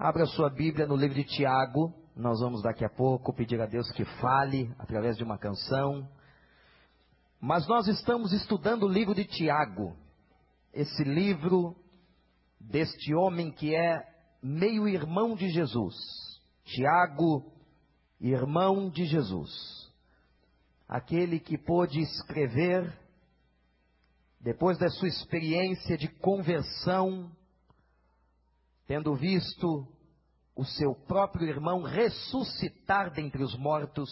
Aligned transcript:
Abra 0.00 0.26
sua 0.26 0.48
Bíblia 0.48 0.86
no 0.86 0.94
livro 0.94 1.16
de 1.16 1.24
Tiago. 1.24 1.92
Nós 2.14 2.38
vamos 2.38 2.62
daqui 2.62 2.84
a 2.84 2.88
pouco 2.88 3.34
pedir 3.34 3.60
a 3.60 3.66
Deus 3.66 3.90
que 3.90 4.04
fale 4.20 4.72
através 4.78 5.16
de 5.16 5.24
uma 5.24 5.36
canção. 5.36 6.08
Mas 7.40 7.66
nós 7.66 7.88
estamos 7.88 8.32
estudando 8.32 8.84
o 8.84 8.88
livro 8.88 9.12
de 9.12 9.24
Tiago. 9.24 9.96
Esse 10.72 11.02
livro 11.02 11.74
deste 12.60 13.12
homem 13.12 13.50
que 13.50 13.74
é 13.74 14.08
meio 14.40 14.86
irmão 14.86 15.34
de 15.34 15.48
Jesus. 15.48 15.96
Tiago, 16.62 17.50
irmão 18.20 18.88
de 18.90 19.04
Jesus. 19.04 19.50
Aquele 20.88 21.40
que 21.40 21.58
pôde 21.58 21.98
escrever, 21.98 22.96
depois 24.40 24.78
da 24.78 24.88
sua 24.90 25.08
experiência 25.08 25.98
de 25.98 26.06
conversão, 26.06 27.32
tendo 28.88 29.14
visto 29.14 29.86
o 30.56 30.64
seu 30.64 30.94
próprio 30.94 31.46
irmão 31.46 31.82
ressuscitar 31.82 33.12
dentre 33.12 33.44
os 33.44 33.54
mortos, 33.56 34.10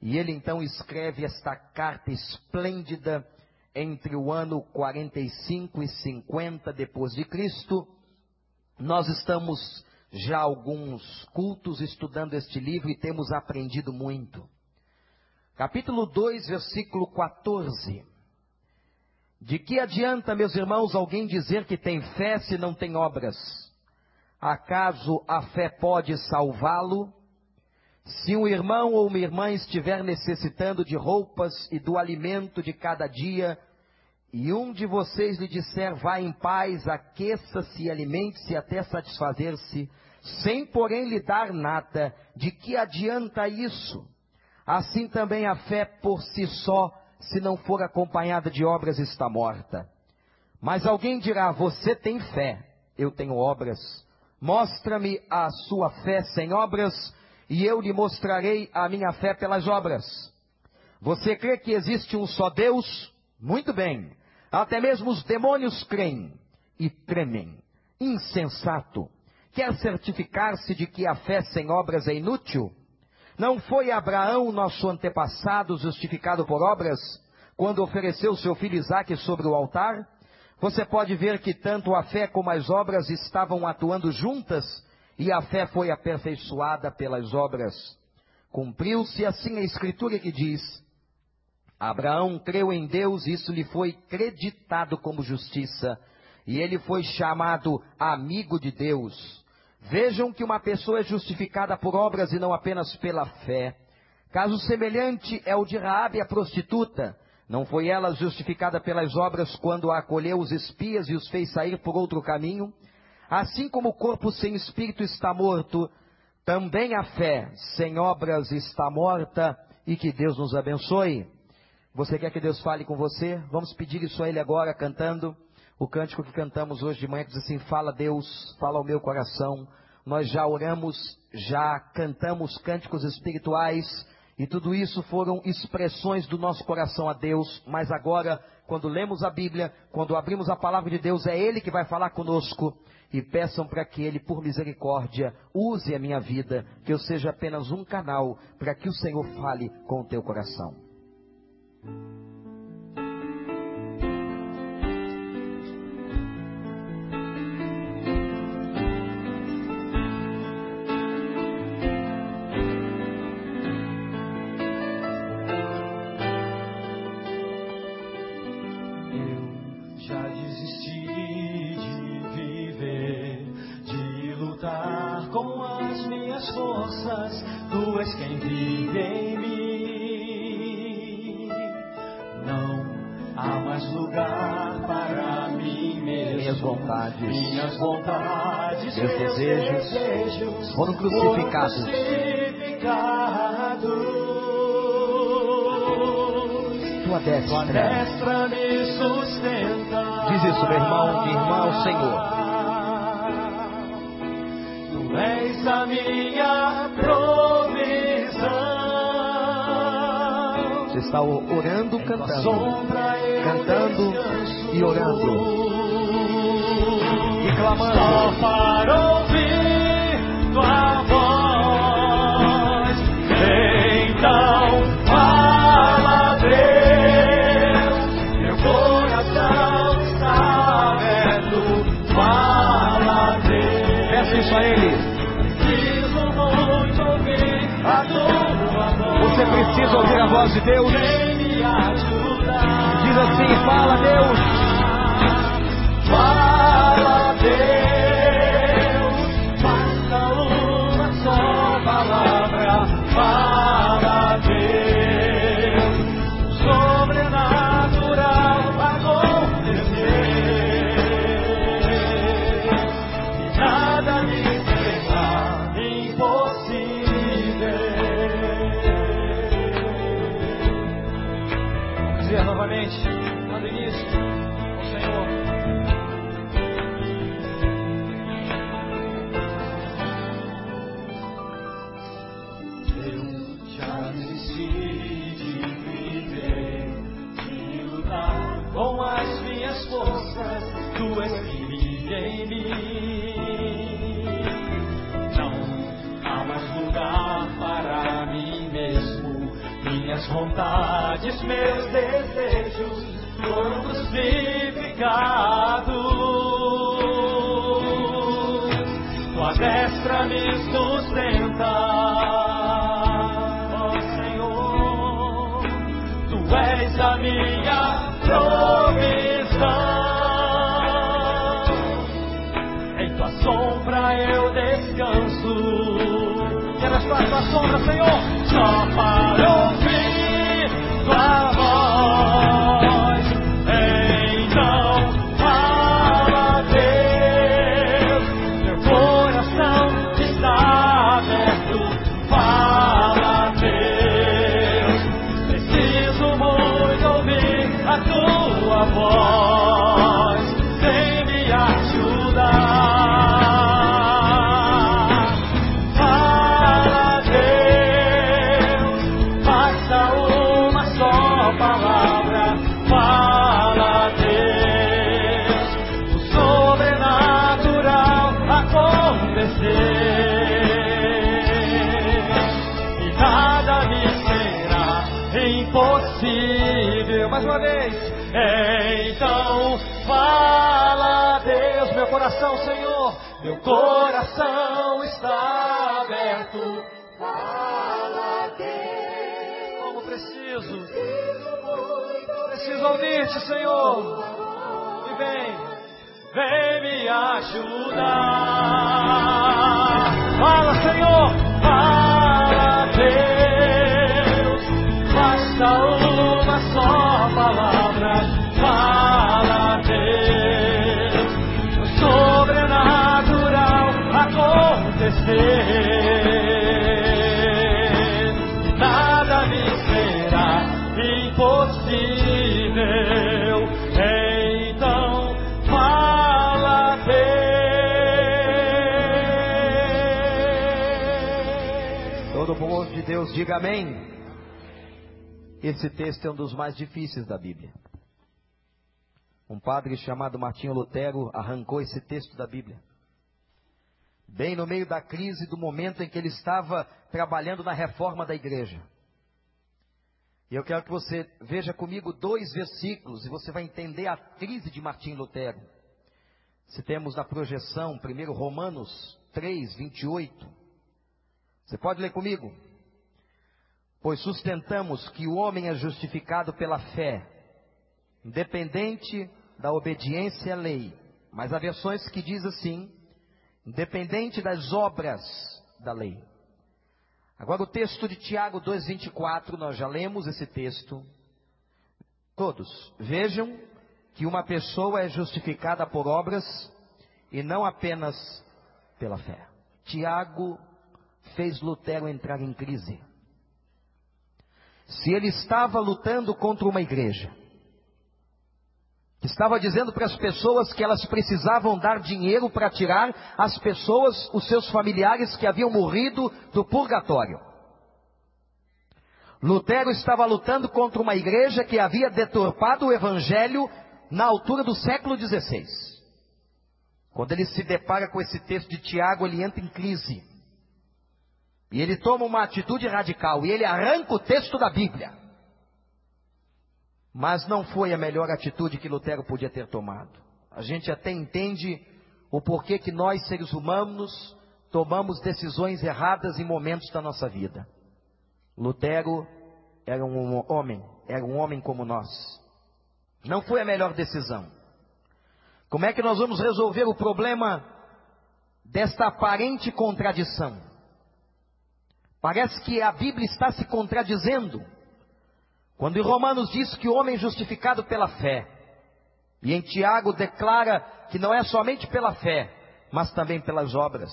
e 0.00 0.18
ele 0.18 0.32
então 0.32 0.60
escreve 0.60 1.24
esta 1.24 1.54
carta 1.54 2.10
esplêndida 2.10 3.24
entre 3.72 4.16
o 4.16 4.32
ano 4.32 4.60
45 4.72 5.80
e 5.80 5.88
50 5.88 6.72
depois 6.72 7.12
de 7.12 7.24
Cristo. 7.24 7.86
Nós 8.80 9.08
estamos 9.08 9.60
já 10.10 10.40
alguns 10.40 11.24
cultos 11.26 11.80
estudando 11.80 12.34
este 12.34 12.58
livro 12.58 12.90
e 12.90 12.98
temos 12.98 13.30
aprendido 13.30 13.92
muito. 13.92 14.46
Capítulo 15.54 16.04
2, 16.06 16.48
versículo 16.48 17.06
14. 17.12 18.11
De 19.44 19.58
que 19.58 19.80
adianta, 19.80 20.36
meus 20.36 20.54
irmãos, 20.54 20.94
alguém 20.94 21.26
dizer 21.26 21.64
que 21.64 21.76
tem 21.76 22.00
fé 22.14 22.38
se 22.38 22.56
não 22.56 22.72
tem 22.72 22.94
obras? 22.94 23.36
Acaso 24.40 25.20
a 25.26 25.42
fé 25.42 25.68
pode 25.68 26.16
salvá-lo? 26.28 27.12
Se 28.04 28.36
um 28.36 28.46
irmão 28.46 28.92
ou 28.92 29.08
uma 29.08 29.18
irmã 29.18 29.50
estiver 29.50 30.04
necessitando 30.04 30.84
de 30.84 30.94
roupas 30.94 31.52
e 31.72 31.80
do 31.80 31.98
alimento 31.98 32.62
de 32.62 32.72
cada 32.72 33.08
dia, 33.08 33.58
e 34.32 34.52
um 34.52 34.72
de 34.72 34.86
vocês 34.86 35.40
lhe 35.40 35.48
disser, 35.48 35.96
vá 35.96 36.20
em 36.20 36.32
paz, 36.32 36.86
aqueça-se 36.86 37.82
e 37.82 37.90
alimente-se 37.90 38.56
até 38.56 38.84
satisfazer-se, 38.84 39.90
sem 40.44 40.64
porém 40.66 41.08
lhe 41.08 41.20
dar 41.20 41.52
nada, 41.52 42.14
de 42.36 42.52
que 42.52 42.76
adianta 42.76 43.48
isso? 43.48 44.06
Assim 44.64 45.08
também 45.08 45.46
a 45.46 45.56
fé 45.56 45.84
por 45.84 46.22
si 46.22 46.46
só 46.46 47.01
se 47.22 47.40
não 47.40 47.56
for 47.56 47.82
acompanhada 47.82 48.50
de 48.50 48.64
obras, 48.64 48.98
está 48.98 49.28
morta. 49.28 49.88
Mas 50.60 50.86
alguém 50.86 51.18
dirá: 51.18 51.50
Você 51.52 51.94
tem 51.94 52.20
fé, 52.20 52.64
eu 52.96 53.10
tenho 53.10 53.36
obras. 53.36 53.78
Mostra-me 54.40 55.20
a 55.30 55.50
sua 55.50 55.90
fé 56.02 56.22
sem 56.34 56.52
obras, 56.52 56.94
e 57.48 57.64
eu 57.64 57.80
lhe 57.80 57.92
mostrarei 57.92 58.70
a 58.72 58.88
minha 58.88 59.12
fé 59.12 59.34
pelas 59.34 59.66
obras. 59.68 60.04
Você 61.00 61.36
crê 61.36 61.58
que 61.58 61.72
existe 61.72 62.16
um 62.16 62.26
só 62.26 62.48
Deus? 62.50 63.12
Muito 63.40 63.72
bem. 63.72 64.12
Até 64.50 64.80
mesmo 64.80 65.10
os 65.10 65.22
demônios 65.24 65.82
creem 65.84 66.32
e 66.78 66.90
tremem. 66.90 67.58
Insensato. 68.00 69.08
Quer 69.52 69.74
certificar-se 69.76 70.74
de 70.74 70.86
que 70.86 71.06
a 71.06 71.14
fé 71.14 71.42
sem 71.42 71.70
obras 71.70 72.06
é 72.08 72.14
inútil? 72.14 72.72
Não 73.42 73.58
foi 73.58 73.90
Abraão, 73.90 74.52
nosso 74.52 74.88
antepassado, 74.88 75.76
justificado 75.76 76.46
por 76.46 76.62
obras, 76.62 77.00
quando 77.56 77.82
ofereceu 77.82 78.36
seu 78.36 78.54
filho 78.54 78.76
Isaque 78.76 79.16
sobre 79.16 79.48
o 79.48 79.54
altar? 79.56 80.06
Você 80.60 80.84
pode 80.84 81.16
ver 81.16 81.40
que 81.40 81.52
tanto 81.52 81.92
a 81.92 82.04
fé 82.04 82.28
como 82.28 82.50
as 82.50 82.70
obras 82.70 83.10
estavam 83.10 83.66
atuando 83.66 84.12
juntas, 84.12 84.64
e 85.18 85.32
a 85.32 85.42
fé 85.42 85.66
foi 85.66 85.90
aperfeiçoada 85.90 86.88
pelas 86.92 87.34
obras. 87.34 87.74
Cumpriu-se 88.52 89.26
assim 89.26 89.58
a 89.58 89.64
escritura 89.64 90.20
que 90.20 90.30
diz: 90.30 90.62
Abraão 91.80 92.38
creu 92.38 92.72
em 92.72 92.86
Deus, 92.86 93.26
e 93.26 93.32
isso 93.32 93.52
lhe 93.52 93.64
foi 93.64 93.90
creditado 94.08 94.96
como 94.96 95.20
justiça, 95.20 95.98
e 96.46 96.60
ele 96.60 96.78
foi 96.78 97.02
chamado 97.02 97.82
amigo 97.98 98.60
de 98.60 98.70
Deus. 98.70 99.41
Vejam 99.90 100.32
que 100.32 100.44
uma 100.44 100.60
pessoa 100.60 101.00
é 101.00 101.02
justificada 101.02 101.76
por 101.76 101.94
obras 101.94 102.32
e 102.32 102.38
não 102.38 102.52
apenas 102.52 102.94
pela 102.96 103.26
fé. 103.44 103.76
Caso 104.30 104.58
semelhante 104.60 105.42
é 105.44 105.54
o 105.56 105.64
de 105.64 105.76
Raabe 105.76 106.20
a 106.20 106.26
prostituta. 106.26 107.16
Não 107.48 107.66
foi 107.66 107.88
ela 107.88 108.14
justificada 108.14 108.80
pelas 108.80 109.14
obras 109.16 109.54
quando 109.56 109.90
acolheu 109.90 110.38
os 110.38 110.52
espias 110.52 111.08
e 111.08 111.14
os 111.14 111.28
fez 111.28 111.52
sair 111.52 111.76
por 111.78 111.96
outro 111.96 112.22
caminho? 112.22 112.72
Assim 113.28 113.68
como 113.68 113.90
o 113.90 113.94
corpo 113.94 114.30
sem 114.30 114.54
espírito 114.54 115.02
está 115.02 115.34
morto, 115.34 115.90
também 116.44 116.94
a 116.94 117.02
fé 117.02 117.50
sem 117.76 117.98
obras 117.98 118.50
está 118.52 118.90
morta 118.90 119.58
e 119.86 119.96
que 119.96 120.12
Deus 120.12 120.38
nos 120.38 120.54
abençoe. 120.54 121.26
Você 121.94 122.18
quer 122.18 122.30
que 122.30 122.40
Deus 122.40 122.60
fale 122.62 122.84
com 122.84 122.96
você? 122.96 123.36
Vamos 123.50 123.74
pedir 123.74 124.02
isso 124.02 124.22
a 124.22 124.28
Ele 124.28 124.38
agora, 124.38 124.72
cantando 124.72 125.36
o 125.78 125.88
cântico 125.88 126.22
que 126.22 126.32
cantamos 126.32 126.82
hoje 126.82 127.00
de 127.00 127.08
manhã, 127.08 127.24
diz 127.24 127.36
assim: 127.36 127.58
Fala 127.58 127.92
Deus, 127.92 128.56
fala 128.58 128.78
ao 128.78 128.84
meu 128.84 129.00
coração. 129.00 129.66
Nós 130.04 130.28
já 130.30 130.46
oramos, 130.46 130.96
já 131.32 131.78
cantamos 131.94 132.58
cânticos 132.58 133.04
espirituais, 133.04 133.86
e 134.38 134.46
tudo 134.46 134.74
isso 134.74 135.02
foram 135.04 135.40
expressões 135.44 136.26
do 136.26 136.38
nosso 136.38 136.64
coração 136.64 137.08
a 137.08 137.12
Deus, 137.12 137.62
mas 137.66 137.90
agora, 137.92 138.42
quando 138.66 138.88
lemos 138.88 139.22
a 139.22 139.30
Bíblia, 139.30 139.72
quando 139.92 140.16
abrimos 140.16 140.48
a 140.48 140.56
palavra 140.56 140.90
de 140.90 140.98
Deus, 140.98 141.26
é 141.26 141.38
Ele 141.38 141.60
que 141.60 141.70
vai 141.70 141.84
falar 141.84 142.10
conosco. 142.10 142.76
E 143.12 143.20
peçam 143.20 143.66
para 143.66 143.84
que 143.84 144.02
Ele, 144.02 144.18
por 144.18 144.42
misericórdia, 144.42 145.34
use 145.54 145.94
a 145.94 145.98
minha 145.98 146.18
vida, 146.18 146.66
que 146.84 146.92
eu 146.92 146.98
seja 146.98 147.28
apenas 147.28 147.70
um 147.70 147.84
canal 147.84 148.38
para 148.58 148.74
que 148.74 148.88
o 148.88 148.92
Senhor 148.94 149.24
fale 149.36 149.68
com 149.86 150.00
o 150.00 150.08
teu 150.08 150.22
coração. 150.22 150.74
Desejos, 189.42 190.72
foram 190.74 190.94
crucificados. 190.94 191.84
Tua 197.04 197.18
destra, 197.64 198.48
me 198.48 198.86
sustenta. 198.92 200.26
Diz 200.28 200.44
isso, 200.44 200.66
meu 200.66 200.72
irmão, 200.72 201.22
minha 201.24 201.34
irmã, 201.34 201.56
ao 201.56 201.72
Senhor. 201.82 202.18
Tu 204.92 205.16
és 205.16 205.66
a 205.66 205.86
minha 205.86 206.90
provisão. 207.00 208.52
Você 210.88 210.98
está 210.98 211.20
orando, 211.20 211.98
cantando, 212.00 212.52
cantando 213.44 214.14
e 214.72 214.84
orando 214.84 215.72
clamando. 217.62 217.94
Só 217.94 218.32
para 218.40 219.31
precisa 239.72 239.96
ouvir 239.96 240.20
a 240.20 240.26
voz 240.26 240.52
de 240.52 240.60
Deus. 240.60 240.92
Diz 243.02 243.18
assim: 243.18 243.64
Fala, 243.64 243.96
Deus. 243.98 244.61
Vontades, 300.32 301.40
meus 301.42 301.86
desejos 301.92 303.04
foram 303.40 303.82
crucificados. 303.82 304.92
Tua 309.34 309.52
destra 309.54 310.24
me 310.24 310.52
sustenta. 310.70 311.72
Ó 313.74 313.90
Senhor, 314.16 315.62
Tu 316.28 316.56
és 316.56 317.00
a 317.00 317.16
minha 317.18 317.82
provisão. 318.24 319.72
Em 322.98 323.16
Tua 323.16 323.30
sombra 323.42 324.14
eu 324.22 324.52
descanso. 324.52 325.54
Quero 326.80 326.96
estar 326.96 327.28
Tua 327.28 327.42
sombra, 327.50 327.78
Senhor, 327.80 328.20
só 328.46 328.86
para 328.96 329.21
ouvir-te, 392.84 393.40
Senhor. 393.46 394.24
E 395.08 395.14
vem, 395.14 395.56
vem 396.34 396.82
me 396.82 397.08
ajudar. 397.08 398.02
Fala, 400.38 400.74
Senhor, 400.82 401.30
fala, 401.62 402.86
Deus. 402.96 404.62
Basta 405.14 405.68
uma 405.84 406.58
só 406.72 407.30
palavra. 407.34 408.14
Fala, 408.60 409.80
Deus. 409.82 411.30
O 411.78 411.84
sobrenatural 412.00 413.86
acontecer. 414.24 415.62
Nada 418.78 419.46
me 422.72 422.86
será 422.86 423.58
impossível. 423.58 423.68
Então 424.74 425.34
fala, 425.66 426.96
Deus. 427.04 427.32
Todo 432.32 432.56
povo 432.56 432.86
de 432.92 433.02
Deus, 433.02 433.32
diga 433.34 433.56
amém. 433.56 434.10
Esse 435.62 435.88
texto 435.90 436.26
é 436.26 436.30
um 436.30 436.34
dos 436.34 436.52
mais 436.54 436.76
difíceis 436.76 437.26
da 437.26 437.38
Bíblia. 437.38 437.72
Um 439.48 439.60
padre 439.60 439.96
chamado 439.98 440.38
Martinho 440.38 440.72
Lutero 440.72 441.30
arrancou 441.34 441.80
esse 441.80 442.00
texto 442.00 442.36
da 442.36 442.46
Bíblia. 442.46 442.80
Bem 444.26 444.56
no 444.56 444.66
meio 444.66 444.86
da 444.86 445.00
crise 445.00 445.46
do 445.46 445.58
momento 445.58 446.02
em 446.02 446.08
que 446.08 446.18
ele 446.18 446.28
estava 446.28 446.84
trabalhando 447.10 447.62
na 447.62 447.72
reforma 447.72 448.24
da 448.24 448.34
igreja. 448.34 448.80
E 450.52 450.54
eu 450.54 450.62
quero 450.62 450.82
que 450.82 450.90
você 450.90 451.26
veja 451.40 451.72
comigo 451.72 452.12
dois 452.12 452.52
versículos 452.52 453.24
e 453.24 453.28
você 453.30 453.50
vai 453.50 453.62
entender 453.62 454.06
a 454.06 454.18
crise 454.18 454.70
de 454.70 454.82
Martinho 454.82 455.16
Lutero. 455.16 455.58
Se 456.66 456.82
temos 456.82 457.16
na 457.16 457.24
projeção, 457.24 457.96
primeiro 457.96 458.34
Romanos 458.34 459.18
3, 459.32 459.74
28. 459.76 460.46
Você 461.64 461.78
pode 461.78 462.02
ler 462.02 462.12
comigo? 462.12 462.54
Pois 464.02 464.20
sustentamos 464.20 465.08
que 465.12 465.26
o 465.26 465.36
homem 465.36 465.70
é 465.70 465.74
justificado 465.74 466.52
pela 466.52 466.78
fé, 466.78 467.26
independente 468.22 469.30
da 469.58 469.72
obediência 469.72 470.52
à 470.52 470.56
lei. 470.56 470.92
Mas 471.32 471.50
há 471.54 471.58
versões 471.58 472.06
que 472.10 472.20
diz 472.20 472.44
assim, 472.44 472.94
independente 473.64 474.42
das 474.42 474.70
obras 474.70 475.22
da 475.80 475.94
lei. 475.94 476.22
Agora 477.42 477.64
o 477.64 477.66
texto 477.66 478.06
de 478.06 478.14
Tiago 478.14 478.60
2:24, 478.60 479.56
nós 479.56 479.76
já 479.76 479.88
lemos 479.88 480.28
esse 480.28 480.46
texto. 480.46 481.04
Todos, 482.36 482.94
vejam 483.00 483.58
que 484.14 484.24
uma 484.24 484.44
pessoa 484.44 485.00
é 485.00 485.08
justificada 485.08 485.84
por 485.84 486.06
obras 486.06 486.44
e 487.32 487.42
não 487.42 487.64
apenas 487.64 488.14
pela 488.96 489.18
fé. 489.18 489.44
Tiago 489.86 490.56
fez 491.34 491.60
Lutero 491.60 492.06
entrar 492.06 492.40
em 492.40 492.52
crise. 492.52 493.00
Se 494.86 495.12
ele 495.12 495.26
estava 495.26 495.80
lutando 495.80 496.32
contra 496.36 496.68
uma 496.68 496.80
igreja, 496.80 497.28
estava 499.22 499.60
dizendo 499.60 499.92
para 499.92 500.06
as 500.06 500.16
pessoas 500.16 500.72
que 500.72 500.82
elas 500.82 501.04
precisavam 501.06 501.78
dar 501.78 502.00
dinheiro 502.00 502.50
para 502.50 502.70
tirar 502.70 503.14
as 503.38 503.56
pessoas, 503.58 504.28
os 504.32 504.46
seus 504.48 504.68
familiares 504.70 505.36
que 505.36 505.46
haviam 505.46 505.70
morrido 505.70 506.32
do 506.52 506.64
purgatório. 506.64 507.38
Lutero 509.42 509.90
estava 509.90 510.24
lutando 510.24 510.68
contra 510.68 511.02
uma 511.02 511.16
igreja 511.16 511.64
que 511.64 511.78
havia 511.78 512.10
deturpado 512.10 512.86
o 512.86 512.92
evangelho 512.92 513.68
na 514.10 514.24
altura 514.24 514.62
do 514.62 514.74
século 514.74 515.16
XVI. 515.16 515.66
Quando 517.12 517.32
ele 517.32 517.44
se 517.46 517.62
depara 517.62 518.08
com 518.08 518.20
esse 518.20 518.38
texto 518.40 518.68
de 518.68 518.78
Tiago, 518.78 519.26
ele 519.26 519.42
entra 519.42 519.60
em 519.60 519.68
crise. 519.68 520.22
E 521.70 521.80
ele 521.80 521.96
toma 521.96 522.24
uma 522.24 522.42
atitude 522.42 522.86
radical 522.86 523.44
e 523.44 523.50
ele 523.50 523.64
arranca 523.64 524.14
o 524.14 524.18
texto 524.18 524.58
da 524.58 524.70
Bíblia. 524.70 525.21
Mas 527.14 527.46
não 527.46 527.64
foi 527.64 527.92
a 527.92 527.98
melhor 527.98 528.30
atitude 528.30 528.78
que 528.78 528.88
Lutero 528.88 529.24
podia 529.24 529.50
ter 529.50 529.66
tomado. 529.66 530.10
A 530.50 530.62
gente 530.62 530.90
até 530.90 531.10
entende 531.10 531.80
o 532.30 532.40
porquê 532.40 532.78
que 532.78 532.90
nós, 532.90 533.26
seres 533.26 533.52
humanos, 533.52 534.10
tomamos 534.70 535.20
decisões 535.20 535.82
erradas 535.82 536.38
em 536.38 536.44
momentos 536.44 536.90
da 536.90 537.02
nossa 537.02 537.28
vida. 537.28 537.66
Lutero 538.56 539.26
era 539.86 540.04
um 540.04 540.42
homem, 540.50 540.82
era 541.08 541.24
um 541.24 541.36
homem 541.36 541.60
como 541.60 541.84
nós. 541.84 542.08
Não 543.24 543.42
foi 543.42 543.60
a 543.60 543.64
melhor 543.64 543.92
decisão. 543.92 544.50
Como 545.68 545.86
é 545.86 545.92
que 545.92 546.02
nós 546.02 546.18
vamos 546.18 546.40
resolver 546.40 546.84
o 546.84 546.94
problema 546.94 547.64
desta 548.64 549.06
aparente 549.06 549.70
contradição? 549.70 550.60
Parece 552.20 552.60
que 552.62 552.80
a 552.80 552.92
Bíblia 552.92 553.24
está 553.26 553.50
se 553.52 553.64
contradizendo. 553.66 554.64
Quando 555.82 555.96
em 555.96 556.02
Romanos 556.02 556.48
diz 556.52 556.72
que 556.76 556.86
o 556.86 556.94
homem 556.94 557.16
é 557.16 557.18
justificado 557.18 557.82
pela 557.82 558.06
fé, 558.06 558.46
e 559.42 559.52
em 559.52 559.60
Tiago 559.60 560.12
declara 560.12 560.78
que 561.10 561.18
não 561.18 561.34
é 561.34 561.42
somente 561.42 561.88
pela 561.88 562.14
fé, 562.14 562.48
mas 562.92 563.12
também 563.14 563.40
pelas 563.40 563.74
obras. 563.74 564.12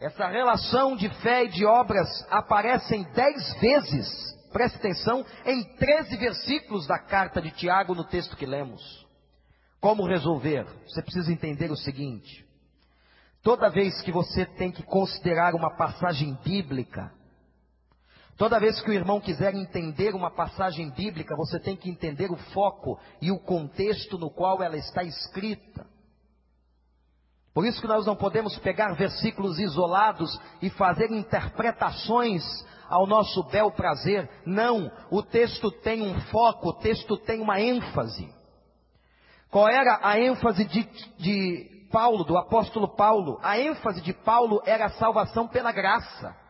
Essa 0.00 0.26
relação 0.26 0.96
de 0.96 1.08
fé 1.20 1.44
e 1.44 1.48
de 1.48 1.64
obras 1.64 2.08
aparecem 2.28 3.04
dez 3.12 3.54
vezes, 3.60 4.08
preste 4.52 4.78
atenção, 4.78 5.24
em 5.46 5.62
treze 5.76 6.16
versículos 6.16 6.88
da 6.88 6.98
carta 6.98 7.40
de 7.40 7.52
Tiago 7.52 7.94
no 7.94 8.02
texto 8.02 8.36
que 8.36 8.44
lemos. 8.44 8.82
Como 9.80 10.08
resolver? 10.08 10.66
Você 10.88 11.00
precisa 11.02 11.32
entender 11.32 11.70
o 11.70 11.76
seguinte: 11.76 12.44
toda 13.44 13.70
vez 13.70 14.02
que 14.02 14.10
você 14.10 14.44
tem 14.44 14.72
que 14.72 14.82
considerar 14.82 15.54
uma 15.54 15.76
passagem 15.76 16.36
bíblica, 16.42 17.12
Toda 18.38 18.60
vez 18.60 18.80
que 18.80 18.88
o 18.88 18.94
irmão 18.94 19.20
quiser 19.20 19.52
entender 19.52 20.14
uma 20.14 20.30
passagem 20.30 20.90
bíblica, 20.90 21.34
você 21.34 21.58
tem 21.58 21.74
que 21.74 21.90
entender 21.90 22.30
o 22.30 22.36
foco 22.36 22.96
e 23.20 23.32
o 23.32 23.40
contexto 23.40 24.16
no 24.16 24.30
qual 24.30 24.62
ela 24.62 24.76
está 24.76 25.02
escrita. 25.02 25.84
Por 27.52 27.66
isso 27.66 27.80
que 27.80 27.88
nós 27.88 28.06
não 28.06 28.14
podemos 28.14 28.56
pegar 28.60 28.94
versículos 28.94 29.58
isolados 29.58 30.40
e 30.62 30.70
fazer 30.70 31.10
interpretações 31.10 32.44
ao 32.88 33.08
nosso 33.08 33.42
bel 33.50 33.72
prazer. 33.72 34.30
Não, 34.46 34.88
o 35.10 35.20
texto 35.20 35.72
tem 35.72 36.00
um 36.00 36.20
foco, 36.30 36.68
o 36.68 36.74
texto 36.74 37.16
tem 37.16 37.40
uma 37.40 37.60
ênfase. 37.60 38.32
Qual 39.50 39.68
era 39.68 39.98
a 40.00 40.16
ênfase 40.16 40.64
de, 40.64 40.84
de 41.18 41.88
Paulo, 41.90 42.22
do 42.22 42.38
apóstolo 42.38 42.94
Paulo? 42.94 43.40
A 43.42 43.58
ênfase 43.58 44.00
de 44.00 44.12
Paulo 44.12 44.62
era 44.64 44.86
a 44.86 44.90
salvação 44.90 45.48
pela 45.48 45.72
graça. 45.72 46.47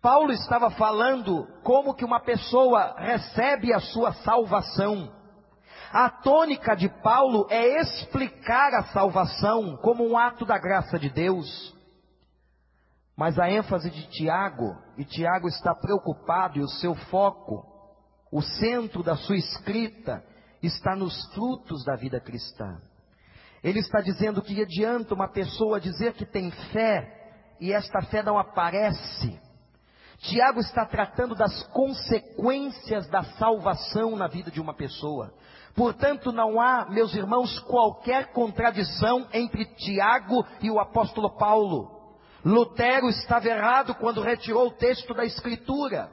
Paulo 0.00 0.32
estava 0.32 0.70
falando 0.70 1.46
como 1.64 1.94
que 1.94 2.04
uma 2.04 2.20
pessoa 2.20 2.94
recebe 2.98 3.72
a 3.72 3.80
sua 3.80 4.12
salvação. 4.12 5.12
A 5.92 6.08
tônica 6.08 6.76
de 6.76 6.88
Paulo 7.02 7.46
é 7.50 7.80
explicar 7.80 8.74
a 8.74 8.84
salvação 8.92 9.76
como 9.78 10.06
um 10.06 10.16
ato 10.16 10.44
da 10.44 10.58
graça 10.58 10.98
de 10.98 11.10
Deus. 11.10 11.74
Mas 13.16 13.38
a 13.38 13.50
ênfase 13.50 13.90
de 13.90 14.06
Tiago, 14.10 14.76
e 14.96 15.04
Tiago 15.04 15.48
está 15.48 15.74
preocupado 15.74 16.58
e 16.58 16.62
o 16.62 16.68
seu 16.68 16.94
foco, 16.94 17.64
o 18.30 18.40
centro 18.40 19.02
da 19.02 19.16
sua 19.16 19.36
escrita, 19.36 20.22
está 20.62 20.94
nos 20.94 21.26
frutos 21.34 21.84
da 21.84 21.96
vida 21.96 22.20
cristã. 22.20 22.80
Ele 23.64 23.80
está 23.80 24.00
dizendo 24.00 24.40
que 24.40 24.62
adianta 24.62 25.14
uma 25.14 25.26
pessoa 25.26 25.80
dizer 25.80 26.12
que 26.12 26.24
tem 26.24 26.52
fé 26.72 27.56
e 27.60 27.72
esta 27.72 28.00
fé 28.02 28.22
não 28.22 28.38
aparece. 28.38 29.47
Tiago 30.18 30.60
está 30.60 30.84
tratando 30.84 31.34
das 31.34 31.62
consequências 31.68 33.06
da 33.08 33.22
salvação 33.22 34.16
na 34.16 34.26
vida 34.26 34.50
de 34.50 34.60
uma 34.60 34.74
pessoa. 34.74 35.32
Portanto, 35.74 36.32
não 36.32 36.60
há, 36.60 36.86
meus 36.90 37.14
irmãos, 37.14 37.58
qualquer 37.60 38.32
contradição 38.32 39.28
entre 39.32 39.64
Tiago 39.76 40.44
e 40.60 40.70
o 40.70 40.80
apóstolo 40.80 41.36
Paulo. 41.36 41.98
Lutero 42.44 43.08
estava 43.08 43.46
errado 43.46 43.94
quando 43.94 44.20
retirou 44.20 44.66
o 44.66 44.72
texto 44.72 45.14
da 45.14 45.24
Escritura. 45.24 46.10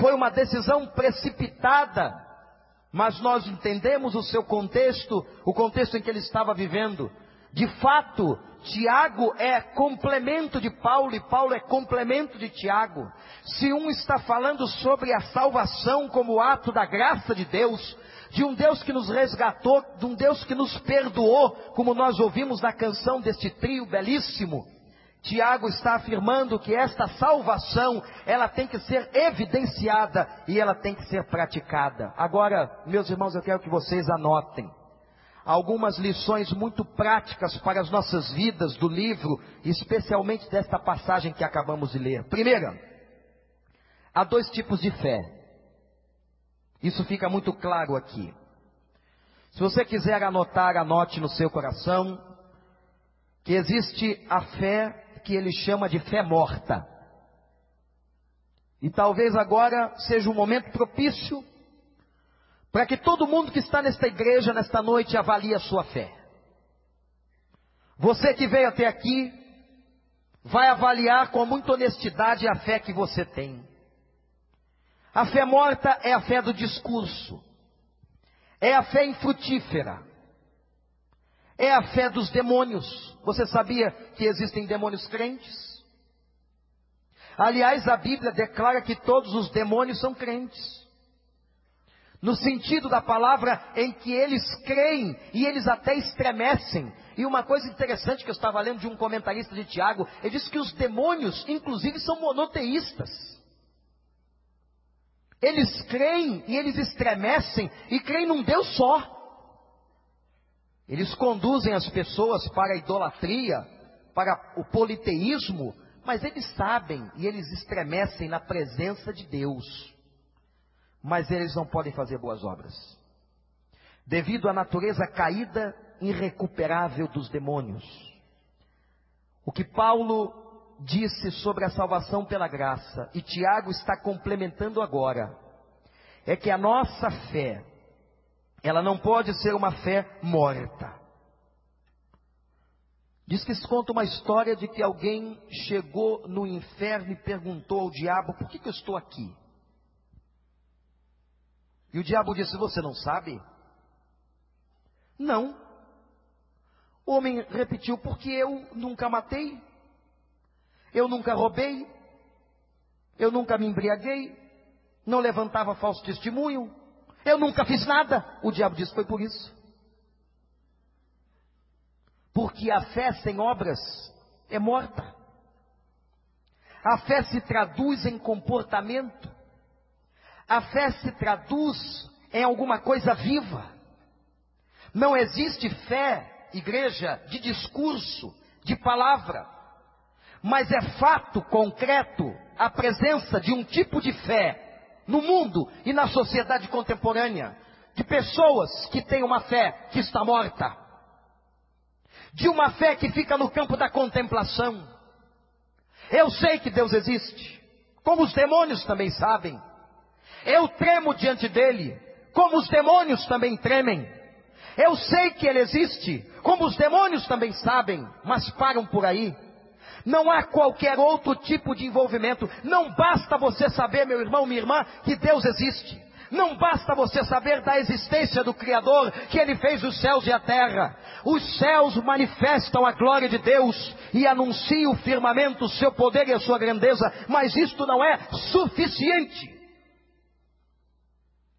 Foi 0.00 0.14
uma 0.14 0.30
decisão 0.30 0.86
precipitada, 0.86 2.14
mas 2.92 3.20
nós 3.20 3.46
entendemos 3.46 4.14
o 4.14 4.22
seu 4.22 4.44
contexto, 4.44 5.26
o 5.44 5.52
contexto 5.52 5.96
em 5.96 6.02
que 6.02 6.08
ele 6.08 6.20
estava 6.20 6.54
vivendo. 6.54 7.10
De 7.52 7.66
fato, 7.80 8.38
Tiago 8.62 9.34
é 9.36 9.60
complemento 9.60 10.60
de 10.60 10.70
Paulo 10.70 11.14
e 11.14 11.20
Paulo 11.20 11.52
é 11.52 11.60
complemento 11.60 12.38
de 12.38 12.48
Tiago. 12.48 13.10
Se 13.44 13.72
um 13.72 13.90
está 13.90 14.18
falando 14.20 14.66
sobre 14.66 15.12
a 15.12 15.20
salvação 15.20 16.08
como 16.08 16.40
ato 16.40 16.72
da 16.72 16.86
graça 16.86 17.34
de 17.34 17.44
Deus, 17.44 17.96
de 18.30 18.44
um 18.44 18.54
Deus 18.54 18.82
que 18.82 18.92
nos 18.92 19.10
resgatou, 19.10 19.84
de 19.98 20.06
um 20.06 20.14
Deus 20.14 20.42
que 20.44 20.54
nos 20.54 20.78
perdoou, 20.80 21.50
como 21.74 21.92
nós 21.92 22.18
ouvimos 22.20 22.62
na 22.62 22.72
canção 22.72 23.20
deste 23.20 23.50
trio 23.50 23.84
belíssimo. 23.84 24.64
Tiago 25.22 25.68
está 25.68 25.94
afirmando 25.96 26.58
que 26.58 26.74
esta 26.74 27.06
salvação, 27.06 28.02
ela 28.26 28.48
tem 28.48 28.66
que 28.66 28.78
ser 28.80 29.08
evidenciada 29.12 30.28
e 30.48 30.58
ela 30.58 30.74
tem 30.74 30.94
que 30.94 31.04
ser 31.04 31.24
praticada. 31.28 32.12
Agora, 32.16 32.68
meus 32.86 33.08
irmãos, 33.10 33.34
eu 33.34 33.42
quero 33.42 33.60
que 33.60 33.70
vocês 33.70 34.08
anotem 34.08 34.68
algumas 35.44 35.98
lições 35.98 36.52
muito 36.52 36.84
práticas 36.84 37.56
para 37.58 37.80
as 37.80 37.90
nossas 37.90 38.30
vidas 38.32 38.76
do 38.76 38.88
livro, 38.88 39.40
especialmente 39.64 40.48
desta 40.50 40.78
passagem 40.78 41.32
que 41.32 41.44
acabamos 41.44 41.92
de 41.92 41.98
ler. 41.98 42.24
Primeira, 42.24 42.78
há 44.14 44.24
dois 44.24 44.48
tipos 44.50 44.80
de 44.80 44.90
fé. 44.90 45.20
Isso 46.82 47.04
fica 47.04 47.28
muito 47.28 47.52
claro 47.52 47.96
aqui. 47.96 48.32
Se 49.52 49.60
você 49.60 49.84
quiser 49.84 50.22
anotar, 50.22 50.76
anote 50.76 51.20
no 51.20 51.28
seu 51.28 51.50
coração 51.50 52.18
que 53.44 53.54
existe 53.54 54.24
a 54.30 54.40
fé 54.40 54.90
que 55.24 55.34
ele 55.34 55.52
chama 55.52 55.88
de 55.88 55.98
fé 56.00 56.22
morta. 56.22 56.86
E 58.80 58.90
talvez 58.90 59.36
agora 59.36 59.94
seja 59.98 60.28
um 60.28 60.34
momento 60.34 60.72
propício 60.72 61.44
para 62.72 62.86
que 62.86 62.96
todo 62.96 63.26
mundo 63.26 63.52
que 63.52 63.58
está 63.58 63.82
nesta 63.82 64.06
igreja, 64.06 64.54
nesta 64.54 64.80
noite, 64.80 65.14
avalie 65.16 65.54
a 65.54 65.60
sua 65.60 65.84
fé. 65.84 66.10
Você 67.98 68.32
que 68.32 68.46
veio 68.46 68.68
até 68.68 68.86
aqui, 68.86 69.30
vai 70.42 70.68
avaliar 70.68 71.30
com 71.30 71.44
muita 71.44 71.74
honestidade 71.74 72.48
a 72.48 72.56
fé 72.56 72.78
que 72.78 72.92
você 72.92 73.26
tem. 73.26 73.62
A 75.14 75.26
fé 75.26 75.44
morta 75.44 75.98
é 76.02 76.14
a 76.14 76.22
fé 76.22 76.40
do 76.40 76.54
discurso. 76.54 77.44
É 78.58 78.74
a 78.74 78.82
fé 78.84 79.04
infrutífera. 79.04 80.02
É 81.58 81.74
a 81.74 81.82
fé 81.92 82.08
dos 82.08 82.30
demônios. 82.30 82.86
Você 83.22 83.46
sabia 83.46 83.90
que 84.16 84.24
existem 84.24 84.64
demônios 84.64 85.06
crentes? 85.08 85.84
Aliás, 87.36 87.86
a 87.86 87.98
Bíblia 87.98 88.32
declara 88.32 88.80
que 88.80 88.96
todos 88.96 89.34
os 89.34 89.50
demônios 89.50 90.00
são 90.00 90.14
crentes. 90.14 90.81
No 92.22 92.36
sentido 92.36 92.88
da 92.88 93.02
palavra 93.02 93.60
em 93.74 93.92
que 93.92 94.12
eles 94.12 94.44
creem 94.64 95.18
e 95.34 95.44
eles 95.44 95.66
até 95.66 95.96
estremecem. 95.96 96.92
E 97.16 97.26
uma 97.26 97.42
coisa 97.42 97.68
interessante 97.68 98.22
que 98.22 98.30
eu 98.30 98.34
estava 98.34 98.60
lendo 98.60 98.78
de 98.78 98.86
um 98.86 98.96
comentarista 98.96 99.52
de 99.52 99.64
Tiago, 99.64 100.06
ele 100.22 100.30
disse 100.30 100.48
que 100.48 100.58
os 100.58 100.72
demônios, 100.74 101.44
inclusive, 101.48 101.98
são 101.98 102.20
monoteístas. 102.20 103.10
Eles 105.42 105.82
creem 105.82 106.44
e 106.46 106.56
eles 106.56 106.78
estremecem 106.78 107.68
e 107.90 107.98
creem 107.98 108.28
num 108.28 108.44
Deus 108.44 108.76
só. 108.76 109.20
Eles 110.88 111.12
conduzem 111.16 111.74
as 111.74 111.88
pessoas 111.88 112.48
para 112.50 112.74
a 112.74 112.76
idolatria, 112.76 113.66
para 114.14 114.54
o 114.56 114.64
politeísmo, 114.64 115.74
mas 116.04 116.22
eles 116.22 116.46
sabem 116.54 117.04
e 117.16 117.26
eles 117.26 117.50
estremecem 117.50 118.28
na 118.28 118.38
presença 118.38 119.12
de 119.12 119.26
Deus. 119.26 119.92
Mas 121.02 121.30
eles 121.30 121.54
não 121.54 121.66
podem 121.66 121.92
fazer 121.92 122.18
boas 122.18 122.44
obras. 122.44 122.74
Devido 124.06 124.48
à 124.48 124.52
natureza 124.52 125.06
caída, 125.06 125.74
irrecuperável 126.00 127.08
dos 127.08 127.28
demônios. 127.28 127.84
O 129.44 129.52
que 129.52 129.64
Paulo 129.64 130.32
disse 130.80 131.30
sobre 131.30 131.64
a 131.64 131.70
salvação 131.70 132.24
pela 132.24 132.48
graça, 132.48 133.10
e 133.14 133.22
Tiago 133.22 133.70
está 133.70 133.96
complementando 133.96 134.80
agora, 134.80 135.36
é 136.26 136.36
que 136.36 136.50
a 136.50 136.58
nossa 136.58 137.10
fé, 137.30 137.64
ela 138.62 138.82
não 138.82 138.98
pode 138.98 139.34
ser 139.42 139.54
uma 139.54 139.72
fé 139.82 140.06
morta. 140.22 141.00
Diz 143.26 143.44
que 143.44 143.54
se 143.54 143.66
conta 143.66 143.92
uma 143.92 144.04
história 144.04 144.54
de 144.54 144.68
que 144.68 144.82
alguém 144.82 145.40
chegou 145.66 146.26
no 146.28 146.46
inferno 146.46 147.12
e 147.12 147.16
perguntou 147.16 147.80
ao 147.80 147.90
diabo: 147.90 148.34
por 148.34 148.48
que, 148.48 148.58
que 148.58 148.68
eu 148.68 148.72
estou 148.72 148.96
aqui? 148.96 149.34
E 151.92 151.98
o 151.98 152.04
diabo 152.04 152.34
disse: 152.34 152.56
Você 152.56 152.80
não 152.80 152.94
sabe? 152.94 153.40
Não. 155.18 155.56
O 157.04 157.12
homem 157.12 157.42
repetiu: 157.50 157.98
Porque 157.98 158.30
eu 158.30 158.66
nunca 158.74 159.08
matei, 159.08 159.60
eu 160.94 161.08
nunca 161.08 161.34
roubei, 161.34 161.86
eu 163.18 163.30
nunca 163.30 163.58
me 163.58 163.66
embriaguei, 163.66 164.36
não 165.04 165.20
levantava 165.20 165.74
falso 165.74 166.02
testemunho, 166.04 166.74
eu 167.24 167.38
nunca 167.38 167.64
fiz 167.64 167.86
nada. 167.86 168.38
O 168.42 168.50
diabo 168.50 168.74
disse: 168.74 168.94
Foi 168.94 169.04
por 169.04 169.20
isso. 169.20 169.52
Porque 172.32 172.70
a 172.70 172.80
fé 172.92 173.12
sem 173.14 173.38
obras 173.38 173.78
é 174.48 174.58
morta. 174.58 175.14
A 176.84 176.98
fé 176.98 177.22
se 177.24 177.40
traduz 177.42 178.06
em 178.06 178.18
comportamento. 178.18 179.31
A 180.48 180.60
fé 180.60 180.90
se 180.92 181.12
traduz 181.12 182.10
em 182.32 182.42
alguma 182.42 182.78
coisa 182.78 183.14
viva. 183.14 183.70
Não 184.94 185.16
existe 185.16 185.68
fé, 185.86 186.48
igreja, 186.52 187.20
de 187.28 187.38
discurso, 187.38 188.34
de 188.64 188.76
palavra 188.76 189.52
mas 190.42 190.70
é 190.72 190.80
fato 190.98 191.40
concreto 191.42 192.34
a 192.58 192.68
presença 192.68 193.40
de 193.40 193.52
um 193.52 193.62
tipo 193.62 194.00
de 194.00 194.12
fé 194.12 194.58
no 195.06 195.22
mundo 195.22 195.70
e 195.84 195.92
na 195.92 196.08
sociedade 196.08 196.68
contemporânea, 196.68 197.56
de 197.94 198.02
pessoas 198.02 198.86
que 198.86 199.02
têm 199.02 199.22
uma 199.22 199.40
fé 199.42 199.88
que 199.92 200.00
está 200.00 200.24
morta, 200.24 200.76
de 202.32 202.48
uma 202.48 202.70
fé 202.72 202.96
que 202.96 203.10
fica 203.10 203.38
no 203.38 203.50
campo 203.50 203.76
da 203.76 203.88
contemplação. 203.88 204.88
Eu 206.10 206.30
sei 206.30 206.58
que 206.58 206.70
Deus 206.70 206.92
existe, 206.92 207.62
como 208.02 208.22
os 208.22 208.32
demônios 208.32 208.84
também 208.84 209.10
sabem. 209.10 209.60
Eu 210.44 210.68
tremo 210.68 211.14
diante 211.14 211.48
dele, 211.48 211.96
como 212.32 212.58
os 212.58 212.68
demônios 212.68 213.24
também 213.26 213.56
tremem. 213.56 214.06
Eu 214.76 214.96
sei 214.96 215.30
que 215.30 215.46
ele 215.46 215.60
existe, 215.60 216.24
como 216.42 216.64
os 216.64 216.76
demônios 216.76 217.26
também 217.26 217.52
sabem, 217.52 218.06
mas 218.24 218.48
param 218.52 218.86
por 218.86 219.04
aí. 219.04 219.34
Não 220.04 220.30
há 220.30 220.42
qualquer 220.42 220.98
outro 220.98 221.34
tipo 221.36 221.74
de 221.74 221.86
envolvimento. 221.86 222.48
Não 222.64 222.90
basta 222.94 223.36
você 223.38 223.68
saber, 223.70 224.06
meu 224.06 224.20
irmão, 224.20 224.46
minha 224.46 224.60
irmã, 224.60 224.84
que 225.04 225.14
Deus 225.16 225.44
existe. 225.44 226.00
Não 226.30 226.56
basta 226.56 226.94
você 226.94 227.22
saber 227.24 227.60
da 227.60 227.78
existência 227.78 228.42
do 228.42 228.54
Criador, 228.54 229.12
que 229.28 229.38
Ele 229.38 229.54
fez 229.56 229.84
os 229.84 230.00
céus 230.00 230.26
e 230.26 230.32
a 230.32 230.40
terra. 230.40 230.96
Os 231.26 231.58
céus 231.58 231.94
manifestam 231.96 232.86
a 232.86 232.92
glória 232.92 233.28
de 233.28 233.36
Deus 233.36 233.94
e 234.14 234.26
anunciam 234.26 234.92
o 234.92 234.96
firmamento, 234.96 235.66
o 235.66 235.68
seu 235.68 235.92
poder 235.92 236.26
e 236.28 236.32
a 236.32 236.40
sua 236.40 236.58
grandeza, 236.58 237.12
mas 237.28 237.54
isto 237.54 237.86
não 237.86 238.02
é 238.02 238.18
suficiente. 238.50 239.51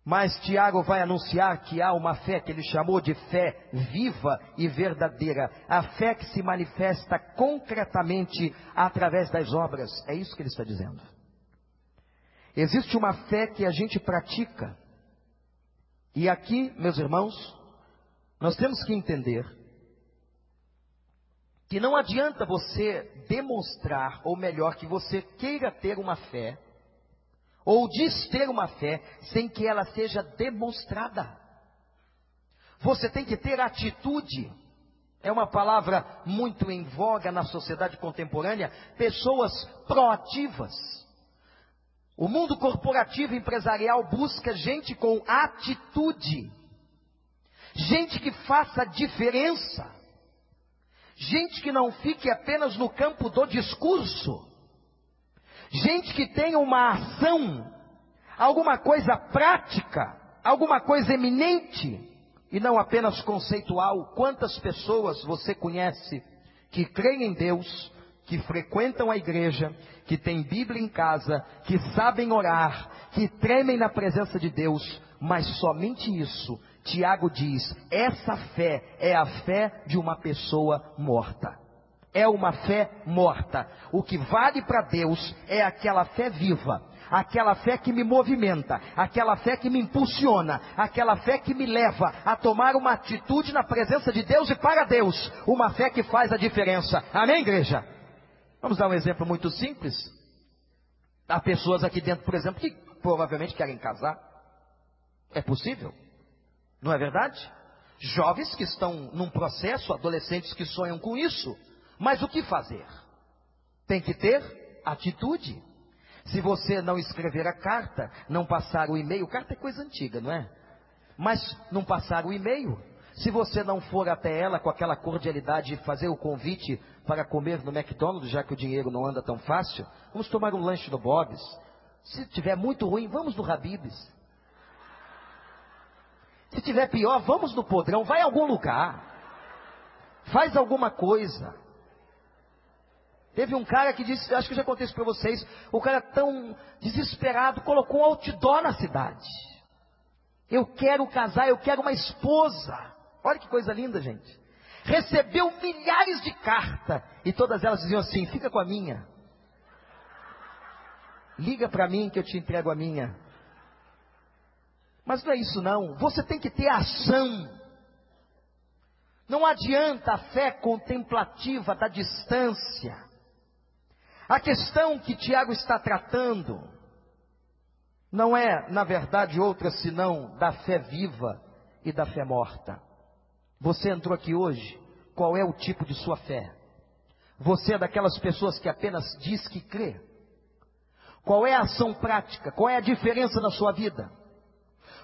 Mas 0.05 0.38
Tiago 0.41 0.83
vai 0.83 1.01
anunciar 1.01 1.62
que 1.63 1.81
há 1.81 1.93
uma 1.93 2.15
fé 2.15 2.41
que 2.41 2.51
ele 2.51 2.63
chamou 2.63 3.00
de 3.00 3.13
fé 3.13 3.69
viva 3.72 4.38
e 4.57 4.67
verdadeira, 4.67 5.50
a 5.67 5.81
fé 5.93 6.13
que 6.13 6.25
se 6.25 6.43
manifesta 6.43 7.17
concretamente 7.38 8.53
através 8.75 9.29
das 9.31 9.53
obras. 9.53 9.89
É 10.07 10.13
isso 10.13 10.36
que 10.36 10.41
ele 10.41 10.50
está 10.50 10.63
dizendo. 10.63 11.01
Existe 12.55 12.98
uma 12.98 13.13
fé 13.27 13.48
que 13.48 13.65
a 13.65 13.72
gente 13.72 13.98
pratica. 14.00 14.77
E 16.13 16.27
aqui, 16.27 16.72
meus 16.77 16.98
irmãos, 16.98 17.33
nós 18.39 18.57
temos 18.57 18.83
que 18.83 18.93
entender 18.93 19.45
que 21.69 21.79
não 21.79 21.95
adianta 21.95 22.45
você 22.45 23.25
demonstrar, 23.27 24.22
ou 24.25 24.38
melhor, 24.38 24.75
que 24.75 24.86
você 24.86 25.22
queira 25.22 25.72
ter 25.72 25.98
uma 25.98 26.15
fé, 26.15 26.55
ou 27.65 27.88
diz 27.88 28.27
ter 28.29 28.50
uma 28.50 28.67
fé, 28.67 29.01
sem 29.32 29.48
que 29.48 29.65
ela 29.65 29.86
seja 29.86 30.22
demonstrada. 30.22 31.38
Você 32.79 33.10
tem 33.10 33.24
que 33.24 33.38
ter 33.38 33.60
atitude. 33.60 34.51
É 35.22 35.32
uma 35.32 35.48
palavra 35.48 36.05
muito 36.25 36.70
em 36.70 36.84
voga 36.84 37.32
na 37.32 37.43
sociedade 37.43 37.98
contemporânea. 37.98 38.72
Pessoas 38.98 39.51
proativas 39.88 40.74
o 42.15 42.27
mundo 42.27 42.58
corporativo 42.58 43.34
empresarial 43.34 44.08
busca 44.10 44.53
gente 44.53 44.93
com 44.93 45.24
atitude, 45.27 46.51
gente 47.74 48.20
que 48.20 48.32
faça 48.46 48.86
diferença, 48.86 49.91
gente 51.15 51.62
que 51.62 51.72
não 51.72 51.91
fique 51.91 52.29
apenas 52.29 52.77
no 52.77 52.88
campo 52.89 53.29
do 53.29 53.48
discurso, 53.48 54.48
gente 55.74 56.13
que 56.13 56.27
tenha 56.27 56.60
uma 56.60 56.92
ação, 56.92 57.65
alguma 58.38 58.77
coisa 58.77 59.18
prática, 59.18 60.15
alguma 60.44 60.80
coisa 60.80 61.13
eminente 61.13 62.00
e 62.51 62.60
não 62.60 62.77
apenas 62.77 63.20
conceitual. 63.22 64.13
Quantas 64.15 64.58
pessoas 64.60 65.24
você 65.24 65.56
conhece 65.56 66.24
que 66.70 66.86
creem 66.86 67.24
em 67.24 67.34
Deus, 67.34 67.92
que 68.25 68.38
frequentam 68.39 69.10
a 69.10 69.18
igreja, 69.18 69.75
que 70.06 70.18
têm 70.18 70.44
Bíblia 70.44 70.82
em 70.82 70.88
casa, 70.88 71.44
que 71.65 71.80
sabem 71.96 72.32
orar, 72.32 73.10
que 73.12 73.27
tremem 73.27 73.77
na 73.77 73.89
presença 73.89 74.39
de 74.39 74.50
Deus, 74.50 75.01
mas 75.20 75.48
somente 75.60 76.10
isso, 76.20 76.60
Tiago 76.84 77.30
diz, 77.30 77.63
essa 77.89 78.36
fé 78.56 78.84
é 79.00 79.15
a 79.15 79.25
fé 79.25 79.84
de 79.88 79.98
uma 79.98 80.15
pessoa 80.18 80.94
morta. 80.98 81.62
É 82.13 82.27
uma 82.27 82.51
fé 82.51 82.89
morta. 83.05 83.67
O 83.91 84.03
que 84.03 84.17
vale 84.17 84.62
para 84.62 84.84
Deus 84.84 85.36
é 85.48 85.62
aquela 85.63 86.05
fé 86.05 86.29
viva, 86.29 86.82
aquela 87.10 87.56
fé 87.56 87.78
que 87.78 87.91
me 87.91 88.04
movimenta, 88.04 88.80
aquela 88.95 89.36
fé 89.38 89.58
que 89.58 89.69
me 89.69 89.80
impulsiona, 89.80 90.62
aquela 90.78 91.15
fé 91.17 91.38
que 91.38 91.54
me 91.54 91.65
leva 91.65 92.13
a 92.23 92.36
tomar 92.36 92.76
uma 92.76 92.91
atitude 92.91 93.52
na 93.52 93.63
presença 93.63 94.12
de 94.12 94.23
Deus 94.23 94.49
e 94.49 94.56
para 94.56 94.84
Deus, 94.84 95.32
uma 95.47 95.71
fé 95.71 95.89
que 95.89 96.04
faz 96.04 96.32
a 96.32 96.38
diferença. 96.38 97.04
Amém, 97.13 97.41
igreja? 97.41 97.84
Vamos 98.62 98.78
dar 98.78 98.88
um 98.88 98.93
exemplo 98.93 99.26
muito 99.26 99.49
simples. 99.49 99.95
Há 101.28 101.39
pessoas 101.39 101.84
aqui 101.84 101.99
dentro, 101.99 102.23
por 102.26 102.36
exemplo, 102.36 102.62
que 102.62 102.71
provavelmente 103.02 103.56
querem 103.56 103.78
casar. 103.78 104.17
É 105.34 105.41
possível? 105.41 105.93
Não 106.82 106.93
é 106.93 106.97
verdade? 106.97 107.52
Jovens 107.99 108.54
que 108.56 108.63
estão 108.63 108.93
num 109.13 109.30
processo, 109.30 109.93
adolescentes 109.93 110.54
que 110.54 110.65
sonham 110.65 110.99
com 110.99 111.17
isso. 111.17 111.58
Mas 112.04 112.22
o 112.22 112.28
que 112.28 112.44
fazer? 112.44 112.86
Tem 113.88 114.02
que 114.02 114.13
ter 114.13 114.44
atitude. 114.84 115.63
Se 116.26 116.42
você 116.42 116.82
não 116.82 116.98
escrever 116.98 117.48
a 117.48 117.54
carta, 117.54 118.12
não 118.28 118.46
passar 118.46 118.89
o 118.89 118.98
e-mail, 118.98 119.26
carta 119.26 119.54
é 119.54 119.56
coisa 119.56 119.82
antiga, 119.82 120.20
não 120.20 120.30
é? 120.30 120.50
Mas 121.18 121.39
não 121.72 121.82
passar 121.82 122.26
o 122.26 122.34
e-mail, 122.34 122.78
se 123.13 123.32
você 123.32 123.63
não 123.63 123.80
for 123.80 124.10
até 124.10 124.38
ela 124.38 124.60
com 124.60 124.70
aquela 124.70 124.98
cordialidade 124.98 125.76
e 125.76 125.78
fazer 125.86 126.10
o 126.10 126.18
convite 126.18 126.76
para 127.08 127.24
comer 127.24 127.63
no 127.63 127.72
McDonald's, 127.72 128.30
já 128.30 128.44
que 128.44 128.54
o 128.54 128.58
dinheiro 128.58 128.92
não 128.92 129.06
anda 129.06 129.24
tão 129.24 129.39
fácil, 129.39 129.86
vamos 130.12 130.28
tomar 130.28 130.54
um 130.54 130.60
lanche 130.60 130.92
no 130.92 131.00
Bob's. 131.00 131.42
Se 132.04 132.26
tiver 132.28 132.58
muito 132.58 132.86
ruim, 132.86 133.08
vamos 133.08 133.34
no 133.34 133.50
Habib's. 133.50 134.12
Se 136.50 136.62
tiver 136.62 136.89
pior, 136.89 137.20
vamos 137.22 137.56
no 137.56 137.63
podrão, 137.63 138.04
vai 138.04 138.20
a 138.20 138.26
algum 138.26 138.46
lugar. 138.46 139.02
Faz 140.34 140.58
alguma 140.58 140.92
coisa. 140.92 141.62
Teve 143.36 143.56
um 143.56 143.65
cara 143.65 143.93
que 143.93 144.04
disse, 144.04 144.34
acho 144.34 144.48
que 144.48 144.54
eu 144.54 144.58
já 144.58 144.63
contei 144.63 144.86
isso 144.86 144.93
para 144.93 145.04
vocês, 145.04 145.46
o 145.72 145.82
cara 145.82 146.02
tão 146.02 146.56
desesperado 146.80 147.62
colocou 147.62 148.02
um 148.02 148.06
outdoor 148.06 148.62
na 148.62 148.74
cidade. 148.74 149.28
Eu 150.50 150.67
quero 150.67 151.08
casar, 151.08 151.48
eu 151.48 151.58
quero 151.58 151.82
uma 151.82 151.91
esposa. 151.91 152.93
Olha 153.24 153.39
que 153.39 153.48
coisa 153.48 153.74
linda, 153.74 154.00
gente. 154.02 154.39
Recebeu 154.84 155.52
milhares 155.60 156.22
de 156.22 156.34
cartas 156.41 157.02
e 157.26 157.34
todas 157.34 157.63
elas 157.63 157.80
diziam 157.80 158.02
assim: 158.02 158.28
fica 158.28 158.50
com 158.52 158.60
a 158.60 158.65
minha. 158.65 159.08
Liga 161.39 161.67
para 161.67 161.89
mim 161.89 162.10
que 162.10 162.19
eu 162.19 162.24
te 162.24 162.38
entrego 162.38 162.69
a 162.69 162.76
minha. 162.76 163.15
Mas 165.04 165.24
não 165.24 165.34
é 165.34 165.38
isso 165.38 165.62
não. 165.62 165.96
Você 165.96 166.22
tem 166.22 166.39
que 166.39 166.52
ter 166.52 166.69
ação. 166.69 167.50
Não 169.28 169.46
adianta 169.46 170.13
a 170.13 170.17
fé 170.17 170.52
contemplativa 170.52 171.74
da 171.74 171.88
distância. 171.88 173.12
A 174.27 174.39
questão 174.39 174.97
que 174.99 175.15
Tiago 175.15 175.51
está 175.51 175.77
tratando 175.79 176.62
não 178.12 178.38
é, 178.38 178.69
na 178.69 178.83
verdade, 178.83 179.39
outra 179.39 179.71
senão 179.71 180.38
da 180.38 180.51
fé 180.51 180.77
viva 180.79 181.41
e 181.83 181.91
da 181.91 182.05
fé 182.05 182.23
morta. 182.23 182.79
Você 183.59 183.89
entrou 183.89 184.13
aqui 184.13 184.36
hoje, 184.36 184.79
qual 185.15 185.36
é 185.36 185.43
o 185.43 185.53
tipo 185.53 185.83
de 185.86 185.95
sua 185.95 186.15
fé? 186.17 186.53
Você 187.39 187.73
é 187.73 187.77
daquelas 187.77 188.17
pessoas 188.19 188.59
que 188.59 188.69
apenas 188.69 189.03
diz 189.19 189.47
que 189.47 189.59
crê? 189.59 189.99
Qual 191.23 191.47
é 191.47 191.55
a 191.55 191.62
ação 191.62 191.93
prática? 191.93 192.51
Qual 192.51 192.69
é 192.69 192.77
a 192.77 192.81
diferença 192.81 193.41
na 193.41 193.49
sua 193.49 193.71
vida? 193.71 194.12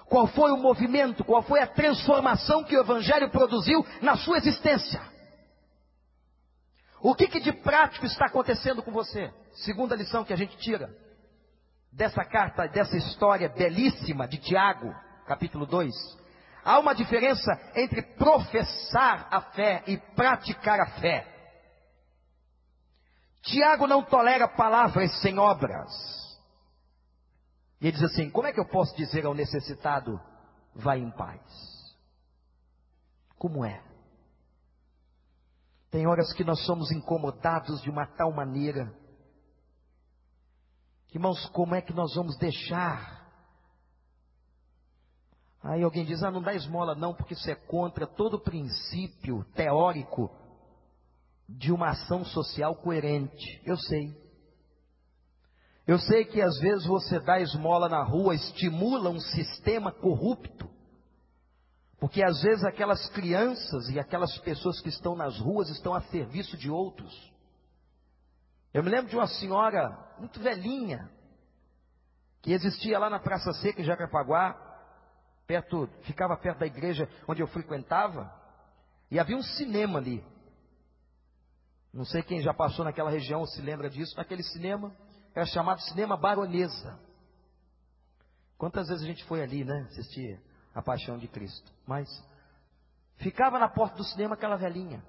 Qual 0.06 0.26
foi 0.28 0.52
o 0.52 0.56
movimento? 0.56 1.24
Qual 1.24 1.42
foi 1.42 1.60
a 1.60 1.66
transformação 1.66 2.64
que 2.64 2.76
o 2.76 2.80
Evangelho 2.80 3.30
produziu 3.30 3.84
na 4.02 4.16
sua 4.16 4.38
existência? 4.38 5.00
O 7.02 7.14
que, 7.14 7.28
que 7.28 7.40
de 7.40 7.52
prático 7.52 8.04
está 8.04 8.26
acontecendo 8.26 8.82
com 8.82 8.90
você? 8.90 9.32
Segunda 9.54 9.96
lição 9.96 10.24
que 10.24 10.32
a 10.32 10.36
gente 10.36 10.56
tira 10.58 10.94
dessa 11.92 12.24
carta, 12.24 12.68
dessa 12.68 12.96
história 12.96 13.48
belíssima 13.48 14.28
de 14.28 14.38
Tiago, 14.38 14.94
capítulo 15.26 15.66
2. 15.66 15.92
Há 16.62 16.78
uma 16.78 16.94
diferença 16.94 17.58
entre 17.74 18.02
professar 18.02 19.28
a 19.30 19.40
fé 19.40 19.82
e 19.86 19.96
praticar 20.14 20.78
a 20.78 20.86
fé. 21.00 21.26
Tiago 23.42 23.86
não 23.86 24.02
tolera 24.02 24.46
palavras 24.46 25.10
sem 25.22 25.38
obras. 25.38 25.90
E 27.80 27.86
ele 27.86 27.92
diz 27.92 28.02
assim: 28.02 28.28
como 28.28 28.46
é 28.46 28.52
que 28.52 28.60
eu 28.60 28.68
posso 28.68 28.94
dizer 28.94 29.24
ao 29.24 29.32
necessitado, 29.32 30.20
vai 30.74 30.98
em 30.98 31.10
paz? 31.10 31.40
Como 33.38 33.64
é? 33.64 33.89
Tem 35.90 36.06
horas 36.06 36.32
que 36.32 36.44
nós 36.44 36.64
somos 36.64 36.90
incomodados 36.90 37.80
de 37.82 37.90
uma 37.90 38.06
tal 38.06 38.32
maneira. 38.32 38.94
Irmãos, 41.12 41.44
como 41.46 41.74
é 41.74 41.82
que 41.82 41.92
nós 41.92 42.14
vamos 42.14 42.36
deixar 42.38 43.20
Aí 45.62 45.82
alguém 45.82 46.04
diz: 46.04 46.22
ah, 46.22 46.30
não 46.30 46.42
dá 46.42 46.54
esmola 46.54 46.94
não, 46.94 47.14
porque 47.14 47.34
isso 47.34 47.50
é 47.50 47.54
contra 47.54 48.06
todo 48.06 48.34
o 48.34 48.40
princípio 48.40 49.44
teórico 49.54 50.30
de 51.48 51.72
uma 51.72 51.90
ação 51.90 52.24
social 52.24 52.74
coerente. 52.76 53.60
Eu 53.64 53.76
sei. 53.76 54.18
Eu 55.86 55.98
sei 55.98 56.24
que 56.24 56.40
às 56.40 56.58
vezes 56.60 56.86
você 56.86 57.18
dá 57.18 57.40
esmola 57.40 57.88
na 57.88 58.02
rua 58.02 58.34
estimula 58.34 59.10
um 59.10 59.20
sistema 59.20 59.92
corrupto. 59.92 60.69
Porque 62.00 62.22
às 62.22 62.40
vezes 62.40 62.64
aquelas 62.64 63.06
crianças 63.10 63.90
e 63.90 64.00
aquelas 64.00 64.36
pessoas 64.38 64.80
que 64.80 64.88
estão 64.88 65.14
nas 65.14 65.38
ruas 65.38 65.68
estão 65.68 65.94
a 65.94 66.00
serviço 66.00 66.56
de 66.56 66.70
outros. 66.70 67.30
Eu 68.72 68.82
me 68.82 68.88
lembro 68.88 69.10
de 69.10 69.16
uma 69.16 69.26
senhora 69.26 69.98
muito 70.18 70.40
velhinha, 70.40 71.10
que 72.40 72.52
existia 72.52 72.98
lá 72.98 73.10
na 73.10 73.18
Praça 73.18 73.52
Seca 73.52 73.82
em 73.82 73.84
Jacarepaguá, 73.84 74.54
perto, 75.46 75.90
ficava 76.04 76.38
perto 76.38 76.60
da 76.60 76.66
igreja 76.66 77.06
onde 77.28 77.42
eu 77.42 77.46
frequentava, 77.48 78.32
e 79.10 79.18
havia 79.18 79.36
um 79.36 79.42
cinema 79.42 79.98
ali. 79.98 80.24
Não 81.92 82.06
sei 82.06 82.22
quem 82.22 82.40
já 82.40 82.54
passou 82.54 82.84
naquela 82.84 83.10
região 83.10 83.44
se 83.44 83.60
lembra 83.60 83.90
disso. 83.90 84.16
Naquele 84.16 84.44
cinema 84.44 84.96
era 85.34 85.44
chamado 85.44 85.80
Cinema 85.82 86.16
Baronesa. 86.16 86.98
Quantas 88.56 88.88
vezes 88.88 89.02
a 89.02 89.06
gente 89.06 89.24
foi 89.24 89.42
ali, 89.42 89.64
né? 89.64 89.86
Assistir 89.90 90.40
a 90.74 90.82
paixão 90.82 91.18
de 91.18 91.28
Cristo. 91.28 91.72
Mas 91.86 92.08
ficava 93.16 93.58
na 93.58 93.68
porta 93.68 93.96
do 93.96 94.04
cinema 94.04 94.34
aquela 94.34 94.56
velhinha. 94.56 95.02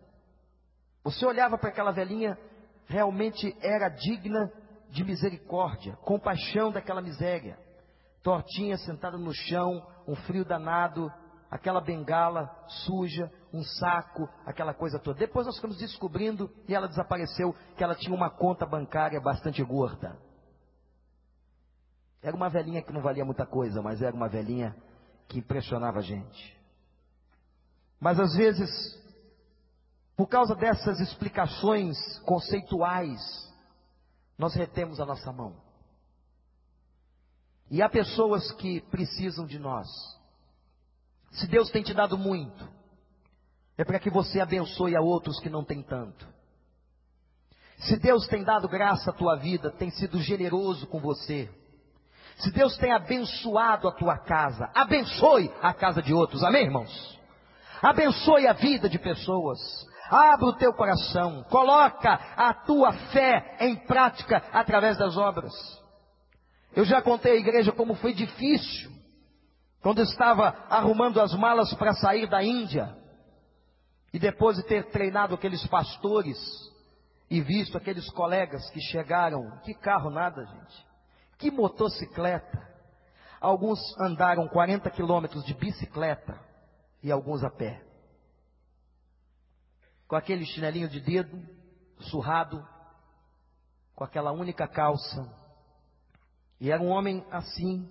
Você 1.03 1.25
olhava 1.25 1.57
para 1.57 1.69
aquela 1.69 1.91
velhinha, 1.91 2.37
realmente 2.85 3.55
era 3.61 3.89
digna 3.89 4.51
de 4.89 5.03
misericórdia, 5.03 5.95
compaixão 5.97 6.71
daquela 6.71 7.01
miséria. 7.01 7.57
Tortinha 8.21 8.77
sentada 8.77 9.17
no 9.17 9.33
chão, 9.33 9.85
um 10.07 10.15
frio 10.15 10.45
danado, 10.45 11.11
aquela 11.49 11.81
bengala 11.81 12.49
suja, 12.85 13.31
um 13.51 13.63
saco, 13.63 14.29
aquela 14.45 14.73
coisa 14.73 14.99
toda. 14.99 15.17
Depois 15.17 15.45
nós 15.45 15.55
ficamos 15.55 15.77
descobrindo, 15.77 16.49
e 16.67 16.75
ela 16.75 16.87
desapareceu, 16.87 17.55
que 17.75 17.83
ela 17.83 17.95
tinha 17.95 18.15
uma 18.15 18.29
conta 18.29 18.65
bancária 18.65 19.19
bastante 19.19 19.63
gorda. 19.63 20.17
Era 22.21 22.35
uma 22.35 22.49
velhinha 22.49 22.83
que 22.83 22.93
não 22.93 23.01
valia 23.01 23.25
muita 23.25 23.45
coisa, 23.45 23.81
mas 23.81 24.01
era 24.01 24.15
uma 24.15 24.29
velhinha 24.29 24.75
que 25.31 25.39
impressionava 25.39 25.99
a 25.99 26.01
gente. 26.01 26.59
Mas 27.97 28.19
às 28.19 28.35
vezes, 28.35 28.69
por 30.17 30.27
causa 30.27 30.53
dessas 30.53 30.99
explicações 30.99 31.97
conceituais, 32.25 33.21
nós 34.37 34.53
retemos 34.53 34.99
a 34.99 35.05
nossa 35.05 35.31
mão. 35.31 35.55
E 37.69 37.81
há 37.81 37.87
pessoas 37.87 38.51
que 38.51 38.81
precisam 38.81 39.45
de 39.45 39.57
nós. 39.57 39.87
Se 41.31 41.47
Deus 41.47 41.69
tem 41.69 41.81
te 41.81 41.93
dado 41.93 42.17
muito, 42.17 42.67
é 43.77 43.85
para 43.85 43.99
que 43.99 44.09
você 44.09 44.41
abençoe 44.41 44.97
a 44.97 45.01
outros 45.01 45.39
que 45.39 45.49
não 45.49 45.63
têm 45.63 45.81
tanto. 45.81 46.27
Se 47.77 47.97
Deus 47.97 48.27
tem 48.27 48.43
dado 48.43 48.67
graça 48.67 49.11
à 49.11 49.13
tua 49.13 49.37
vida, 49.37 49.71
tem 49.71 49.89
sido 49.91 50.19
generoso 50.19 50.85
com 50.87 50.99
você. 50.99 51.49
Se 52.41 52.51
Deus 52.51 52.75
tem 52.77 52.91
abençoado 52.91 53.87
a 53.87 53.91
tua 53.91 54.17
casa, 54.17 54.69
abençoe 54.73 55.51
a 55.61 55.73
casa 55.73 56.01
de 56.01 56.11
outros. 56.11 56.43
Amém, 56.43 56.65
irmãos? 56.65 57.19
Abençoe 57.83 58.47
a 58.47 58.53
vida 58.53 58.89
de 58.89 58.97
pessoas. 58.97 59.59
Abra 60.09 60.47
o 60.47 60.57
teu 60.57 60.73
coração, 60.73 61.43
coloca 61.43 62.19
a 62.35 62.53
tua 62.53 62.91
fé 63.13 63.57
em 63.59 63.75
prática 63.85 64.43
através 64.51 64.97
das 64.97 65.15
obras. 65.15 65.53
Eu 66.75 66.83
já 66.83 66.99
contei 67.01 67.33
à 67.33 67.35
igreja 67.35 67.71
como 67.71 67.93
foi 67.95 68.13
difícil 68.13 68.91
quando 69.81 70.01
estava 70.01 70.49
arrumando 70.67 71.21
as 71.21 71.33
malas 71.35 71.71
para 71.75 71.93
sair 71.93 72.27
da 72.27 72.43
Índia. 72.43 72.95
E 74.11 74.19
depois 74.19 74.57
de 74.57 74.63
ter 74.63 74.89
treinado 74.89 75.35
aqueles 75.35 75.65
pastores 75.67 76.37
e 77.29 77.39
visto 77.39 77.77
aqueles 77.77 78.09
colegas 78.11 78.67
que 78.71 78.81
chegaram, 78.81 79.59
que 79.63 79.73
carro 79.75 80.09
nada, 80.09 80.43
gente. 80.43 80.90
Que 81.41 81.51
motocicleta. 81.51 82.69
Alguns 83.41 83.79
andaram 83.99 84.47
40 84.47 84.89
quilômetros 84.91 85.43
de 85.43 85.53
bicicleta 85.53 86.39
e 87.03 87.11
alguns 87.11 87.43
a 87.43 87.49
pé 87.49 87.91
com 90.11 90.17
aquele 90.17 90.45
chinelinho 90.45 90.89
de 90.89 90.99
dedo, 90.99 91.41
surrado, 92.01 92.61
com 93.95 94.03
aquela 94.03 94.33
única 94.33 94.67
calça. 94.67 95.25
E 96.59 96.69
era 96.69 96.83
um 96.83 96.89
homem 96.89 97.25
assim, 97.31 97.89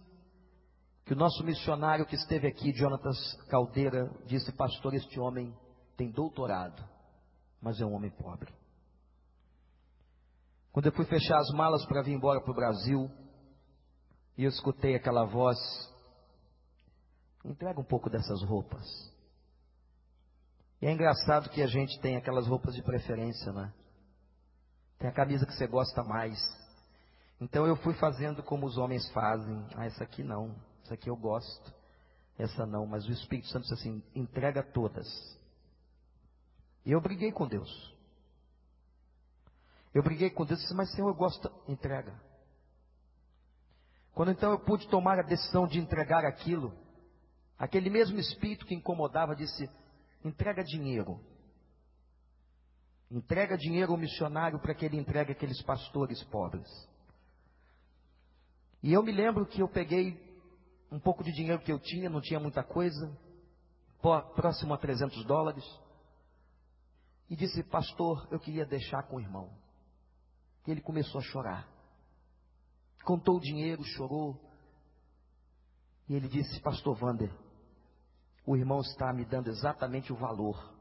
que 1.07 1.15
o 1.15 1.17
nosso 1.17 1.43
missionário 1.43 2.05
que 2.05 2.15
esteve 2.15 2.47
aqui, 2.47 2.75
Jonatas 2.75 3.17
Caldeira, 3.49 4.13
disse: 4.27 4.53
Pastor, 4.53 4.93
este 4.93 5.19
homem 5.19 5.57
tem 5.97 6.11
doutorado, 6.11 6.87
mas 7.59 7.81
é 7.81 7.87
um 7.87 7.95
homem 7.95 8.11
pobre. 8.11 8.53
Quando 10.73 10.85
eu 10.85 10.93
fui 10.93 11.07
fechar 11.07 11.39
as 11.39 11.51
malas 11.55 11.87
para 11.87 12.03
vir 12.03 12.13
embora 12.13 12.43
para 12.43 12.53
o 12.53 12.55
Brasil, 12.55 13.11
e 14.41 14.45
eu 14.45 14.49
escutei 14.49 14.95
aquela 14.95 15.27
voz: 15.27 15.59
entrega 17.45 17.79
um 17.79 17.85
pouco 17.85 18.09
dessas 18.09 18.43
roupas. 18.43 18.87
E 20.81 20.87
é 20.87 20.91
engraçado 20.91 21.51
que 21.51 21.61
a 21.61 21.67
gente 21.67 22.01
tem 22.01 22.17
aquelas 22.17 22.47
roupas 22.47 22.75
de 22.75 22.83
preferência, 22.83 23.53
né? 23.53 23.71
Tem 24.99 25.11
a 25.11 25.13
camisa 25.13 25.45
que 25.45 25.53
você 25.53 25.67
gosta 25.67 26.03
mais. 26.03 26.39
Então 27.39 27.67
eu 27.67 27.77
fui 27.77 27.93
fazendo 27.93 28.43
como 28.43 28.65
os 28.65 28.79
homens 28.79 29.07
fazem. 29.11 29.63
Ah, 29.77 29.85
essa 29.85 30.05
aqui 30.05 30.23
não. 30.23 30.57
Essa 30.85 30.95
aqui 30.95 31.11
eu 31.11 31.17
gosto. 31.17 31.75
Essa 32.39 32.65
não. 32.65 32.87
Mas 32.87 33.07
o 33.07 33.13
Espírito 33.13 33.49
Santo 33.49 33.65
disse 33.65 33.75
assim: 33.75 34.03
entrega 34.15 34.63
todas. 34.63 35.07
E 36.87 36.93
eu 36.93 37.01
briguei 37.03 37.31
com 37.31 37.47
Deus. 37.47 37.95
Eu 39.93 40.03
briguei 40.03 40.31
com 40.31 40.47
Deus 40.47 40.61
e 40.61 40.63
disse: 40.63 40.75
Mas 40.75 40.91
Senhor, 40.93 41.09
eu 41.09 41.15
gosto. 41.15 41.53
Entrega. 41.69 42.30
Quando 44.21 44.33
então 44.33 44.51
eu 44.53 44.59
pude 44.59 44.87
tomar 44.89 45.19
a 45.19 45.23
decisão 45.23 45.67
de 45.67 45.79
entregar 45.79 46.27
aquilo, 46.27 46.77
aquele 47.59 47.89
mesmo 47.89 48.19
Espírito 48.19 48.67
que 48.67 48.75
incomodava 48.75 49.35
disse: 49.35 49.67
entrega 50.23 50.63
dinheiro. 50.63 51.19
Entrega 53.11 53.57
dinheiro 53.57 53.93
ao 53.93 53.97
missionário 53.97 54.61
para 54.61 54.75
que 54.75 54.85
ele 54.85 54.99
entregue 54.99 55.33
aqueles 55.33 55.63
pastores 55.63 56.23
pobres. 56.25 56.69
E 58.83 58.93
eu 58.93 59.03
me 59.03 59.11
lembro 59.11 59.47
que 59.47 59.63
eu 59.63 59.69
peguei 59.71 60.23
um 60.93 61.01
pouco 61.01 61.25
de 61.25 61.33
dinheiro 61.33 61.63
que 61.63 61.73
eu 61.73 61.79
tinha, 61.79 62.11
não 62.11 62.21
tinha 62.21 62.39
muita 62.39 62.63
coisa, 62.63 63.11
próximo 64.37 64.75
a 64.75 64.77
300 64.77 65.25
dólares, 65.25 65.65
e 67.31 67.35
disse, 67.35 67.63
pastor, 67.63 68.29
eu 68.31 68.39
queria 68.39 68.67
deixar 68.67 69.03
com 69.05 69.17
o 69.17 69.21
irmão. 69.21 69.51
E 70.67 70.73
ele 70.73 70.83
começou 70.83 71.23
a 71.23 71.25
chorar. 71.25 71.80
Contou 73.05 73.37
o 73.37 73.41
dinheiro, 73.41 73.83
chorou. 73.85 74.39
E 76.09 76.15
ele 76.15 76.29
disse, 76.29 76.61
pastor 76.61 76.97
Vander, 76.97 77.33
o 78.47 78.57
irmão 78.57 78.81
está 78.81 79.13
me 79.13 79.25
dando 79.25 79.49
exatamente 79.49 80.13
o 80.13 80.17
valor 80.17 80.75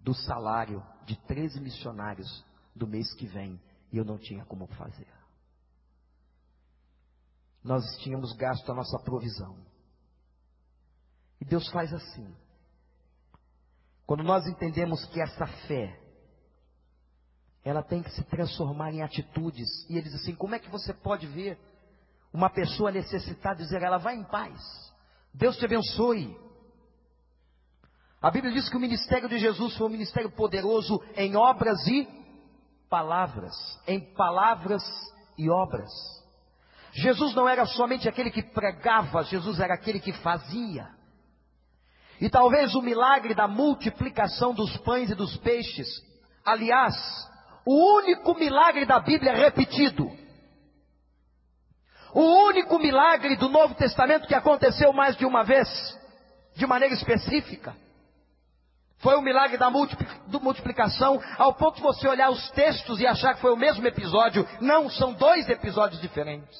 do 0.00 0.14
salário 0.14 0.84
de 1.04 1.16
13 1.26 1.60
missionários 1.60 2.44
do 2.74 2.86
mês 2.86 3.14
que 3.14 3.26
vem 3.26 3.60
e 3.92 3.96
eu 3.98 4.04
não 4.04 4.18
tinha 4.18 4.44
como 4.44 4.66
fazer. 4.66 5.06
Nós 7.62 7.84
tínhamos 7.98 8.32
gasto 8.32 8.70
a 8.72 8.74
nossa 8.74 8.98
provisão. 9.04 9.56
E 11.40 11.44
Deus 11.44 11.68
faz 11.70 11.92
assim. 11.92 12.34
Quando 14.04 14.24
nós 14.24 14.44
entendemos 14.46 15.04
que 15.06 15.20
essa 15.20 15.46
fé, 15.68 16.01
ela 17.64 17.82
tem 17.82 18.02
que 18.02 18.10
se 18.10 18.22
transformar 18.24 18.92
em 18.92 19.02
atitudes, 19.02 19.68
e 19.88 19.96
ele 19.96 20.08
diz 20.08 20.14
assim: 20.20 20.34
como 20.34 20.54
é 20.54 20.58
que 20.58 20.70
você 20.70 20.92
pode 20.92 21.26
ver 21.26 21.58
uma 22.32 22.50
pessoa 22.50 22.90
necessitada 22.90 23.56
dizer, 23.56 23.82
ela 23.82 23.98
vai 23.98 24.16
em 24.16 24.24
paz, 24.24 24.60
Deus 25.34 25.56
te 25.56 25.64
abençoe, 25.64 26.36
a 28.22 28.30
Bíblia 28.30 28.52
diz 28.52 28.68
que 28.68 28.76
o 28.76 28.80
ministério 28.80 29.28
de 29.28 29.36
Jesus 29.36 29.76
foi 29.76 29.88
um 29.88 29.90
ministério 29.90 30.30
poderoso 30.30 31.02
em 31.16 31.34
obras 31.34 31.84
e 31.88 32.08
palavras. 32.88 33.52
Em 33.84 33.98
palavras 34.14 34.84
e 35.36 35.50
obras. 35.50 35.90
Jesus 36.92 37.34
não 37.34 37.48
era 37.48 37.66
somente 37.66 38.08
aquele 38.08 38.30
que 38.30 38.42
pregava, 38.42 39.24
Jesus 39.24 39.58
era 39.58 39.74
aquele 39.74 39.98
que 39.98 40.12
fazia. 40.12 40.88
E 42.20 42.30
talvez 42.30 42.76
o 42.76 42.82
milagre 42.82 43.34
da 43.34 43.48
multiplicação 43.48 44.54
dos 44.54 44.76
pães 44.78 45.10
e 45.10 45.16
dos 45.16 45.36
peixes, 45.38 45.88
aliás, 46.44 46.94
o 47.64 47.98
único 47.98 48.34
milagre 48.34 48.84
da 48.84 48.98
Bíblia 49.00 49.32
repetido, 49.32 50.10
o 52.14 52.20
único 52.48 52.78
milagre 52.78 53.36
do 53.36 53.48
Novo 53.48 53.74
Testamento 53.74 54.26
que 54.26 54.34
aconteceu 54.34 54.92
mais 54.92 55.16
de 55.16 55.24
uma 55.24 55.44
vez, 55.44 55.68
de 56.54 56.66
maneira 56.66 56.94
específica, 56.94 57.74
foi 58.98 59.16
o 59.16 59.22
milagre 59.22 59.58
da 59.58 59.68
multiplicação, 59.68 61.20
ao 61.36 61.54
ponto 61.54 61.76
de 61.76 61.82
você 61.82 62.06
olhar 62.06 62.30
os 62.30 62.50
textos 62.52 63.00
e 63.00 63.06
achar 63.06 63.34
que 63.34 63.40
foi 63.40 63.52
o 63.52 63.56
mesmo 63.56 63.84
episódio. 63.84 64.46
Não, 64.60 64.88
são 64.88 65.12
dois 65.12 65.48
episódios 65.48 66.00
diferentes. 66.00 66.56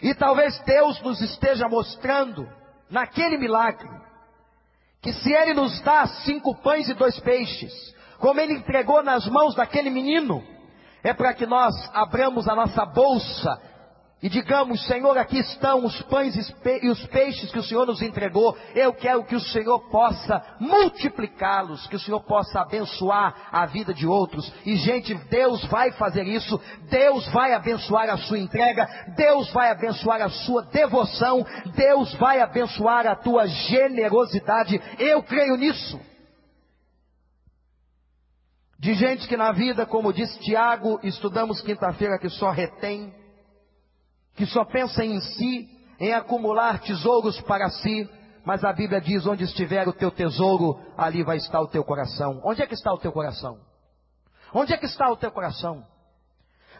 E 0.00 0.14
talvez 0.14 0.56
Deus 0.60 1.00
nos 1.02 1.20
esteja 1.20 1.68
mostrando, 1.68 2.48
naquele 2.88 3.38
milagre, 3.38 3.90
que 5.02 5.12
se 5.14 5.32
Ele 5.32 5.54
nos 5.54 5.80
dá 5.80 6.06
cinco 6.06 6.54
pães 6.62 6.88
e 6.88 6.94
dois 6.94 7.18
peixes, 7.18 7.72
como 8.18 8.40
Ele 8.40 8.54
entregou 8.54 9.02
nas 9.02 9.26
mãos 9.26 9.54
daquele 9.54 9.90
menino, 9.90 10.42
é 11.02 11.12
para 11.12 11.34
que 11.34 11.46
nós 11.46 11.74
abramos 11.94 12.48
a 12.48 12.54
nossa 12.54 12.84
bolsa 12.84 13.60
e 14.22 14.30
digamos, 14.30 14.84
Senhor, 14.86 15.16
aqui 15.18 15.38
estão 15.38 15.84
os 15.84 16.00
pães 16.02 16.34
e 16.34 16.88
os 16.88 17.06
peixes 17.08 17.52
que 17.52 17.58
o 17.58 17.62
Senhor 17.62 17.86
nos 17.86 18.00
entregou. 18.00 18.56
Eu 18.74 18.94
quero 18.94 19.22
que 19.24 19.36
o 19.36 19.40
Senhor 19.40 19.78
possa 19.90 20.42
multiplicá-los, 20.58 21.86
que 21.86 21.96
o 21.96 22.00
Senhor 22.00 22.20
possa 22.22 22.62
abençoar 22.62 23.48
a 23.52 23.66
vida 23.66 23.92
de 23.92 24.06
outros. 24.06 24.50
E, 24.64 24.74
gente, 24.76 25.14
Deus 25.28 25.62
vai 25.66 25.92
fazer 25.92 26.26
isso. 26.26 26.58
Deus 26.90 27.28
vai 27.28 27.52
abençoar 27.52 28.08
a 28.08 28.16
sua 28.16 28.38
entrega. 28.38 28.88
Deus 29.16 29.52
vai 29.52 29.70
abençoar 29.70 30.22
a 30.22 30.30
sua 30.30 30.62
devoção. 30.62 31.46
Deus 31.76 32.14
vai 32.14 32.40
abençoar 32.40 33.06
a 33.06 33.14
tua 33.14 33.46
generosidade. 33.46 34.80
Eu 34.98 35.22
creio 35.22 35.56
nisso. 35.56 36.00
De 38.78 38.94
gente 38.94 39.26
que 39.26 39.36
na 39.36 39.52
vida, 39.52 39.86
como 39.86 40.12
disse 40.12 40.38
Tiago, 40.40 41.00
estudamos 41.02 41.62
quinta-feira, 41.62 42.18
que 42.18 42.28
só 42.28 42.50
retém 42.50 43.12
que 44.36 44.46
só 44.46 44.64
pensa 44.64 45.04
em 45.04 45.18
si, 45.18 45.68
em 45.98 46.12
acumular 46.12 46.78
tesouros 46.80 47.40
para 47.40 47.68
si, 47.70 48.08
mas 48.44 48.62
a 48.62 48.72
Bíblia 48.72 49.00
diz: 49.00 49.26
onde 49.26 49.44
estiver 49.44 49.88
o 49.88 49.94
teu 49.94 50.10
tesouro, 50.10 50.78
ali 50.96 51.24
vai 51.24 51.38
estar 51.38 51.60
o 51.60 51.66
teu 51.66 51.82
coração. 51.82 52.40
Onde 52.44 52.62
é 52.62 52.66
que 52.66 52.74
está 52.74 52.92
o 52.92 52.98
teu 52.98 53.10
coração? 53.10 53.58
Onde 54.54 54.74
é 54.74 54.76
que 54.76 54.86
está 54.86 55.10
o 55.10 55.16
teu 55.16 55.32
coração? 55.32 55.84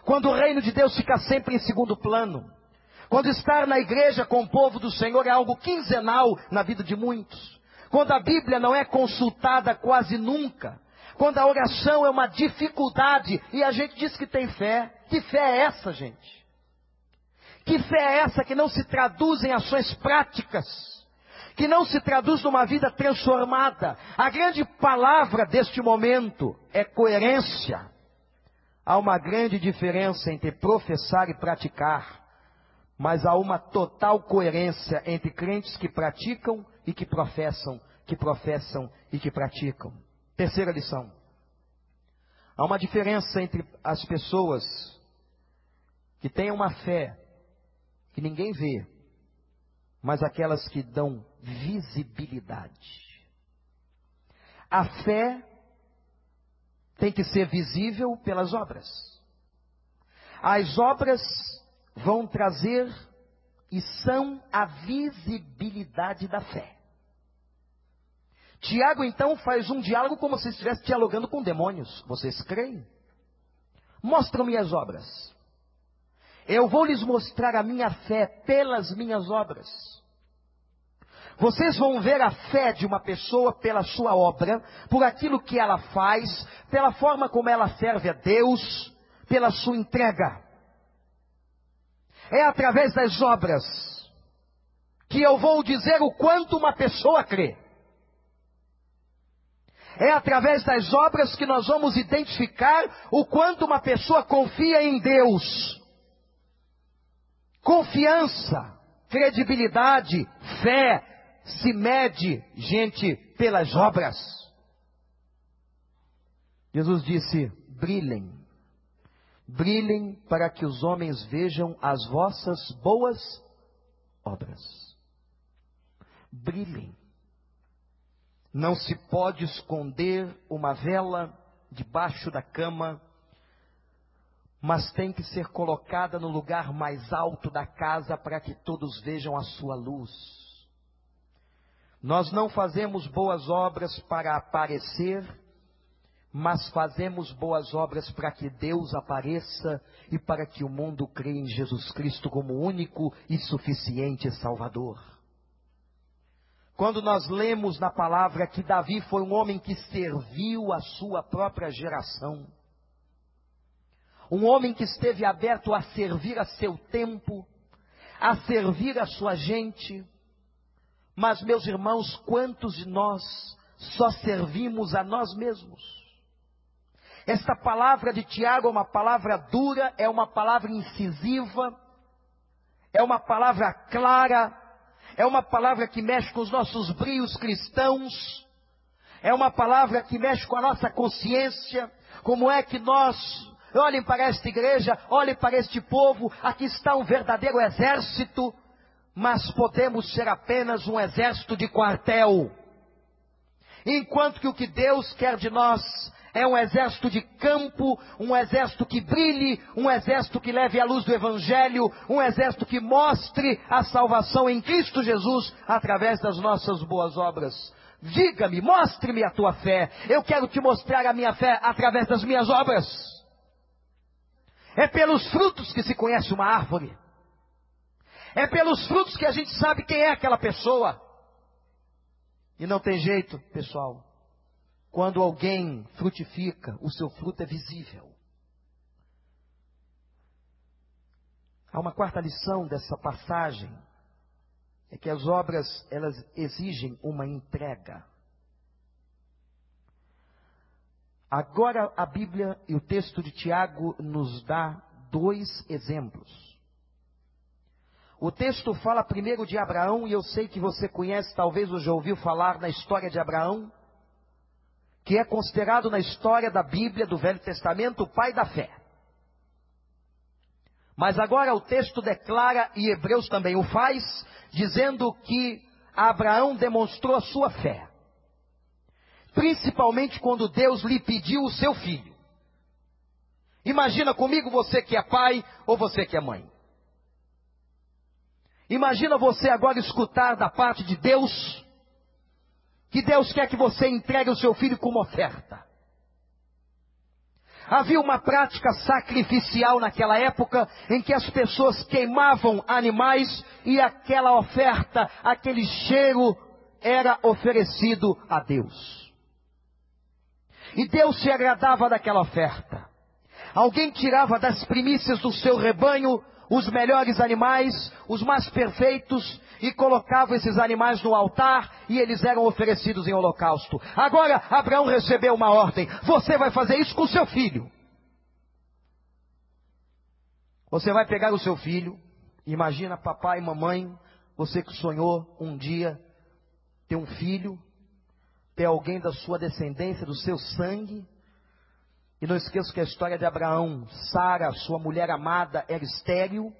Quando 0.04 0.28
o 0.28 0.34
reino 0.34 0.62
de 0.62 0.70
Deus 0.70 0.94
fica 0.94 1.18
sempre 1.18 1.56
em 1.56 1.58
segundo 1.58 1.96
plano, 1.96 2.44
quando 3.08 3.28
estar 3.28 3.66
na 3.66 3.80
igreja 3.80 4.24
com 4.24 4.42
o 4.42 4.48
povo 4.48 4.78
do 4.78 4.90
Senhor 4.90 5.26
é 5.26 5.30
algo 5.30 5.56
quinzenal 5.56 6.38
na 6.50 6.62
vida 6.62 6.84
de 6.84 6.94
muitos, 6.94 7.60
quando 7.90 8.12
a 8.12 8.20
Bíblia 8.20 8.60
não 8.60 8.74
é 8.74 8.84
consultada 8.84 9.74
quase 9.74 10.18
nunca, 10.18 10.78
quando 11.16 11.38
a 11.38 11.46
oração 11.46 12.04
é 12.06 12.10
uma 12.10 12.26
dificuldade 12.26 13.42
e 13.52 13.62
a 13.62 13.70
gente 13.70 13.96
diz 13.96 14.16
que 14.16 14.26
tem 14.26 14.48
fé, 14.48 14.92
que 15.08 15.20
fé 15.22 15.38
é 15.38 15.56
essa, 15.64 15.92
gente? 15.92 16.46
Que 17.64 17.78
fé 17.80 17.98
é 17.98 18.18
essa 18.20 18.44
que 18.44 18.54
não 18.54 18.68
se 18.68 18.84
traduz 18.84 19.42
em 19.42 19.52
ações 19.52 19.92
práticas? 19.94 20.64
Que 21.56 21.66
não 21.66 21.84
se 21.84 22.00
traduz 22.00 22.42
numa 22.44 22.64
vida 22.64 22.90
transformada? 22.90 23.96
A 24.16 24.30
grande 24.30 24.64
palavra 24.78 25.46
deste 25.46 25.80
momento 25.82 26.54
é 26.72 26.84
coerência. 26.84 27.90
Há 28.84 28.98
uma 28.98 29.18
grande 29.18 29.58
diferença 29.58 30.30
entre 30.30 30.52
professar 30.52 31.28
e 31.28 31.34
praticar, 31.34 32.20
mas 32.96 33.26
há 33.26 33.34
uma 33.34 33.58
total 33.58 34.22
coerência 34.22 35.02
entre 35.06 35.30
crentes 35.30 35.76
que 35.76 35.88
praticam 35.88 36.64
e 36.86 36.92
que 36.92 37.04
professam, 37.04 37.80
que 38.06 38.14
professam 38.14 38.88
e 39.10 39.18
que 39.18 39.30
praticam. 39.30 40.05
Terceira 40.36 40.70
lição. 40.70 41.10
Há 42.56 42.64
uma 42.64 42.78
diferença 42.78 43.40
entre 43.40 43.64
as 43.82 44.04
pessoas 44.04 44.62
que 46.20 46.28
têm 46.28 46.50
uma 46.50 46.70
fé 46.84 47.18
que 48.12 48.20
ninguém 48.20 48.52
vê, 48.52 48.86
mas 50.02 50.22
aquelas 50.22 50.66
que 50.68 50.82
dão 50.82 51.24
visibilidade. 51.42 53.26
A 54.70 54.84
fé 55.04 55.42
tem 56.98 57.12
que 57.12 57.24
ser 57.24 57.46
visível 57.48 58.16
pelas 58.24 58.52
obras. 58.52 58.86
As 60.42 60.78
obras 60.78 61.20
vão 61.94 62.26
trazer 62.26 62.92
e 63.70 63.80
são 64.02 64.42
a 64.52 64.64
visibilidade 64.66 66.28
da 66.28 66.40
fé. 66.40 66.76
Tiago 68.60 69.04
então 69.04 69.36
faz 69.36 69.70
um 69.70 69.80
diálogo 69.80 70.16
como 70.16 70.38
se 70.38 70.48
estivesse 70.48 70.84
dialogando 70.84 71.28
com 71.28 71.42
demônios. 71.42 72.02
Vocês 72.06 72.40
creem? 72.42 72.86
Mostram-me 74.02 74.56
as 74.56 74.72
obras. 74.72 75.04
Eu 76.46 76.68
vou 76.68 76.84
lhes 76.84 77.02
mostrar 77.02 77.56
a 77.56 77.62
minha 77.62 77.90
fé 77.90 78.26
pelas 78.46 78.94
minhas 78.96 79.28
obras. 79.30 79.66
Vocês 81.38 81.76
vão 81.76 82.00
ver 82.00 82.20
a 82.20 82.30
fé 82.30 82.72
de 82.72 82.86
uma 82.86 83.00
pessoa 83.00 83.52
pela 83.52 83.82
sua 83.82 84.14
obra, 84.14 84.62
por 84.88 85.02
aquilo 85.02 85.42
que 85.42 85.58
ela 85.58 85.78
faz, 85.78 86.24
pela 86.70 86.92
forma 86.92 87.28
como 87.28 87.48
ela 87.48 87.68
serve 87.76 88.08
a 88.08 88.14
Deus, 88.14 88.94
pela 89.28 89.50
sua 89.50 89.76
entrega. 89.76 90.42
É 92.30 92.42
através 92.42 92.94
das 92.94 93.20
obras 93.20 93.62
que 95.08 95.22
eu 95.22 95.36
vou 95.38 95.62
dizer 95.62 96.00
o 96.00 96.10
quanto 96.12 96.56
uma 96.56 96.72
pessoa 96.72 97.22
crê. 97.22 97.56
É 99.98 100.12
através 100.12 100.62
das 100.64 100.92
obras 100.92 101.34
que 101.36 101.46
nós 101.46 101.66
vamos 101.66 101.96
identificar 101.96 103.08
o 103.10 103.24
quanto 103.24 103.64
uma 103.64 103.80
pessoa 103.80 104.22
confia 104.22 104.82
em 104.82 105.00
Deus. 105.00 105.80
Confiança, 107.62 108.78
credibilidade, 109.08 110.26
fé 110.62 111.02
se 111.44 111.72
mede, 111.72 112.42
gente, 112.54 113.16
pelas 113.38 113.74
obras. 113.74 114.16
Jesus 116.74 117.02
disse: 117.04 117.50
brilhem, 117.70 118.30
brilhem 119.48 120.14
para 120.28 120.50
que 120.50 120.66
os 120.66 120.82
homens 120.82 121.24
vejam 121.26 121.76
as 121.80 122.06
vossas 122.08 122.70
boas 122.82 123.18
obras. 124.24 124.60
Brilhem. 126.30 126.94
Não 128.56 128.74
se 128.74 128.94
pode 129.10 129.44
esconder 129.44 130.34
uma 130.48 130.72
vela 130.72 131.32
debaixo 131.70 132.30
da 132.30 132.40
cama 132.40 133.00
mas 134.60 134.90
tem 134.92 135.12
que 135.12 135.22
ser 135.22 135.46
colocada 135.48 136.18
no 136.18 136.26
lugar 136.26 136.72
mais 136.72 137.12
alto 137.12 137.50
da 137.50 137.64
casa 137.64 138.16
para 138.16 138.40
que 138.40 138.52
todos 138.52 139.00
vejam 139.02 139.36
a 139.36 139.42
sua 139.42 139.76
luz. 139.76 140.10
Nós 142.02 142.32
não 142.32 142.48
fazemos 142.48 143.06
boas 143.06 143.48
obras 143.48 143.96
para 144.08 144.36
aparecer, 144.36 145.24
mas 146.32 146.68
fazemos 146.70 147.30
boas 147.32 147.74
obras 147.74 148.10
para 148.10 148.32
que 148.32 148.50
Deus 148.50 148.92
apareça 148.94 149.80
e 150.10 150.18
para 150.18 150.46
que 150.46 150.64
o 150.64 150.68
mundo 150.68 151.06
creia 151.06 151.38
em 151.38 151.46
Jesus 151.46 151.92
Cristo 151.92 152.28
como 152.28 152.54
único 152.54 153.14
e 153.28 153.38
suficiente 153.38 154.30
Salvador. 154.32 155.15
Quando 156.76 157.00
nós 157.00 157.26
lemos 157.28 157.80
na 157.80 157.90
palavra 157.90 158.46
que 158.46 158.62
Davi 158.62 159.00
foi 159.02 159.22
um 159.22 159.32
homem 159.32 159.58
que 159.58 159.74
serviu 159.74 160.72
a 160.74 160.80
sua 160.80 161.22
própria 161.22 161.70
geração, 161.70 162.46
um 164.30 164.44
homem 164.44 164.74
que 164.74 164.84
esteve 164.84 165.24
aberto 165.24 165.72
a 165.72 165.80
servir 165.80 166.38
a 166.38 166.44
seu 166.44 166.76
tempo, 166.90 167.46
a 168.20 168.36
servir 168.38 168.98
a 168.98 169.06
sua 169.06 169.34
gente. 169.34 170.04
Mas, 171.14 171.40
meus 171.42 171.66
irmãos, 171.66 172.14
quantos 172.26 172.74
de 172.74 172.86
nós 172.86 173.22
só 173.96 174.10
servimos 174.10 174.94
a 174.94 175.02
nós 175.02 175.34
mesmos? 175.34 175.82
Esta 177.26 177.56
palavra 177.56 178.12
de 178.12 178.22
Tiago 178.22 178.68
é 178.68 178.70
uma 178.70 178.84
palavra 178.84 179.38
dura, 179.38 179.94
é 179.96 180.08
uma 180.08 180.26
palavra 180.26 180.70
incisiva, 180.70 181.74
é 182.92 183.02
uma 183.02 183.18
palavra 183.18 183.72
clara, 183.90 184.65
é 185.16 185.24
uma 185.24 185.42
palavra 185.42 185.88
que 185.88 186.02
mexe 186.02 186.32
com 186.32 186.40
os 186.40 186.50
nossos 186.50 186.90
brios 186.92 187.36
cristãos, 187.36 188.46
é 189.22 189.32
uma 189.32 189.50
palavra 189.50 190.02
que 190.02 190.18
mexe 190.18 190.46
com 190.46 190.56
a 190.56 190.60
nossa 190.60 190.90
consciência, 190.90 191.90
como 192.22 192.50
é 192.50 192.62
que 192.62 192.78
nós 192.78 193.16
olhem 193.74 194.02
para 194.02 194.24
esta 194.24 194.48
igreja, 194.48 194.98
olhem 195.08 195.34
para 195.34 195.56
este 195.56 195.80
povo, 195.80 196.32
aqui 196.42 196.64
está 196.64 196.94
um 196.94 197.04
verdadeiro 197.04 197.60
exército, 197.60 198.54
mas 199.14 199.50
podemos 199.52 200.12
ser 200.12 200.28
apenas 200.28 200.86
um 200.86 201.00
exército 201.00 201.56
de 201.56 201.66
quartel. 201.68 202.50
Enquanto 203.84 204.40
que 204.40 204.48
o 204.48 204.54
que 204.54 204.66
Deus 204.66 205.12
quer 205.14 205.36
de 205.36 205.48
nós 205.48 205.80
é 206.36 206.46
um 206.46 206.56
exército 206.56 207.08
de 207.08 207.22
campo, 207.22 207.98
um 208.20 208.36
exército 208.36 208.84
que 208.84 209.00
brilhe, 209.00 209.58
um 209.74 209.90
exército 209.90 210.38
que 210.38 210.52
leve 210.52 210.78
a 210.78 210.84
luz 210.84 211.02
do 211.04 211.14
Evangelho, 211.14 211.90
um 212.10 212.20
exército 212.20 212.66
que 212.66 212.78
mostre 212.78 213.58
a 213.70 213.82
salvação 213.84 214.48
em 214.48 214.60
Cristo 214.60 215.02
Jesus 215.02 215.54
através 215.66 216.20
das 216.20 216.38
nossas 216.38 216.82
boas 216.82 217.16
obras. 217.16 217.54
Diga-me, 218.02 218.60
mostre-me 218.60 219.24
a 219.24 219.30
tua 219.30 219.54
fé. 219.54 219.90
Eu 220.10 220.22
quero 220.22 220.46
te 220.46 220.60
mostrar 220.60 221.06
a 221.06 221.14
minha 221.14 221.32
fé 221.32 221.58
através 221.62 222.06
das 222.06 222.22
minhas 222.22 222.50
obras. 222.50 222.86
É 224.76 224.86
pelos 224.86 225.26
frutos 225.30 225.72
que 225.72 225.82
se 225.82 225.94
conhece 225.94 226.34
uma 226.34 226.44
árvore. 226.44 226.94
É 228.34 228.46
pelos 228.46 228.86
frutos 228.86 229.16
que 229.16 229.24
a 229.24 229.30
gente 229.30 229.50
sabe 229.54 229.84
quem 229.84 230.02
é 230.02 230.10
aquela 230.10 230.36
pessoa. 230.36 231.00
E 232.58 232.66
não 232.66 232.78
tem 232.78 232.98
jeito, 232.98 233.38
pessoal. 233.54 234.05
Quando 234.90 235.22
alguém 235.22 235.84
frutifica, 235.96 236.78
o 236.80 236.90
seu 236.90 237.10
fruto 237.10 237.42
é 237.42 237.46
visível. 237.46 238.10
Há 241.72 241.80
uma 241.80 241.92
quarta 241.92 242.20
lição 242.20 242.66
dessa 242.66 242.96
passagem, 242.96 243.70
é 244.90 244.96
que 244.96 245.10
as 245.10 245.26
obras 245.26 245.66
elas 245.90 246.16
exigem 246.34 246.98
uma 247.02 247.26
entrega. 247.26 248.04
Agora 251.30 251.92
a 251.96 252.06
Bíblia 252.06 252.58
e 252.68 252.74
o 252.74 252.80
texto 252.80 253.22
de 253.22 253.30
Tiago 253.30 253.94
nos 254.00 254.42
dá 254.44 254.80
dois 255.10 255.48
exemplos. 255.68 256.56
O 258.18 258.30
texto 258.30 258.72
fala 258.76 259.04
primeiro 259.04 259.44
de 259.44 259.58
Abraão, 259.58 260.08
e 260.08 260.12
eu 260.12 260.22
sei 260.22 260.48
que 260.48 260.58
você 260.58 260.88
conhece, 260.88 261.34
talvez 261.34 261.70
ou 261.70 261.78
já 261.78 261.92
ouviu 261.92 262.16
falar 262.16 262.58
na 262.58 262.68
história 262.68 263.10
de 263.10 263.18
Abraão, 263.18 263.70
que 265.06 265.16
é 265.16 265.24
considerado 265.24 265.90
na 265.90 265.98
história 265.98 266.50
da 266.50 266.62
Bíblia, 266.62 267.06
do 267.06 267.16
Velho 267.16 267.38
Testamento, 267.38 268.02
o 268.02 268.06
pai 268.06 268.34
da 268.34 268.44
fé. 268.44 268.68
Mas 270.94 271.18
agora 271.18 271.54
o 271.54 271.60
texto 271.60 272.02
declara, 272.02 272.70
e 272.76 272.90
Hebreus 272.90 273.26
também 273.28 273.56
o 273.56 273.62
faz, 273.62 274.02
dizendo 274.50 275.14
que 275.24 275.62
Abraão 275.94 276.54
demonstrou 276.54 277.16
a 277.16 277.22
sua 277.22 277.48
fé 277.48 277.88
principalmente 279.36 280.18
quando 280.18 280.48
Deus 280.48 280.82
lhe 280.82 280.98
pediu 280.98 281.42
o 281.42 281.50
seu 281.50 281.74
filho. 281.74 282.16
Imagina 283.66 284.14
comigo 284.14 284.50
você 284.50 284.80
que 284.80 284.96
é 284.96 285.02
pai 285.02 285.44
ou 285.66 285.76
você 285.76 286.06
que 286.06 286.16
é 286.16 286.20
mãe. 286.20 286.50
Imagina 288.70 289.18
você 289.18 289.50
agora 289.50 289.78
escutar 289.78 290.36
da 290.36 290.48
parte 290.48 290.82
de 290.82 290.96
Deus 290.96 291.65
que 292.96 293.02
Deus 293.02 293.30
quer 293.30 293.46
que 293.46 293.56
você 293.56 293.86
entregue 293.88 294.30
o 294.30 294.34
seu 294.34 294.54
filho 294.54 294.78
como 294.78 295.02
oferta. 295.02 295.62
Havia 297.68 298.00
uma 298.00 298.18
prática 298.18 298.72
sacrificial 298.72 299.78
naquela 299.78 300.18
época 300.18 300.66
em 300.88 301.02
que 301.02 301.12
as 301.12 301.28
pessoas 301.28 301.84
queimavam 301.84 302.64
animais 302.66 303.44
e 303.66 303.78
aquela 303.78 304.38
oferta, 304.38 305.10
aquele 305.22 305.66
cheiro 305.66 306.34
era 306.80 307.18
oferecido 307.22 308.16
a 308.30 308.40
Deus. 308.40 309.12
E 310.74 310.88
Deus 310.88 311.20
se 311.20 311.30
agradava 311.30 311.90
daquela 311.90 312.22
oferta. 312.22 312.88
Alguém 313.54 313.90
tirava 313.90 314.38
das 314.38 314.64
primícias 314.64 315.18
do 315.18 315.32
seu 315.32 315.58
rebanho 315.58 316.24
os 316.50 316.68
melhores 316.70 317.20
animais, 317.20 317.92
os 318.08 318.22
mais 318.22 318.48
perfeitos, 318.50 319.40
e 319.60 319.72
colocava 319.72 320.36
esses 320.36 320.58
animais 320.58 321.02
no 321.02 321.14
altar 321.14 321.72
e 321.88 321.98
eles 321.98 322.22
eram 322.24 322.44
oferecidos 322.44 323.06
em 323.08 323.12
holocausto. 323.12 323.80
Agora, 323.96 324.42
Abraão 324.50 324.86
recebeu 324.86 325.34
uma 325.34 325.50
ordem: 325.50 325.88
você 326.02 326.36
vai 326.36 326.50
fazer 326.50 326.76
isso 326.76 326.94
com 326.94 327.06
seu 327.06 327.26
filho. 327.26 327.70
Você 330.70 330.92
vai 330.92 331.06
pegar 331.06 331.32
o 331.32 331.38
seu 331.38 331.56
filho, 331.56 331.98
imagina 332.46 332.96
papai 332.96 333.38
e 333.38 333.42
mamãe, 333.42 333.90
você 334.36 334.62
que 334.62 334.74
sonhou 334.74 335.36
um 335.40 335.56
dia 335.56 335.98
ter 336.88 336.96
um 336.96 337.06
filho, 337.06 337.58
ter 338.54 338.64
alguém 338.64 339.00
da 339.00 339.12
sua 339.12 339.38
descendência, 339.38 340.04
do 340.04 340.14
seu 340.14 340.36
sangue, 340.38 341.06
e 342.20 342.26
não 342.26 342.36
esqueça 342.36 342.72
que 342.72 342.80
a 342.80 342.84
história 342.84 343.18
de 343.18 343.26
Abraão, 343.26 343.86
Sara, 344.10 344.50
sua 344.52 344.78
mulher 344.78 345.10
amada, 345.10 345.64
era 345.68 345.84
estéril. 345.84 346.52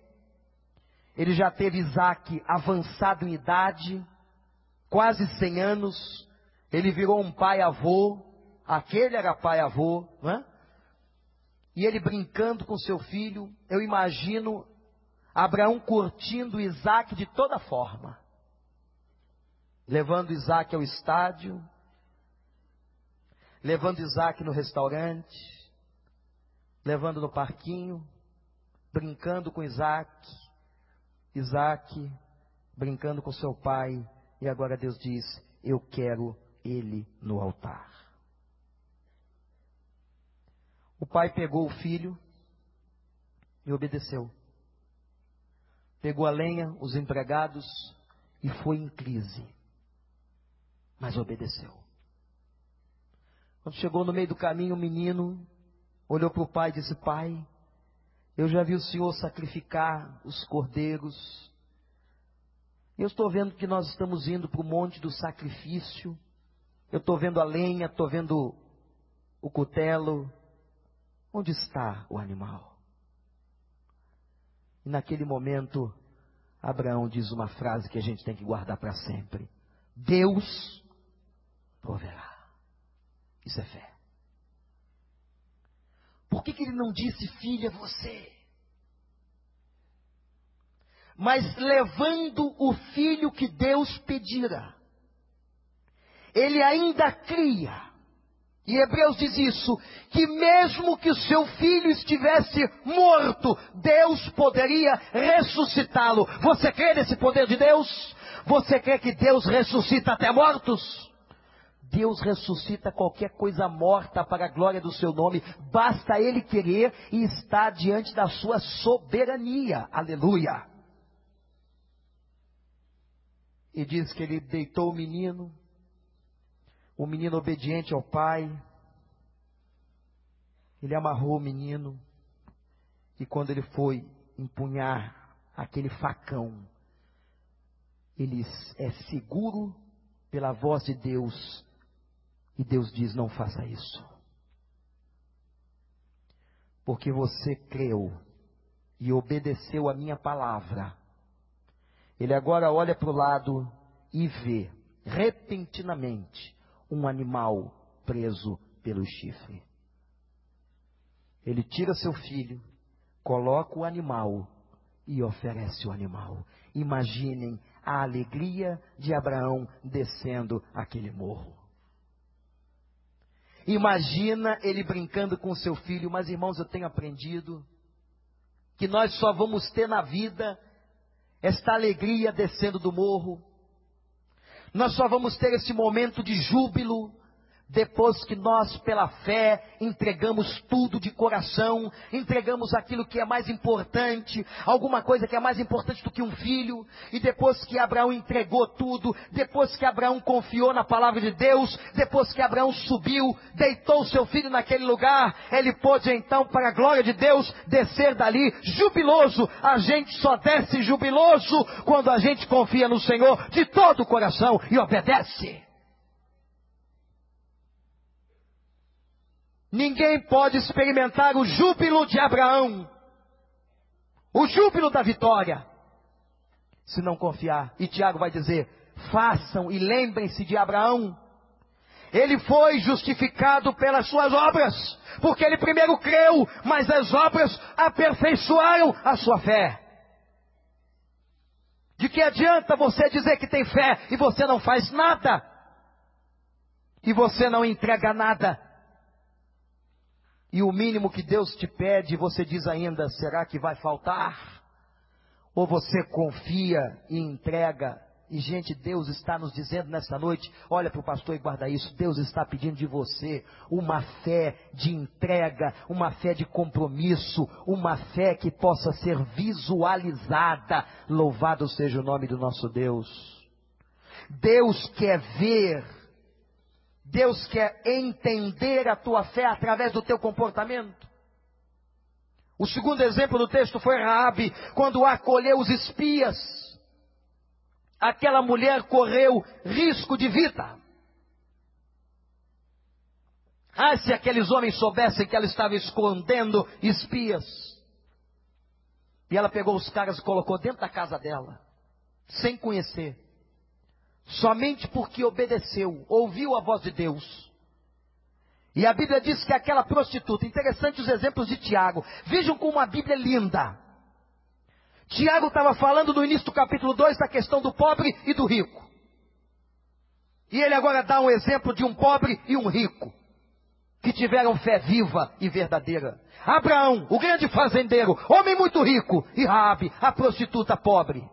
Ele 1.16 1.35
já 1.35 1.51
teve 1.51 1.79
Isaac 1.79 2.42
avançado 2.47 3.27
em 3.27 3.33
idade, 3.33 4.05
quase 4.90 5.27
100 5.38 5.62
anos. 5.62 6.29
Ele 6.71 6.90
virou 6.90 7.21
um 7.21 7.33
pai-avô. 7.33 8.23
Aquele 8.66 9.16
era 9.16 9.35
pai-avô, 9.35 10.07
né? 10.23 10.45
E 11.75 11.87
ele 11.87 12.01
brincando 12.01 12.64
com 12.66 12.77
seu 12.77 12.99
filho. 12.99 13.51
Eu 13.71 13.81
imagino 13.81 14.66
Abraão 15.35 15.81
curtindo 15.81 16.61
Isaac 16.61 17.14
de 17.14 17.25
toda 17.27 17.59
forma. 17.61 18.19
Levando 19.88 20.33
Isaac 20.33 20.75
ao 20.75 20.83
estádio, 20.83 21.62
levando 23.67 23.99
Isaac 23.99 24.45
no 24.45 24.53
restaurante, 24.53 25.37
levando 26.85 27.21
no 27.21 27.29
parquinho, 27.29 28.07
brincando 28.93 29.51
com 29.51 29.61
Isaac, 29.61 30.09
Isaac 31.35 32.13
brincando 32.77 33.21
com 33.21 33.33
seu 33.33 33.53
pai, 33.55 34.09
e 34.41 34.49
agora 34.49 34.77
Deus 34.77 34.97
diz: 34.99 35.25
Eu 35.65 35.81
quero 35.81 36.37
ele 36.65 37.09
no 37.21 37.41
altar. 37.41 37.91
O 41.01 41.07
pai 41.07 41.35
pegou 41.35 41.67
o 41.67 41.71
filho 41.83 42.17
e 43.67 43.73
obedeceu. 43.73 44.31
Pegou 46.01 46.25
a 46.25 46.31
lenha, 46.31 46.73
os 46.81 46.95
empregados 46.95 47.67
e 48.41 48.49
foi 48.63 48.77
em 48.77 48.89
crise. 48.89 49.45
Mas 51.01 51.17
obedeceu. 51.17 51.86
Quando 53.67 53.79
chegou 53.79 54.05
no 54.05 54.13
meio 54.13 54.29
do 54.29 54.37
caminho, 54.37 54.77
o 54.77 54.79
menino 54.79 55.45
olhou 56.09 56.31
para 56.31 56.45
o 56.45 56.47
pai 56.47 56.69
e 56.69 56.75
disse: 56.75 56.95
Pai, 56.95 57.37
eu 58.39 58.47
já 58.47 58.63
vi 58.63 58.77
o 58.77 58.81
Senhor 58.81 59.13
sacrificar 59.15 60.21
os 60.25 60.45
cordeiros. 60.45 61.51
Eu 62.97 63.09
estou 63.09 63.29
vendo 63.29 63.57
que 63.57 63.67
nós 63.67 63.89
estamos 63.89 64.29
indo 64.29 64.49
para 64.49 64.61
o 64.61 64.65
monte 64.65 65.01
do 65.01 65.11
sacrifício. 65.11 66.17
Eu 66.93 67.01
estou 67.01 67.19
vendo 67.19 67.41
a 67.41 67.45
lenha, 67.45 67.87
estou 67.87 68.09
vendo 68.09 68.55
o 69.43 69.51
cutelo. 69.51 70.33
Onde 71.33 71.51
está 71.51 72.07
o 72.09 72.19
animal? 72.19 72.79
E 74.85 74.89
naquele 74.89 75.25
momento, 75.25 75.93
Abraão 76.63 77.09
diz 77.09 77.33
uma 77.33 77.49
frase 77.49 77.89
que 77.89 77.99
a 77.99 78.03
gente 78.03 78.25
tem 78.25 78.37
que 78.37 78.45
guardar 78.45 78.77
para 78.77 78.93
sempre: 78.93 79.51
Deus 79.97 80.85
proverá. 81.83 82.36
Isso 83.47 83.61
é 83.61 83.65
fé. 83.65 83.91
Por 86.29 86.43
que, 86.43 86.53
que 86.53 86.65
ele 86.65 86.77
não 86.77 86.93
disse, 86.93 87.29
filha, 87.39 87.71
você? 87.71 88.33
Mas 91.17 91.57
levando 91.57 92.55
o 92.59 92.75
filho 92.93 93.31
que 93.31 93.49
Deus 93.49 93.97
pedira, 93.99 94.75
ele 96.35 96.61
ainda 96.61 97.11
cria. 97.13 97.87
E 98.67 98.77
Hebreus 98.77 99.17
diz 99.17 99.39
isso, 99.39 99.81
que 100.11 100.27
mesmo 100.27 100.99
que 100.99 101.15
seu 101.15 101.47
filho 101.47 101.89
estivesse 101.89 102.69
morto, 102.85 103.57
Deus 103.77 104.29
poderia 104.31 104.93
ressuscitá-lo. 105.13 106.27
Você 106.41 106.73
crê 106.73 106.95
nesse 106.95 107.15
poder 107.17 107.47
de 107.47 107.57
Deus? 107.57 108.17
Você 108.45 108.81
crê 108.81 108.99
que 108.99 109.15
Deus 109.15 109.47
ressuscita 109.47 110.13
até 110.13 110.33
mortos? 110.33 111.07
Deus 111.90 112.20
ressuscita 112.20 112.92
qualquer 112.92 113.31
coisa 113.37 113.68
morta 113.68 114.25
para 114.25 114.46
a 114.46 114.49
glória 114.49 114.81
do 114.81 114.92
seu 114.92 115.12
nome, 115.12 115.42
basta 115.70 116.20
ele 116.20 116.42
querer 116.42 116.92
e 117.12 117.25
estar 117.25 117.70
diante 117.70 118.14
da 118.14 118.29
sua 118.29 118.59
soberania. 118.59 119.88
Aleluia. 119.92 120.66
E 123.75 123.85
diz 123.85 124.12
que 124.12 124.22
ele 124.22 124.40
deitou 124.40 124.90
o 124.90 124.94
menino, 124.94 125.53
o 126.96 127.07
menino 127.07 127.37
obediente 127.37 127.92
ao 127.92 128.03
pai, 128.03 128.51
ele 130.83 130.94
amarrou 130.94 131.37
o 131.37 131.40
menino, 131.40 131.99
e 133.20 133.27
quando 133.27 133.51
ele 133.51 133.62
foi 133.62 134.09
empunhar 134.38 135.37
aquele 135.55 135.88
facão, 135.88 136.66
ele 138.18 138.42
é 138.79 138.90
seguro 139.11 139.75
pela 140.31 140.53
voz 140.53 140.85
de 140.85 140.94
Deus 140.94 141.66
e 142.59 142.64
Deus 142.64 142.92
diz: 142.92 143.14
não 143.14 143.29
faça 143.29 143.64
isso. 143.66 144.05
Porque 146.85 147.12
você 147.12 147.57
creu 147.57 148.12
e 148.99 149.12
obedeceu 149.12 149.88
a 149.88 149.95
minha 149.95 150.16
palavra. 150.16 150.97
Ele 152.19 152.33
agora 152.33 152.73
olha 152.73 152.95
para 152.95 153.11
o 153.11 153.12
lado 153.12 153.71
e 154.12 154.27
vê, 154.29 154.71
repentinamente, 155.05 156.57
um 156.90 157.07
animal 157.07 157.75
preso 158.07 158.59
pelo 158.83 159.05
chifre. 159.05 159.62
Ele 161.45 161.62
tira 161.62 161.92
seu 161.95 162.12
filho, 162.12 162.61
coloca 163.23 163.79
o 163.79 163.85
animal 163.85 164.49
e 165.07 165.23
oferece 165.23 165.87
o 165.87 165.92
animal. 165.92 166.45
Imaginem 166.75 167.61
a 167.85 168.03
alegria 168.03 168.81
de 168.99 169.12
Abraão 169.14 169.69
descendo 169.85 170.62
aquele 170.72 171.11
morro. 171.11 171.66
Imagina 173.67 174.59
ele 174.62 174.85
brincando 174.85 175.37
com 175.37 175.55
seu 175.55 175.75
filho, 175.75 176.11
mas 176.11 176.29
irmãos, 176.29 176.59
eu 176.59 176.64
tenho 176.64 176.87
aprendido 176.87 177.64
que 178.77 178.87
nós 178.87 179.12
só 179.19 179.33
vamos 179.33 179.69
ter 179.71 179.89
na 179.89 180.03
vida 180.03 180.59
esta 181.43 181.73
alegria 181.73 182.33
descendo 182.33 182.79
do 182.79 182.93
morro. 182.93 183.43
Nós 184.73 184.95
só 184.95 185.09
vamos 185.09 185.37
ter 185.37 185.53
esse 185.55 185.73
momento 185.73 186.23
de 186.23 186.35
júbilo 186.43 187.12
depois 187.69 188.25
que 188.25 188.37
nós, 188.37 188.77
pela 188.79 189.09
fé, 189.09 189.62
entregamos 189.81 190.61
tudo 190.69 191.01
de 191.01 191.11
coração, 191.11 191.91
entregamos 192.12 192.73
aquilo 192.75 193.05
que 193.05 193.19
é 193.19 193.25
mais 193.25 193.49
importante, 193.49 194.47
alguma 194.64 195.03
coisa 195.03 195.27
que 195.27 195.35
é 195.35 195.41
mais 195.41 195.59
importante 195.59 196.03
do 196.05 196.11
que 196.11 196.23
um 196.23 196.31
filho, 196.31 196.87
e 197.12 197.19
depois 197.19 197.64
que 197.64 197.79
Abraão 197.79 198.12
entregou 198.12 198.69
tudo, 198.69 199.14
depois 199.33 199.77
que 199.77 199.85
Abraão 199.85 200.21
confiou 200.21 200.73
na 200.73 200.85
palavra 200.85 201.21
de 201.21 201.33
Deus, 201.33 201.77
depois 201.95 202.33
que 202.33 202.41
Abraão 202.41 202.73
subiu, 202.73 203.37
deitou 203.55 204.05
seu 204.07 204.25
filho 204.27 204.49
naquele 204.49 204.85
lugar, 204.85 205.35
ele 205.51 205.73
pôde 205.75 206.12
então, 206.12 206.47
para 206.47 206.69
a 206.69 206.73
glória 206.73 207.03
de 207.03 207.12
Deus, 207.12 207.53
descer 207.67 208.14
dali 208.14 208.55
jubiloso. 208.62 209.49
A 209.62 209.79
gente 209.79 210.14
só 210.19 210.37
desce 210.37 210.83
jubiloso 210.83 211.64
quando 211.85 212.11
a 212.11 212.19
gente 212.19 212.47
confia 212.47 212.89
no 212.89 213.01
Senhor 213.01 213.49
de 213.51 213.64
todo 213.67 214.01
o 214.01 214.07
coração 214.07 214.61
e 214.71 214.79
obedece. 214.79 215.66
Ninguém 219.71 220.21
pode 220.21 220.57
experimentar 220.57 221.37
o 221.37 221.45
júbilo 221.45 222.07
de 222.07 222.19
Abraão, 222.19 222.89
o 224.33 224.47
júbilo 224.47 224.91
da 224.91 225.03
vitória, 225.03 225.64
se 226.85 227.03
não 227.03 227.17
confiar. 227.17 227.75
E 227.79 227.89
Tiago 227.89 228.19
vai 228.19 228.31
dizer: 228.31 228.69
façam 229.11 229.71
e 229.71 229.79
lembrem-se 229.79 230.45
de 230.45 230.57
Abraão. 230.57 231.17
Ele 232.12 232.39
foi 232.41 232.79
justificado 232.79 233.75
pelas 233.75 234.09
suas 234.09 234.33
obras, 234.33 234.75
porque 235.21 235.45
ele 235.45 235.59
primeiro 235.59 235.99
creu, 235.99 236.49
mas 236.64 236.89
as 236.89 237.12
obras 237.12 237.61
aperfeiçoaram 237.77 238.95
a 239.05 239.17
sua 239.17 239.39
fé. 239.41 239.83
De 241.99 242.09
que 242.09 242.23
adianta 242.23 242.77
você 242.77 243.09
dizer 243.09 243.37
que 243.39 243.47
tem 243.47 243.64
fé 243.64 243.99
e 244.11 244.17
você 244.17 244.47
não 244.47 244.61
faz 244.61 244.91
nada? 244.93 245.43
E 247.03 247.12
você 247.12 247.49
não 247.49 247.64
entrega 247.64 248.12
nada? 248.12 248.61
E 250.57 250.63
o 250.63 250.73
mínimo 250.73 251.11
que 251.11 251.23
Deus 251.23 251.55
te 251.57 251.67
pede, 251.67 252.17
você 252.17 252.43
diz 252.43 252.67
ainda: 252.67 253.07
será 253.11 253.45
que 253.45 253.59
vai 253.59 253.75
faltar? 253.75 254.63
Ou 255.55 255.67
você 255.67 256.03
confia 256.05 256.81
e 257.11 257.19
entrega 257.19 258.01
e, 258.29 258.41
gente, 258.41 258.75
Deus 258.75 259.07
está 259.09 259.39
nos 259.39 259.53
dizendo 259.53 259.91
nesta 259.91 260.19
noite: 260.19 260.51
olha 260.69 260.91
para 260.91 261.01
o 261.01 261.05
pastor 261.05 261.35
e 261.35 261.39
guarda 261.39 261.69
isso. 261.69 261.95
Deus 261.97 262.19
está 262.19 262.45
pedindo 262.45 262.77
de 262.77 262.87
você 262.87 263.45
uma 263.71 264.01
fé 264.25 264.57
de 264.73 264.93
entrega, 264.93 265.73
uma 265.89 266.11
fé 266.13 266.35
de 266.35 266.45
compromisso, 266.45 267.47
uma 267.67 267.97
fé 268.15 268.35
que 268.35 268.51
possa 268.51 268.93
ser 268.95 269.17
visualizada. 269.35 270.85
Louvado 271.09 271.69
seja 271.69 272.01
o 272.01 272.05
nome 272.05 272.27
do 272.27 272.37
nosso 272.37 272.69
Deus. 272.69 273.07
Deus 274.41 274.89
quer 274.97 275.21
ver, 275.39 275.85
Deus 277.11 277.47
quer 277.47 277.81
entender 277.85 278.89
a 278.89 278.97
tua 278.97 279.25
fé 279.25 279.47
através 279.47 279.93
do 279.93 280.03
teu 280.03 280.19
comportamento. 280.19 281.07
O 282.59 282.67
segundo 282.67 283.03
exemplo 283.03 283.39
do 283.39 283.49
texto 283.49 283.79
foi 283.79 284.03
Raabe, 284.03 284.53
quando 284.75 285.05
acolheu 285.05 285.59
os 285.59 285.69
espias 285.69 286.37
aquela 288.01 288.43
mulher 288.43 288.85
correu 288.85 289.45
risco 289.65 290.17
de 290.17 290.29
vida. 290.29 290.79
Ah, 293.75 293.97
se 293.99 294.13
aqueles 294.13 294.51
homens 294.51 294.79
soubessem 294.79 295.27
que 295.27 295.37
ela 295.37 295.45
estava 295.45 295.75
escondendo 295.75 296.67
espias. 296.83 297.45
E 299.31 299.37
ela 299.37 299.51
pegou 299.51 299.75
os 299.75 299.89
caras 299.91 300.19
e 300.19 300.23
colocou 300.23 300.59
dentro 300.59 300.81
da 300.81 300.89
casa 300.89 301.19
dela, 301.19 301.61
sem 302.29 302.57
conhecer. 302.57 303.19
Somente 304.27 304.89
porque 304.89 305.24
obedeceu, 305.24 306.05
ouviu 306.09 306.57
a 306.57 306.61
voz 306.61 306.83
de 306.83 306.91
Deus. 306.91 307.47
E 308.74 308.85
a 308.85 308.93
Bíblia 308.93 309.20
diz 309.20 309.43
que 309.45 309.53
aquela 309.53 309.85
prostituta, 309.85 310.45
interessante 310.45 311.01
os 311.01 311.09
exemplos 311.09 311.49
de 311.49 311.57
Tiago. 311.57 312.05
Vejam 312.27 312.59
como 312.59 312.79
a 312.79 312.87
Bíblia 312.87 313.14
é 313.14 313.18
linda. 313.18 313.79
Tiago 315.09 315.47
estava 315.47 315.74
falando 315.74 316.12
no 316.12 316.24
início 316.24 316.45
do 316.45 316.53
capítulo 316.53 316.93
2 316.93 317.16
da 317.16 317.29
questão 317.29 317.62
do 317.62 317.72
pobre 317.72 318.14
e 318.27 318.35
do 318.35 318.45
rico. 318.45 318.85
E 320.51 320.61
ele 320.61 320.74
agora 320.74 321.03
dá 321.03 321.20
um 321.20 321.31
exemplo 321.31 321.72
de 321.72 321.85
um 321.85 321.95
pobre 321.95 322.41
e 322.47 322.57
um 322.57 322.68
rico, 322.68 323.12
que 324.03 324.12
tiveram 324.12 324.57
fé 324.59 324.79
viva 324.81 325.33
e 325.41 325.49
verdadeira. 325.49 326.20
Abraão, 326.45 327.07
o 327.09 327.18
grande 327.18 327.49
fazendeiro, 327.49 328.16
homem 328.29 328.57
muito 328.57 328.83
rico, 328.83 329.27
e 329.35 329.45
Raabe, 329.45 329.93
a 330.01 330.12
prostituta 330.12 330.77
pobre. 330.77 331.24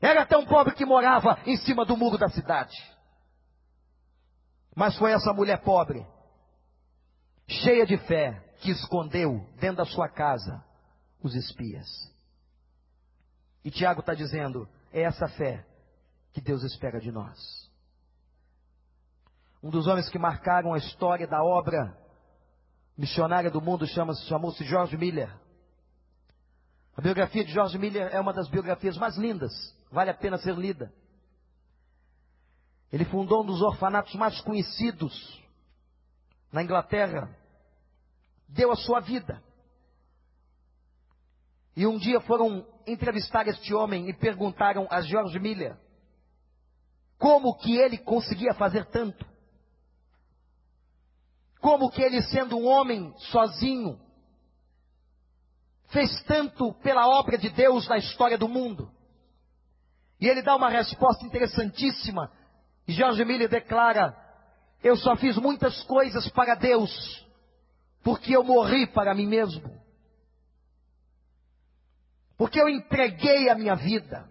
Era 0.00 0.24
tão 0.24 0.44
pobre 0.46 0.74
que 0.74 0.84
morava 0.84 1.38
em 1.44 1.56
cima 1.56 1.84
do 1.84 1.96
muro 1.96 2.16
da 2.16 2.28
cidade. 2.28 2.76
Mas 4.74 4.96
foi 4.96 5.12
essa 5.12 5.32
mulher 5.32 5.60
pobre, 5.62 6.06
cheia 7.48 7.84
de 7.84 7.96
fé, 7.98 8.40
que 8.60 8.70
escondeu 8.70 9.44
dentro 9.60 9.78
da 9.78 9.84
sua 9.84 10.08
casa 10.08 10.64
os 11.22 11.34
espias. 11.34 11.86
E 13.64 13.70
Tiago 13.70 14.00
está 14.00 14.14
dizendo: 14.14 14.68
é 14.92 15.02
essa 15.02 15.28
fé 15.28 15.66
que 16.32 16.40
Deus 16.40 16.62
espera 16.62 17.00
de 17.00 17.10
nós. 17.10 17.68
Um 19.62 19.70
dos 19.70 19.88
homens 19.88 20.08
que 20.08 20.18
marcaram 20.18 20.72
a 20.72 20.78
história 20.78 21.26
da 21.26 21.42
obra 21.42 21.96
missionária 22.96 23.50
do 23.50 23.60
mundo 23.60 23.86
chamou-se 23.86 24.64
George 24.64 24.96
Miller. 24.96 25.32
A 26.96 27.00
biografia 27.00 27.44
de 27.44 27.52
George 27.52 27.78
Miller 27.78 28.08
é 28.12 28.20
uma 28.20 28.32
das 28.32 28.48
biografias 28.48 28.96
mais 28.96 29.16
lindas, 29.16 29.52
vale 29.90 30.10
a 30.10 30.14
pena 30.14 30.38
ser 30.38 30.56
lida. 30.56 30.92
Ele 32.92 33.04
fundou 33.04 33.42
um 33.42 33.46
dos 33.46 33.60
orfanatos 33.60 34.14
mais 34.14 34.40
conhecidos 34.40 35.42
na 36.50 36.62
Inglaterra, 36.62 37.28
deu 38.48 38.72
a 38.72 38.76
sua 38.76 39.00
vida. 39.00 39.42
E 41.76 41.86
um 41.86 41.98
dia 41.98 42.20
foram 42.22 42.66
entrevistar 42.86 43.46
este 43.46 43.74
homem 43.74 44.08
e 44.08 44.14
perguntaram 44.14 44.86
a 44.90 45.00
George 45.00 45.38
Miller 45.38 45.78
como 47.18 47.56
que 47.58 47.76
ele 47.76 47.98
conseguia 47.98 48.54
fazer 48.54 48.86
tanto. 48.86 49.26
Como 51.60 51.90
que 51.90 52.00
ele, 52.00 52.22
sendo 52.22 52.56
um 52.56 52.66
homem 52.66 53.12
sozinho, 53.18 54.00
fez 55.88 56.22
tanto 56.22 56.72
pela 56.74 57.08
obra 57.08 57.36
de 57.36 57.50
Deus 57.50 57.86
na 57.88 57.98
história 57.98 58.38
do 58.38 58.48
mundo. 58.48 58.90
E 60.20 60.26
ele 60.26 60.42
dá 60.42 60.56
uma 60.56 60.68
resposta 60.68 61.24
interessantíssima. 61.24 62.30
E 62.86 62.92
George 62.92 63.24
Miller 63.24 63.48
declara: 63.48 64.16
Eu 64.82 64.96
só 64.96 65.16
fiz 65.16 65.36
muitas 65.36 65.82
coisas 65.84 66.28
para 66.30 66.54
Deus, 66.54 67.26
porque 68.02 68.36
eu 68.36 68.42
morri 68.42 68.86
para 68.86 69.14
mim 69.14 69.26
mesmo. 69.26 69.78
Porque 72.36 72.60
eu 72.60 72.68
entreguei 72.68 73.48
a 73.48 73.54
minha 73.54 73.74
vida. 73.74 74.28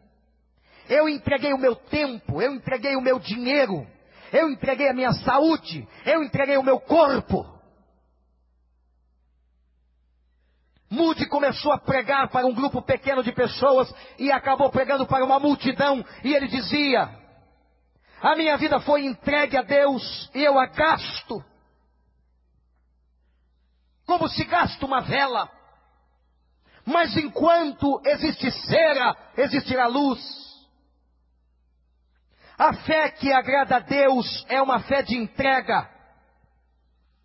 Eu 0.89 1.09
entreguei 1.09 1.53
o 1.53 1.57
meu 1.57 1.75
tempo, 1.75 2.41
eu 2.41 2.53
entreguei 2.53 2.95
o 2.95 3.01
meu 3.01 3.19
dinheiro, 3.19 3.85
eu 4.31 4.49
entreguei 4.49 4.89
a 4.89 4.93
minha 4.93 5.11
saúde, 5.11 5.85
eu 6.05 6.23
entreguei 6.23 6.55
o 6.57 6.63
meu 6.63 6.79
corpo. 6.79 7.56
Moody 10.89 11.25
começou 11.27 11.73
a 11.73 11.77
pregar 11.77 12.29
para 12.29 12.47
um 12.47 12.53
grupo 12.53 12.81
pequeno 12.81 13.21
de 13.21 13.31
pessoas 13.33 13.93
e 14.17 14.31
acabou 14.31 14.69
pregando 14.69 15.05
para 15.05 15.25
uma 15.25 15.39
multidão. 15.39 16.03
E 16.23 16.33
ele 16.33 16.47
dizia: 16.47 17.09
A 18.21 18.35
minha 18.35 18.57
vida 18.57 18.79
foi 18.79 19.05
entregue 19.05 19.57
a 19.57 19.61
Deus 19.61 20.31
e 20.33 20.43
eu 20.43 20.57
a 20.57 20.65
gasto. 20.67 21.43
Como 24.05 24.29
se 24.29 24.45
gasta 24.45 24.85
uma 24.85 25.01
vela. 25.01 25.51
Mas 26.85 27.17
enquanto 27.17 28.01
existe 28.05 28.49
cera, 28.49 29.13
existirá 29.35 29.87
luz. 29.87 30.21
A 32.57 32.73
fé 32.73 33.11
que 33.11 33.31
agrada 33.31 33.75
a 33.75 33.79
Deus 33.79 34.45
é 34.47 34.61
uma 34.61 34.79
fé 34.79 35.01
de 35.01 35.17
entrega. 35.17 35.96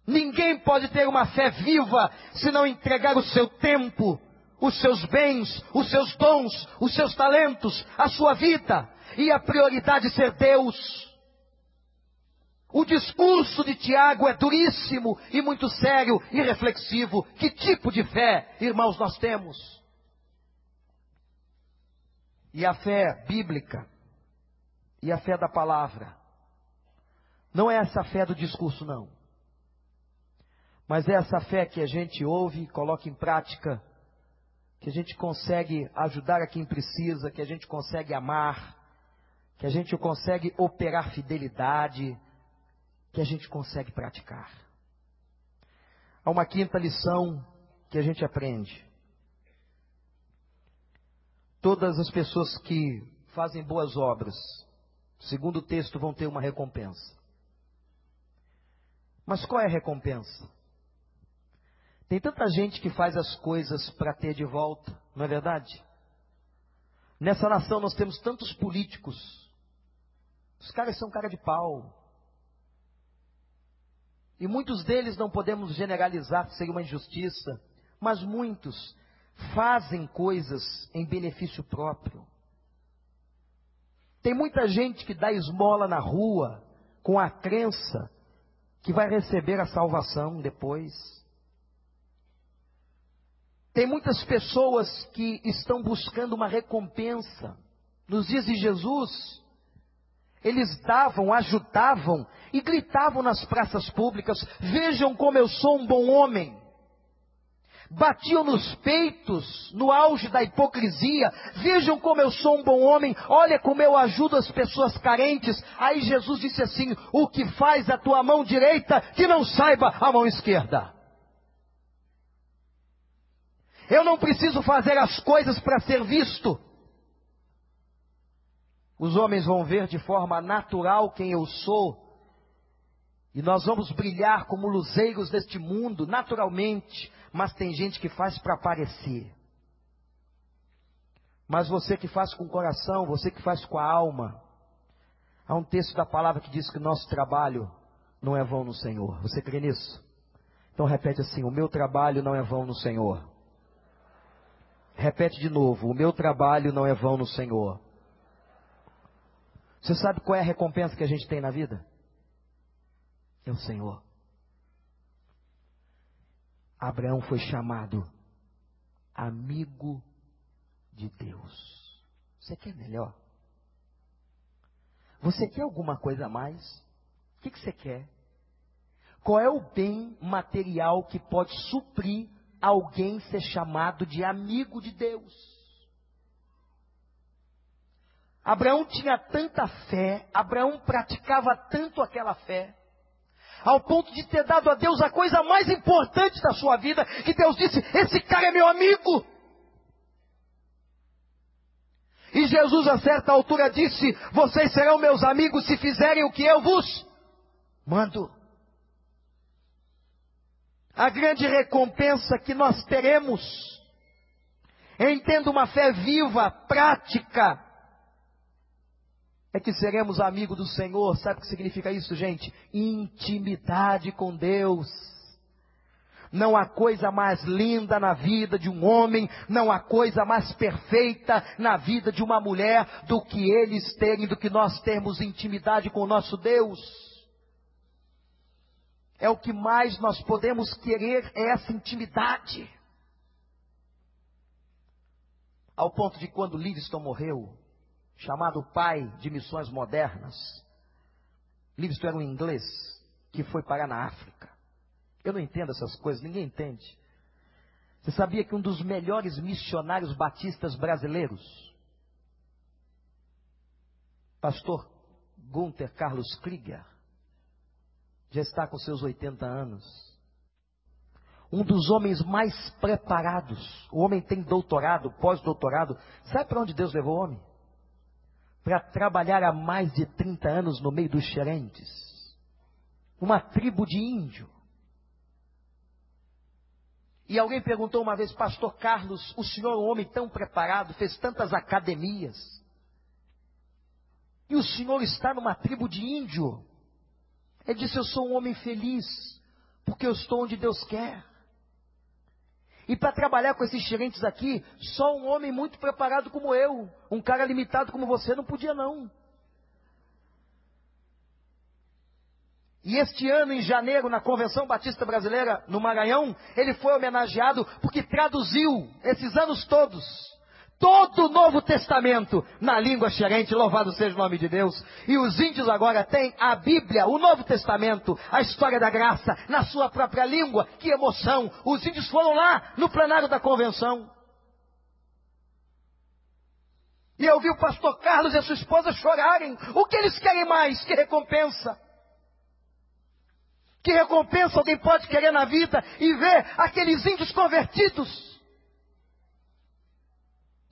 Ninguém 0.07 0.59
pode 0.59 0.89
ter 0.89 1.07
uma 1.07 1.27
fé 1.27 1.51
viva 1.51 2.11
se 2.35 2.51
não 2.51 2.67
entregar 2.67 3.17
o 3.17 3.23
seu 3.23 3.49
tempo, 3.49 4.21
os 4.61 4.81
seus 4.81 5.05
bens, 5.07 5.65
os 5.73 5.91
seus 5.91 6.17
dons, 6.17 6.69
os 6.81 6.95
seus 6.95 7.15
talentos, 7.15 7.87
a 7.97 8.09
sua 8.09 8.35
vida 8.35 8.89
e 9.17 9.31
a 9.31 9.39
prioridade 9.39 10.11
ser 10.11 10.33
Deus. 10.33 11.13
O 12.73 12.85
discurso 12.85 13.63
de 13.65 13.75
Tiago 13.75 14.27
é 14.27 14.35
duríssimo 14.35 15.19
e 15.31 15.43
muito 15.43 15.69
sério 15.69 16.21
e 16.33 16.41
reflexivo. 16.41 17.23
Que 17.37 17.51
tipo 17.51 17.93
de 17.93 18.03
fé, 18.05 18.57
irmãos, 18.61 18.99
nós 18.99 19.19
temos? 19.19 19.57
E 22.55 22.65
a 22.65 22.73
fé 22.75 23.25
bíblica 23.29 23.87
e 25.03 25.13
a 25.13 25.19
fé 25.19 25.37
da 25.37 25.49
palavra 25.49 26.17
não 27.53 27.71
é 27.71 27.77
essa 27.77 28.03
fé 28.05 28.25
do 28.25 28.35
discurso, 28.35 28.85
não. 28.87 29.09
Mas 30.93 31.09
é 31.09 31.15
essa 31.15 31.41
fé 31.41 31.65
que 31.65 31.81
a 31.81 31.87
gente 31.87 32.23
ouve, 32.23 32.67
coloca 32.67 33.09
em 33.09 33.15
prática, 33.15 33.83
que 34.79 34.91
a 34.91 34.93
gente 34.93 35.17
consegue 35.17 35.91
ajudar 35.95 36.43
a 36.43 36.47
quem 36.47 36.67
precisa, 36.67 37.31
que 37.31 37.41
a 37.41 37.47
gente 37.47 37.67
consegue 37.67 38.13
amar, 38.13 38.77
que 39.57 39.65
a 39.65 39.71
gente 39.71 39.97
consegue 39.97 40.55
operar 40.59 41.15
fidelidade 41.15 42.15
que 43.11 43.23
a 43.23 43.25
gente 43.25 43.49
consegue 43.49 43.91
praticar. 43.91 44.53
Há 46.23 46.31
uma 46.31 46.45
quinta 46.45 46.77
lição 46.77 47.43
que 47.89 47.97
a 47.97 48.03
gente 48.03 48.23
aprende. 48.23 48.87
Todas 51.63 51.99
as 51.99 52.11
pessoas 52.11 52.59
que 52.59 53.03
fazem 53.29 53.65
boas 53.65 53.97
obras, 53.97 54.35
segundo 55.21 55.61
o 55.61 55.63
texto, 55.63 55.99
vão 55.99 56.13
ter 56.13 56.27
uma 56.27 56.43
recompensa. 56.43 57.17
Mas 59.25 59.43
qual 59.47 59.63
é 59.63 59.65
a 59.65 59.71
recompensa? 59.71 60.53
Tem 62.13 62.21
tanta 62.21 62.47
gente 62.49 62.79
que 62.79 62.91
faz 62.91 63.17
as 63.17 63.37
coisas 63.37 63.89
para 63.93 64.13
ter 64.13 64.35
de 64.35 64.45
volta, 64.45 64.95
não 65.17 65.25
é 65.25 65.29
verdade? 65.29 65.83
Nessa 67.19 67.49
nação 67.49 67.81
nós 67.81 67.95
temos 67.95 68.19
tantos 68.19 68.53
políticos. 68.53 69.17
Os 70.61 70.71
caras 70.73 70.99
são 70.99 71.09
cara 71.09 71.31
de 71.31 71.39
pau. 71.39 71.91
E 74.39 74.47
muitos 74.47 74.85
deles 74.85 75.17
não 75.17 75.31
podemos 75.31 75.75
generalizar, 75.75 76.51
seria 76.51 76.71
uma 76.71 76.83
injustiça, 76.83 77.59
mas 77.99 78.23
muitos 78.23 78.95
fazem 79.55 80.07
coisas 80.09 80.63
em 80.93 81.07
benefício 81.07 81.65
próprio. 81.65 82.27
Tem 84.21 84.35
muita 84.35 84.69
gente 84.69 85.07
que 85.07 85.15
dá 85.15 85.33
esmola 85.33 85.89
na 85.89 85.99
rua 85.99 86.63
com 87.03 87.19
a 87.19 87.31
crença 87.31 88.11
que 88.83 88.93
vai 88.93 89.09
receber 89.09 89.59
a 89.59 89.67
salvação 89.67 90.43
depois. 90.43 91.22
Tem 93.73 93.87
muitas 93.87 94.23
pessoas 94.25 95.05
que 95.15 95.41
estão 95.45 95.83
buscando 95.83 96.35
uma 96.35 96.47
recompensa. 96.47 97.57
Nos 98.07 98.27
dias 98.27 98.45
de 98.45 98.55
Jesus, 98.55 99.43
eles 100.45 100.79
davam, 100.81 101.33
ajudavam 101.33 102.27
e 102.53 102.61
gritavam 102.61 103.23
nas 103.23 103.45
praças 103.47 103.89
públicas: 103.91 104.39
Vejam 104.61 105.15
como 105.15 105.39
eu 105.39 105.49
sou 105.49 105.79
um 105.79 105.87
bom 105.87 106.11
homem. 106.11 106.61
Batiam 107.91 108.43
nos 108.43 108.75
peitos, 108.77 109.71
no 109.75 109.91
auge 109.91 110.29
da 110.29 110.43
hipocrisia. 110.43 111.31
Vejam 111.57 111.99
como 111.99 112.21
eu 112.21 112.31
sou 112.31 112.59
um 112.59 112.63
bom 112.63 112.81
homem. 112.81 113.15
Olha 113.29 113.59
como 113.59 113.83
eu 113.83 113.97
ajudo 113.97 114.37
as 114.37 114.51
pessoas 114.51 114.97
carentes. 114.99 115.63
Aí 115.79 116.01
Jesus 116.01 116.41
disse 116.41 116.63
assim: 116.63 116.95
O 117.13 117.29
que 117.29 117.47
faz 117.53 117.89
a 117.89 117.97
tua 117.97 118.23
mão 118.23 118.45
direita, 118.45 119.01
que 119.15 119.27
não 119.27 119.45
saiba 119.45 119.95
a 120.01 120.13
mão 120.13 120.27
esquerda. 120.27 120.93
Eu 123.93 124.03
não 124.05 124.17
preciso 124.17 124.63
fazer 124.63 124.97
as 124.97 125.21
coisas 125.21 125.61
para 125.61 125.79
ser 125.81 126.03
visto. 126.05 126.59
Os 128.99 129.17
homens 129.17 129.45
vão 129.45 129.67
ver 129.67 129.87
de 129.87 129.99
forma 129.99 130.41
natural 130.41 131.11
quem 131.11 131.33
eu 131.33 131.45
sou. 131.45 132.01
E 133.35 133.43
nós 133.43 133.67
vamos 133.67 133.93
brilhar 133.93 134.47
como 134.47 134.67
luzeiros 134.67 135.29
deste 135.29 135.59
mundo, 135.59 136.07
naturalmente. 136.07 137.13
Mas 137.35 137.53
tem 137.53 137.75
gente 137.75 138.01
que 138.01 138.09
faz 138.09 138.39
para 138.39 138.55
aparecer. 138.55 139.31
Mas 141.47 141.69
você 141.69 141.95
que 141.95 142.09
faz 142.09 142.33
com 142.33 142.45
o 142.45 142.49
coração, 142.49 143.05
você 143.05 143.31
que 143.31 143.43
faz 143.43 143.63
com 143.67 143.79
a 143.79 143.85
alma. 143.85 144.41
Há 145.47 145.55
um 145.55 145.65
texto 145.65 145.95
da 145.95 146.07
palavra 146.07 146.41
que 146.41 146.49
diz 146.49 146.71
que 146.71 146.79
o 146.79 146.83
nosso 146.83 147.07
trabalho 147.11 147.71
não 148.23 148.35
é 148.35 148.43
vão 148.43 148.65
no 148.65 148.73
Senhor. 148.73 149.21
Você 149.21 149.43
crê 149.43 149.61
nisso? 149.61 150.03
Então 150.73 150.87
repete 150.87 151.21
assim: 151.21 151.45
o 151.45 151.51
meu 151.51 151.69
trabalho 151.69 152.23
não 152.23 152.35
é 152.35 152.41
vão 152.41 152.65
no 152.65 152.75
Senhor. 152.75 153.32
Repete 154.95 155.41
de 155.41 155.49
novo: 155.49 155.89
o 155.89 155.95
meu 155.95 156.13
trabalho 156.13 156.73
não 156.73 156.87
é 156.87 156.95
vão 156.95 157.17
no 157.17 157.27
Senhor. 157.27 157.81
Você 159.81 159.95
sabe 159.97 160.21
qual 160.21 160.37
é 160.37 160.41
a 160.41 160.45
recompensa 160.45 160.97
que 160.97 161.03
a 161.03 161.09
gente 161.09 161.27
tem 161.27 161.41
na 161.41 161.51
vida? 161.51 161.85
É 163.45 163.51
o 163.51 163.57
Senhor. 163.57 164.03
Abraão 166.79 167.21
foi 167.23 167.39
chamado 167.39 168.09
amigo 169.15 170.03
de 170.93 171.09
Deus. 171.11 172.03
Você 172.41 172.57
quer 172.57 172.75
melhor? 172.75 173.15
Você 175.21 175.49
quer 175.49 175.63
alguma 175.63 175.97
coisa 175.97 176.27
a 176.27 176.29
mais? 176.29 176.61
O 177.39 177.43
que, 177.43 177.51
que 177.51 177.61
você 177.61 177.73
quer? 177.73 178.09
Qual 179.23 179.39
é 179.39 179.49
o 179.49 179.61
bem 179.73 180.17
material 180.21 181.05
que 181.05 181.19
pode 181.19 181.53
suprir 181.71 182.29
alguém 182.63 183.19
ser 183.21 183.41
chamado 183.41 184.07
de 184.07 184.25
amigo 184.25 184.81
de 184.81 184.93
Deus? 184.93 185.33
Abraão 188.45 188.85
tinha 188.85 189.19
tanta 189.19 189.67
fé, 189.67 190.27
Abraão 190.33 190.81
praticava 190.81 191.57
tanto 191.71 192.01
aquela 192.01 192.35
fé, 192.35 192.75
ao 193.65 193.81
ponto 193.81 194.13
de 194.13 194.27
ter 194.27 194.45
dado 194.45 194.71
a 194.71 194.75
Deus 194.75 195.01
a 195.01 195.11
coisa 195.11 195.43
mais 195.43 195.69
importante 195.69 196.41
da 196.41 196.53
sua 196.53 196.77
vida, 196.77 197.05
que 197.25 197.35
Deus 197.35 197.57
disse: 197.57 197.79
Esse 197.97 198.21
cara 198.21 198.49
é 198.49 198.51
meu 198.51 198.67
amigo. 198.67 199.25
E 202.35 202.47
Jesus, 202.47 202.89
a 202.89 202.99
certa 202.99 203.31
altura, 203.31 203.71
disse: 203.71 204.13
Vocês 204.33 204.73
serão 204.73 204.99
meus 204.99 205.23
amigos 205.23 205.67
se 205.67 205.77
fizerem 205.77 206.25
o 206.25 206.33
que 206.33 206.43
eu 206.43 206.61
vos 206.61 207.07
mando. 207.87 208.42
A 210.95 211.09
grande 211.09 211.47
recompensa 211.47 212.39
que 212.39 212.55
nós 212.55 212.85
teremos 212.85 213.41
em 214.99 215.19
tendo 215.21 215.51
uma 215.51 215.67
fé 215.67 215.93
viva, 215.93 216.51
prática, 216.51 217.59
é 219.53 219.61
que 219.61 219.73
seremos 219.73 220.21
amigos 220.21 220.57
do 220.57 220.67
Senhor. 220.67 221.17
Sabe 221.17 221.39
o 221.39 221.41
que 221.43 221.49
significa 221.49 221.91
isso, 221.91 222.15
gente? 222.15 222.53
Intimidade 222.73 224.13
com 224.13 224.35
Deus. 224.35 224.89
Não 226.31 226.57
há 226.57 226.67
coisa 226.67 227.11
mais 227.11 227.43
linda 227.45 228.01
na 228.01 228.15
vida 228.15 228.59
de 228.59 228.71
um 228.71 228.83
homem, 228.87 229.29
não 229.51 229.71
há 229.71 229.79
coisa 229.79 230.25
mais 230.25 230.51
perfeita 230.55 231.45
na 231.59 231.77
vida 231.77 232.11
de 232.11 232.23
uma 232.23 232.41
mulher 232.41 232.87
do 233.07 233.21
que 233.21 233.51
eles 233.51 233.95
terem, 233.97 234.27
do 234.27 234.37
que 234.37 234.49
nós 234.49 234.81
termos 234.81 235.21
intimidade 235.21 235.91
com 235.91 236.01
o 236.01 236.07
nosso 236.07 236.39
Deus. 236.39 236.81
É 239.23 239.31
o 239.31 239.37
que 239.37 239.53
mais 239.53 240.01
nós 240.01 240.21
podemos 240.25 240.75
querer, 240.79 241.31
é 241.37 241.53
essa 241.53 241.71
intimidade. 241.71 242.69
Ao 245.77 245.93
ponto 245.93 246.19
de 246.19 246.27
quando 246.27 246.59
Livingston 246.59 246.99
morreu, 246.99 247.57
chamado 248.17 248.65
pai 248.75 249.07
de 249.21 249.31
missões 249.31 249.69
modernas. 249.69 250.35
Livingston 251.79 252.09
era 252.09 252.17
um 252.17 252.21
inglês 252.21 252.65
que 253.31 253.45
foi 253.45 253.63
parar 253.63 253.87
na 253.87 254.07
África. 254.07 254.51
Eu 255.23 255.33
não 255.33 255.39
entendo 255.39 255.71
essas 255.71 255.95
coisas, 256.01 256.21
ninguém 256.21 256.47
entende. 256.47 256.99
Você 258.01 258.11
sabia 258.11 258.43
que 258.43 258.57
um 258.57 258.61
dos 258.61 258.83
melhores 258.83 259.39
missionários 259.39 260.13
batistas 260.17 260.75
brasileiros, 260.75 261.41
pastor 264.41 264.91
Gunther 265.39 265.95
Carlos 265.95 266.35
Krieger, 266.41 266.85
já 268.33 268.41
está 268.41 268.67
com 268.67 268.77
seus 268.79 269.03
80 269.03 269.47
anos. 269.47 269.85
Um 271.53 271.63
dos 271.63 271.89
homens 271.91 272.21
mais 272.25 272.53
preparados. 272.81 273.89
O 273.93 274.03
homem 274.03 274.21
tem 274.21 274.43
doutorado, 274.43 275.13
pós-doutorado. 275.21 275.97
Sabe 276.25 276.47
para 276.47 276.61
onde 276.61 276.75
Deus 276.75 276.93
levou 276.93 277.15
o 277.15 277.25
homem? 277.25 277.53
para 278.63 278.81
trabalhar 278.81 279.43
há 279.43 279.53
mais 279.53 279.93
de 279.93 280.07
30 280.07 280.49
anos 280.49 280.81
no 280.81 280.93
meio 280.93 281.09
dos 281.09 281.25
xerentes. 281.25 281.89
Uma 283.21 283.41
tribo 283.41 283.85
de 283.85 283.99
índio. 283.99 284.49
E 287.29 287.39
alguém 287.39 287.63
perguntou 287.63 288.03
uma 288.03 288.17
vez, 288.17 288.33
Pastor 288.33 288.77
Carlos, 288.77 289.35
o 289.37 289.45
senhor 289.45 289.73
é 289.73 289.77
um 289.77 289.91
homem 289.91 290.05
tão 290.07 290.29
preparado, 290.29 290.95
fez 290.95 291.17
tantas 291.19 291.53
academias. 291.53 292.37
E 294.49 294.57
o 294.57 294.63
senhor 294.63 295.03
está 295.03 295.33
numa 295.33 295.55
tribo 295.55 295.89
de 295.89 296.01
índio. 296.05 296.65
Ele 297.67 297.79
disse: 297.79 297.97
Eu 297.97 298.05
sou 298.05 298.29
um 298.29 298.35
homem 298.35 298.55
feliz, 298.55 299.05
porque 299.85 300.07
eu 300.07 300.13
estou 300.13 300.43
onde 300.43 300.57
Deus 300.57 300.83
quer. 300.85 301.25
E 302.89 302.97
para 302.97 303.13
trabalhar 303.13 303.55
com 303.55 303.65
esses 303.65 303.83
gerentes 303.83 304.25
aqui, 304.25 304.65
só 304.97 305.17
um 305.17 305.27
homem 305.27 305.53
muito 305.53 305.79
preparado 305.79 306.31
como 306.31 306.55
eu, 306.55 306.91
um 307.11 307.23
cara 307.23 307.45
limitado 307.45 307.93
como 307.93 308.07
você, 308.07 308.35
não 308.35 308.45
podia 308.45 308.75
não. 308.75 309.11
E 312.85 312.97
este 312.97 313.31
ano, 313.31 313.53
em 313.53 313.63
janeiro, 313.63 314.09
na 314.09 314.21
Convenção 314.21 314.67
Batista 314.67 315.05
Brasileira, 315.07 315.63
no 315.69 315.81
Maranhão, 315.81 316.35
ele 316.57 316.75
foi 316.75 316.93
homenageado 316.93 317.65
porque 317.81 318.03
traduziu 318.03 318.91
esses 319.05 319.37
anos 319.37 319.65
todos 319.67 320.32
todo 320.83 321.27
o 321.27 321.29
Novo 321.29 321.63
Testamento 321.63 322.45
na 322.61 322.81
língua 322.81 323.09
xerente, 323.09 323.55
louvado 323.55 323.93
seja 323.93 324.17
o 324.17 324.19
nome 324.19 324.37
de 324.37 324.49
Deus. 324.49 324.85
E 325.07 325.17
os 325.17 325.39
índios 325.39 325.69
agora 325.69 326.03
têm 326.03 326.35
a 326.41 326.57
Bíblia, 326.57 327.07
o 327.07 327.21
Novo 327.21 327.45
Testamento, 327.45 328.19
a 328.33 328.41
história 328.41 328.81
da 328.81 328.91
graça, 328.91 329.39
na 329.49 329.63
sua 329.63 329.89
própria 329.89 330.25
língua. 330.25 330.67
Que 330.81 330.91
emoção! 330.91 331.49
Os 331.65 331.87
índios 331.87 332.09
foram 332.09 332.35
lá 332.35 332.73
no 332.77 332.91
plenário 332.91 333.29
da 333.29 333.39
convenção. 333.39 334.11
E 337.17 337.25
eu 337.25 337.39
vi 337.39 337.49
o 337.49 337.59
pastor 337.59 338.01
Carlos 338.01 338.35
e 338.35 338.39
a 338.39 338.43
sua 338.43 338.57
esposa 338.57 338.91
chorarem. 338.93 339.57
O 339.77 339.87
que 339.87 339.97
eles 339.97 340.19
querem 340.19 340.45
mais? 340.47 340.85
Que 340.85 340.97
recompensa? 340.97 341.79
Que 343.85 343.93
recompensa 343.93 344.59
alguém 344.59 344.79
pode 344.79 345.07
querer 345.07 345.31
na 345.31 345.45
vida 345.45 345.85
e 346.01 346.13
ver 346.15 346.45
aqueles 346.59 347.07
índios 347.07 347.31
convertidos? 347.31 348.32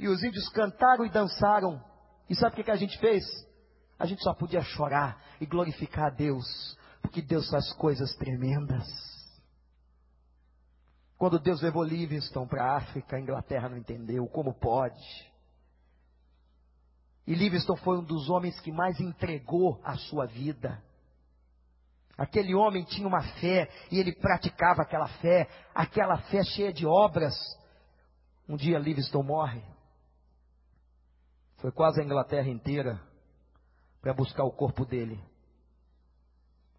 E 0.00 0.08
os 0.08 0.24
índios 0.24 0.48
cantaram 0.48 1.04
e 1.04 1.10
dançaram. 1.10 1.78
E 2.26 2.34
sabe 2.34 2.58
o 2.58 2.64
que, 2.64 2.70
a 2.70 2.76
gente 2.76 2.98
fez? 2.98 3.22
A 3.98 4.06
gente 4.06 4.22
só 4.22 4.32
podia 4.32 4.62
chorar 4.62 5.22
e 5.38 5.44
glorificar 5.44 6.06
a 6.06 6.10
Deus, 6.10 6.46
porque 7.02 7.20
Deus 7.20 7.50
faz 7.50 7.70
coisas 7.74 8.14
tremendas. 8.16 8.88
Quando 11.18 11.38
Deus 11.38 11.60
levou 11.60 11.84
Livingston 11.84 12.46
para 12.46 12.64
a 12.64 12.76
África, 12.78 13.14
a 13.14 13.20
Inglaterra 13.20 13.68
não 13.68 13.76
entendeu 13.76 14.26
como 14.26 14.54
pode. 14.54 15.30
E 17.26 17.34
Livingston 17.34 17.76
foi 17.76 17.98
um 17.98 18.02
dos 18.04 18.30
homens 18.30 18.58
que 18.58 18.72
mais 18.72 18.98
entregou 19.00 19.78
a 19.84 19.98
sua 19.98 20.24
vida. 20.24 20.82
Aquele 22.16 22.54
homem 22.54 22.84
tinha 22.84 23.06
uma 23.06 23.22
fé 23.38 23.68
e 23.90 23.98
ele 23.98 24.14
praticava 24.14 24.80
aquela 24.80 25.08
fé, 25.18 25.46
aquela 25.74 26.16
fé 26.22 26.42
cheia 26.42 26.72
de 26.72 26.86
obras. 26.86 27.34
Um 28.48 28.56
dia 28.56 28.78
Livingston 28.78 29.22
morre. 29.22 29.62
Foi 31.60 31.70
quase 31.70 32.00
a 32.00 32.04
Inglaterra 32.04 32.48
inteira 32.48 33.00
para 34.00 34.14
buscar 34.14 34.44
o 34.44 34.52
corpo 34.52 34.86
dele. 34.86 35.22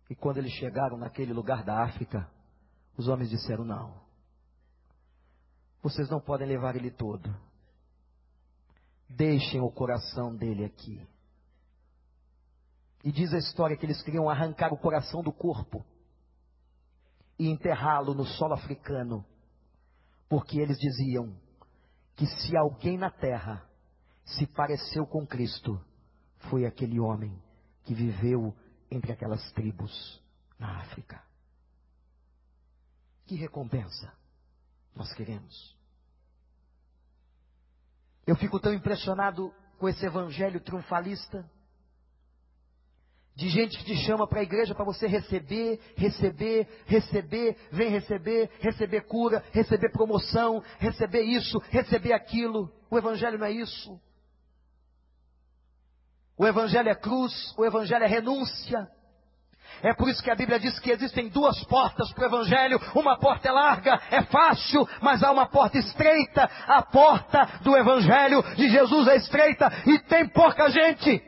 E 0.09 0.15
quando 0.15 0.37
eles 0.37 0.51
chegaram 0.53 0.97
naquele 0.97 1.33
lugar 1.33 1.63
da 1.63 1.83
África, 1.83 2.29
os 2.97 3.07
homens 3.07 3.29
disseram: 3.29 3.63
não. 3.63 4.01
Vocês 5.83 6.09
não 6.09 6.19
podem 6.19 6.47
levar 6.47 6.75
ele 6.75 6.89
todo. 6.89 7.33
Deixem 9.07 9.61
o 9.61 9.71
coração 9.71 10.35
dele 10.35 10.65
aqui. 10.65 11.07
E 13.03 13.11
diz 13.11 13.33
a 13.33 13.37
história 13.37 13.77
que 13.77 13.85
eles 13.85 14.01
queriam 14.01 14.29
arrancar 14.29 14.73
o 14.73 14.77
coração 14.77 15.21
do 15.21 15.31
corpo 15.31 15.85
e 17.37 17.49
enterrá-lo 17.49 18.13
no 18.13 18.25
solo 18.25 18.53
africano, 18.53 19.25
porque 20.29 20.59
eles 20.59 20.77
diziam 20.77 21.35
que 22.15 22.25
se 22.27 22.55
alguém 22.55 22.97
na 22.97 23.09
terra 23.09 23.67
se 24.37 24.47
pareceu 24.47 25.05
com 25.05 25.25
Cristo, 25.25 25.79
foi 26.49 26.65
aquele 26.65 26.99
homem 26.99 27.41
que 27.83 27.93
viveu 27.93 28.55
entre 28.89 29.11
aquelas 29.11 29.51
tribos 29.51 30.21
na 30.57 30.79
África. 30.79 31.21
Que 33.25 33.35
recompensa 33.35 34.11
nós 34.95 35.13
queremos? 35.13 35.75
Eu 38.25 38.35
fico 38.35 38.59
tão 38.59 38.73
impressionado 38.73 39.53
com 39.77 39.89
esse 39.89 40.05
evangelho 40.05 40.59
triunfalista 40.59 41.49
de 43.35 43.49
gente 43.49 43.77
que 43.77 43.85
te 43.85 43.95
chama 44.05 44.27
para 44.27 44.41
a 44.41 44.43
igreja 44.43 44.75
para 44.75 44.85
você 44.85 45.07
receber, 45.07 45.79
receber, 45.95 46.67
receber, 46.85 47.57
vem 47.71 47.89
receber, 47.89 48.49
receber 48.59 49.01
cura, 49.07 49.43
receber 49.51 49.89
promoção, 49.91 50.61
receber 50.77 51.23
isso, 51.23 51.57
receber 51.69 52.13
aquilo. 52.13 52.71
O 52.89 52.97
Evangelho 52.97 53.39
não 53.39 53.47
é 53.47 53.51
isso. 53.51 53.99
O 56.41 56.47
Evangelho 56.47 56.89
é 56.89 56.95
cruz, 56.95 57.53
o 57.55 57.63
Evangelho 57.63 58.03
é 58.03 58.07
renúncia. 58.07 58.87
É 59.83 59.93
por 59.93 60.09
isso 60.09 60.23
que 60.23 60.31
a 60.31 60.35
Bíblia 60.35 60.59
diz 60.59 60.79
que 60.79 60.89
existem 60.89 61.29
duas 61.29 61.63
portas 61.65 62.11
para 62.13 62.23
o 62.23 62.25
Evangelho. 62.25 62.79
Uma 62.95 63.15
porta 63.19 63.47
é 63.47 63.51
larga, 63.51 64.01
é 64.09 64.23
fácil, 64.23 64.89
mas 65.03 65.21
há 65.21 65.31
uma 65.31 65.45
porta 65.45 65.77
estreita. 65.77 66.49
A 66.65 66.81
porta 66.81 67.45
do 67.61 67.77
Evangelho 67.77 68.41
de 68.55 68.71
Jesus 68.71 69.07
é 69.09 69.17
estreita 69.17 69.71
e 69.85 69.99
tem 69.99 70.29
pouca 70.29 70.67
gente. 70.71 71.23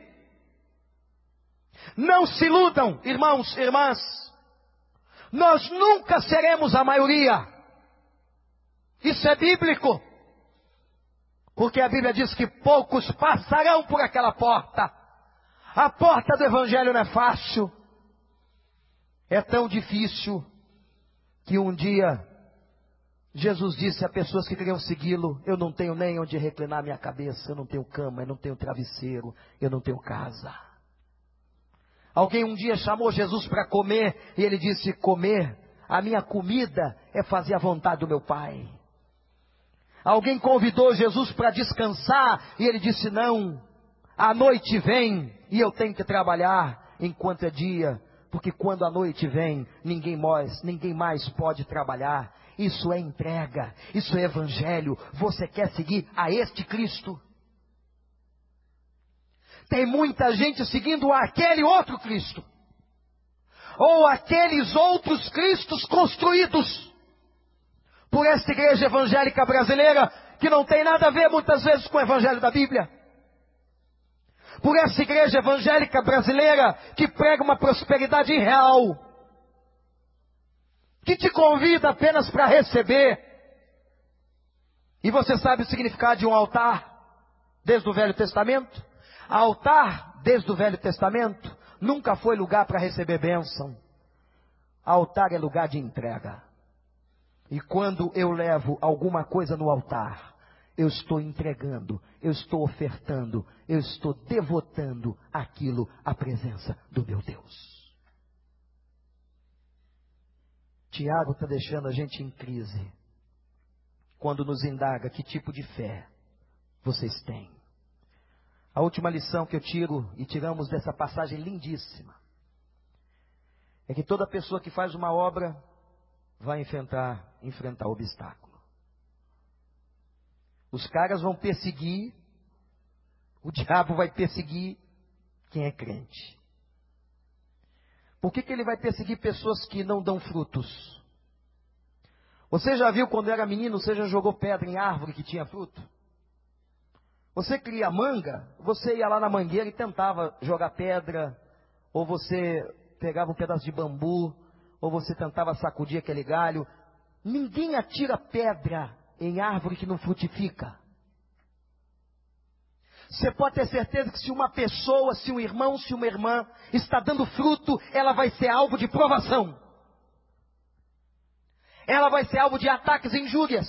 Não 1.96 2.26
se 2.26 2.46
iludam, 2.46 3.00
irmãos 3.04 3.56
irmãs. 3.56 4.00
Nós 5.30 5.70
nunca 5.70 6.20
seremos 6.22 6.74
a 6.74 6.82
maioria. 6.82 7.46
Isso 9.04 9.28
é 9.28 9.36
bíblico. 9.36 10.02
Porque 11.54 11.80
a 11.80 11.88
Bíblia 11.88 12.12
diz 12.12 12.34
que 12.34 12.48
poucos 12.48 13.08
passarão 13.12 13.84
por 13.84 14.00
aquela 14.00 14.32
porta. 14.32 15.03
A 15.74 15.90
porta 15.90 16.36
do 16.36 16.44
Evangelho 16.44 16.92
não 16.92 17.00
é 17.00 17.04
fácil. 17.06 17.70
É 19.28 19.42
tão 19.42 19.66
difícil 19.66 20.44
que 21.44 21.58
um 21.58 21.74
dia 21.74 22.24
Jesus 23.34 23.74
disse 23.76 24.04
a 24.04 24.08
pessoas 24.08 24.46
que 24.46 24.54
queriam 24.54 24.78
segui-lo: 24.78 25.42
Eu 25.44 25.56
não 25.56 25.72
tenho 25.72 25.94
nem 25.94 26.20
onde 26.20 26.38
reclinar 26.38 26.82
minha 26.82 26.96
cabeça, 26.96 27.50
eu 27.50 27.56
não 27.56 27.66
tenho 27.66 27.84
cama, 27.84 28.22
eu 28.22 28.26
não 28.26 28.36
tenho 28.36 28.54
travesseiro, 28.54 29.34
eu 29.60 29.68
não 29.68 29.80
tenho 29.80 29.98
casa. 29.98 30.54
Alguém 32.14 32.44
um 32.44 32.54
dia 32.54 32.76
chamou 32.76 33.10
Jesus 33.10 33.48
para 33.48 33.66
comer 33.66 34.16
e 34.38 34.42
ele 34.42 34.56
disse: 34.56 34.92
Comer, 34.92 35.58
a 35.88 36.00
minha 36.00 36.22
comida 36.22 36.96
é 37.12 37.24
fazer 37.24 37.54
a 37.54 37.58
vontade 37.58 38.00
do 38.00 38.08
meu 38.08 38.20
Pai. 38.20 38.68
Alguém 40.04 40.38
convidou 40.38 40.94
Jesus 40.94 41.32
para 41.32 41.50
descansar 41.50 42.54
e 42.60 42.64
ele 42.64 42.78
disse: 42.78 43.10
Não, 43.10 43.60
a 44.16 44.32
noite 44.32 44.78
vem 44.78 45.32
e 45.50 45.60
eu 45.60 45.70
tenho 45.72 45.94
que 45.94 46.04
trabalhar 46.04 46.94
enquanto 47.00 47.44
é 47.44 47.50
dia, 47.50 48.00
porque 48.30 48.52
quando 48.52 48.84
a 48.84 48.90
noite 48.90 49.26
vem, 49.26 49.66
ninguém 49.84 50.16
mais, 50.16 50.62
ninguém 50.62 50.94
mais 50.94 51.28
pode 51.30 51.64
trabalhar. 51.64 52.32
Isso 52.58 52.92
é 52.92 52.98
entrega, 52.98 53.74
isso 53.94 54.16
é 54.16 54.22
evangelho. 54.22 54.96
Você 55.14 55.46
quer 55.48 55.70
seguir 55.72 56.08
a 56.16 56.30
este 56.30 56.64
Cristo? 56.64 57.20
Tem 59.68 59.86
muita 59.86 60.32
gente 60.32 60.64
seguindo 60.66 61.12
aquele 61.12 61.64
outro 61.64 61.98
Cristo. 61.98 62.44
Ou 63.78 64.06
aqueles 64.06 64.74
outros 64.76 65.28
Cristos 65.30 65.84
construídos 65.86 66.92
por 68.10 68.24
esta 68.26 68.52
igreja 68.52 68.86
evangélica 68.86 69.44
brasileira, 69.44 70.12
que 70.38 70.48
não 70.48 70.64
tem 70.64 70.84
nada 70.84 71.08
a 71.08 71.10
ver 71.10 71.28
muitas 71.28 71.64
vezes 71.64 71.88
com 71.88 71.98
o 71.98 72.00
evangelho 72.00 72.40
da 72.40 72.50
Bíblia. 72.52 72.88
Por 74.64 74.78
essa 74.78 75.02
igreja 75.02 75.40
evangélica 75.40 76.00
brasileira 76.00 76.72
que 76.96 77.06
prega 77.06 77.44
uma 77.44 77.58
prosperidade 77.58 78.32
irreal, 78.32 78.96
que 81.04 81.18
te 81.18 81.28
convida 81.28 81.90
apenas 81.90 82.30
para 82.30 82.46
receber. 82.46 83.22
E 85.02 85.10
você 85.10 85.36
sabe 85.36 85.64
o 85.64 85.66
significado 85.66 86.20
de 86.20 86.26
um 86.26 86.32
altar 86.32 86.98
desde 87.62 87.86
o 87.90 87.92
Velho 87.92 88.14
Testamento? 88.14 88.82
Altar, 89.28 90.22
desde 90.22 90.50
o 90.50 90.56
Velho 90.56 90.78
Testamento, 90.78 91.54
nunca 91.78 92.16
foi 92.16 92.34
lugar 92.34 92.64
para 92.64 92.80
receber 92.80 93.18
bênção. 93.18 93.76
Altar 94.82 95.30
é 95.32 95.38
lugar 95.38 95.68
de 95.68 95.76
entrega. 95.76 96.42
E 97.50 97.60
quando 97.60 98.10
eu 98.14 98.32
levo 98.32 98.78
alguma 98.80 99.24
coisa 99.24 99.58
no 99.58 99.68
altar, 99.68 100.33
eu 100.76 100.88
estou 100.88 101.20
entregando, 101.20 102.00
eu 102.20 102.32
estou 102.32 102.62
ofertando, 102.64 103.46
eu 103.68 103.78
estou 103.78 104.14
devotando 104.14 105.16
aquilo 105.32 105.88
à 106.04 106.14
presença 106.14 106.76
do 106.90 107.04
meu 107.06 107.22
Deus. 107.22 107.74
Tiago 110.90 111.32
está 111.32 111.46
deixando 111.46 111.88
a 111.88 111.92
gente 111.92 112.22
em 112.22 112.30
crise 112.30 112.92
quando 114.18 114.44
nos 114.44 114.64
indaga 114.64 115.10
que 115.10 115.22
tipo 115.22 115.52
de 115.52 115.62
fé 115.74 116.08
vocês 116.82 117.20
têm. 117.22 117.50
A 118.74 118.80
última 118.80 119.10
lição 119.10 119.46
que 119.46 119.54
eu 119.54 119.60
tiro 119.60 120.10
e 120.16 120.24
tiramos 120.24 120.68
dessa 120.68 120.92
passagem 120.92 121.40
lindíssima 121.40 122.14
é 123.86 123.94
que 123.94 124.02
toda 124.02 124.26
pessoa 124.26 124.60
que 124.60 124.70
faz 124.70 124.94
uma 124.94 125.12
obra 125.12 125.56
vai 126.40 126.60
enfrentar, 126.60 127.32
enfrentar 127.42 127.86
obstáculo. 127.86 128.43
Os 130.74 130.88
caras 130.88 131.22
vão 131.22 131.36
perseguir, 131.36 132.12
o 133.44 133.52
diabo 133.52 133.94
vai 133.94 134.10
perseguir 134.10 134.76
quem 135.52 135.66
é 135.66 135.70
crente. 135.70 136.36
Por 138.20 138.32
que, 138.32 138.42
que 138.42 138.52
ele 138.52 138.64
vai 138.64 138.76
perseguir 138.76 139.20
pessoas 139.20 139.64
que 139.68 139.84
não 139.84 140.02
dão 140.02 140.18
frutos? 140.18 141.00
Você 142.50 142.76
já 142.76 142.90
viu 142.90 143.06
quando 143.06 143.30
era 143.30 143.46
menino, 143.46 143.78
você 143.78 143.94
já 143.94 144.06
jogou 144.06 144.34
pedra 144.34 144.68
em 144.68 144.76
árvore 144.76 145.12
que 145.12 145.22
tinha 145.22 145.46
fruto? 145.46 145.80
Você 147.36 147.56
cria 147.56 147.88
manga, 147.88 148.44
você 148.58 148.96
ia 148.96 149.06
lá 149.06 149.20
na 149.20 149.30
mangueira 149.30 149.68
e 149.68 149.72
tentava 149.72 150.36
jogar 150.42 150.70
pedra, 150.70 151.40
ou 151.92 152.04
você 152.04 152.64
pegava 152.98 153.30
um 153.30 153.36
pedaço 153.36 153.64
de 153.64 153.70
bambu, 153.70 154.34
ou 154.80 154.90
você 154.90 155.14
tentava 155.14 155.54
sacudir 155.54 155.98
aquele 155.98 156.24
galho. 156.24 156.66
Ninguém 157.22 157.76
atira 157.76 158.18
pedra 158.18 159.03
em 159.20 159.40
árvore 159.40 159.76
que 159.76 159.86
não 159.86 159.98
frutifica. 159.98 160.78
Você 163.10 163.30
pode 163.32 163.54
ter 163.54 163.66
certeza 163.68 164.10
que 164.10 164.18
se 164.18 164.30
uma 164.30 164.50
pessoa, 164.50 165.14
se 165.14 165.30
um 165.30 165.38
irmão, 165.38 165.78
se 165.78 165.94
uma 165.94 166.06
irmã 166.06 166.46
está 166.72 166.98
dando 167.00 167.24
fruto, 167.26 167.80
ela 167.92 168.12
vai 168.12 168.30
ser 168.30 168.48
alvo 168.48 168.76
de 168.76 168.88
provação. 168.88 169.56
Ela 171.86 172.08
vai 172.08 172.24
ser 172.24 172.38
alvo 172.38 172.58
de 172.58 172.68
ataques 172.68 173.12
e 173.12 173.20
injúrias. 173.20 173.68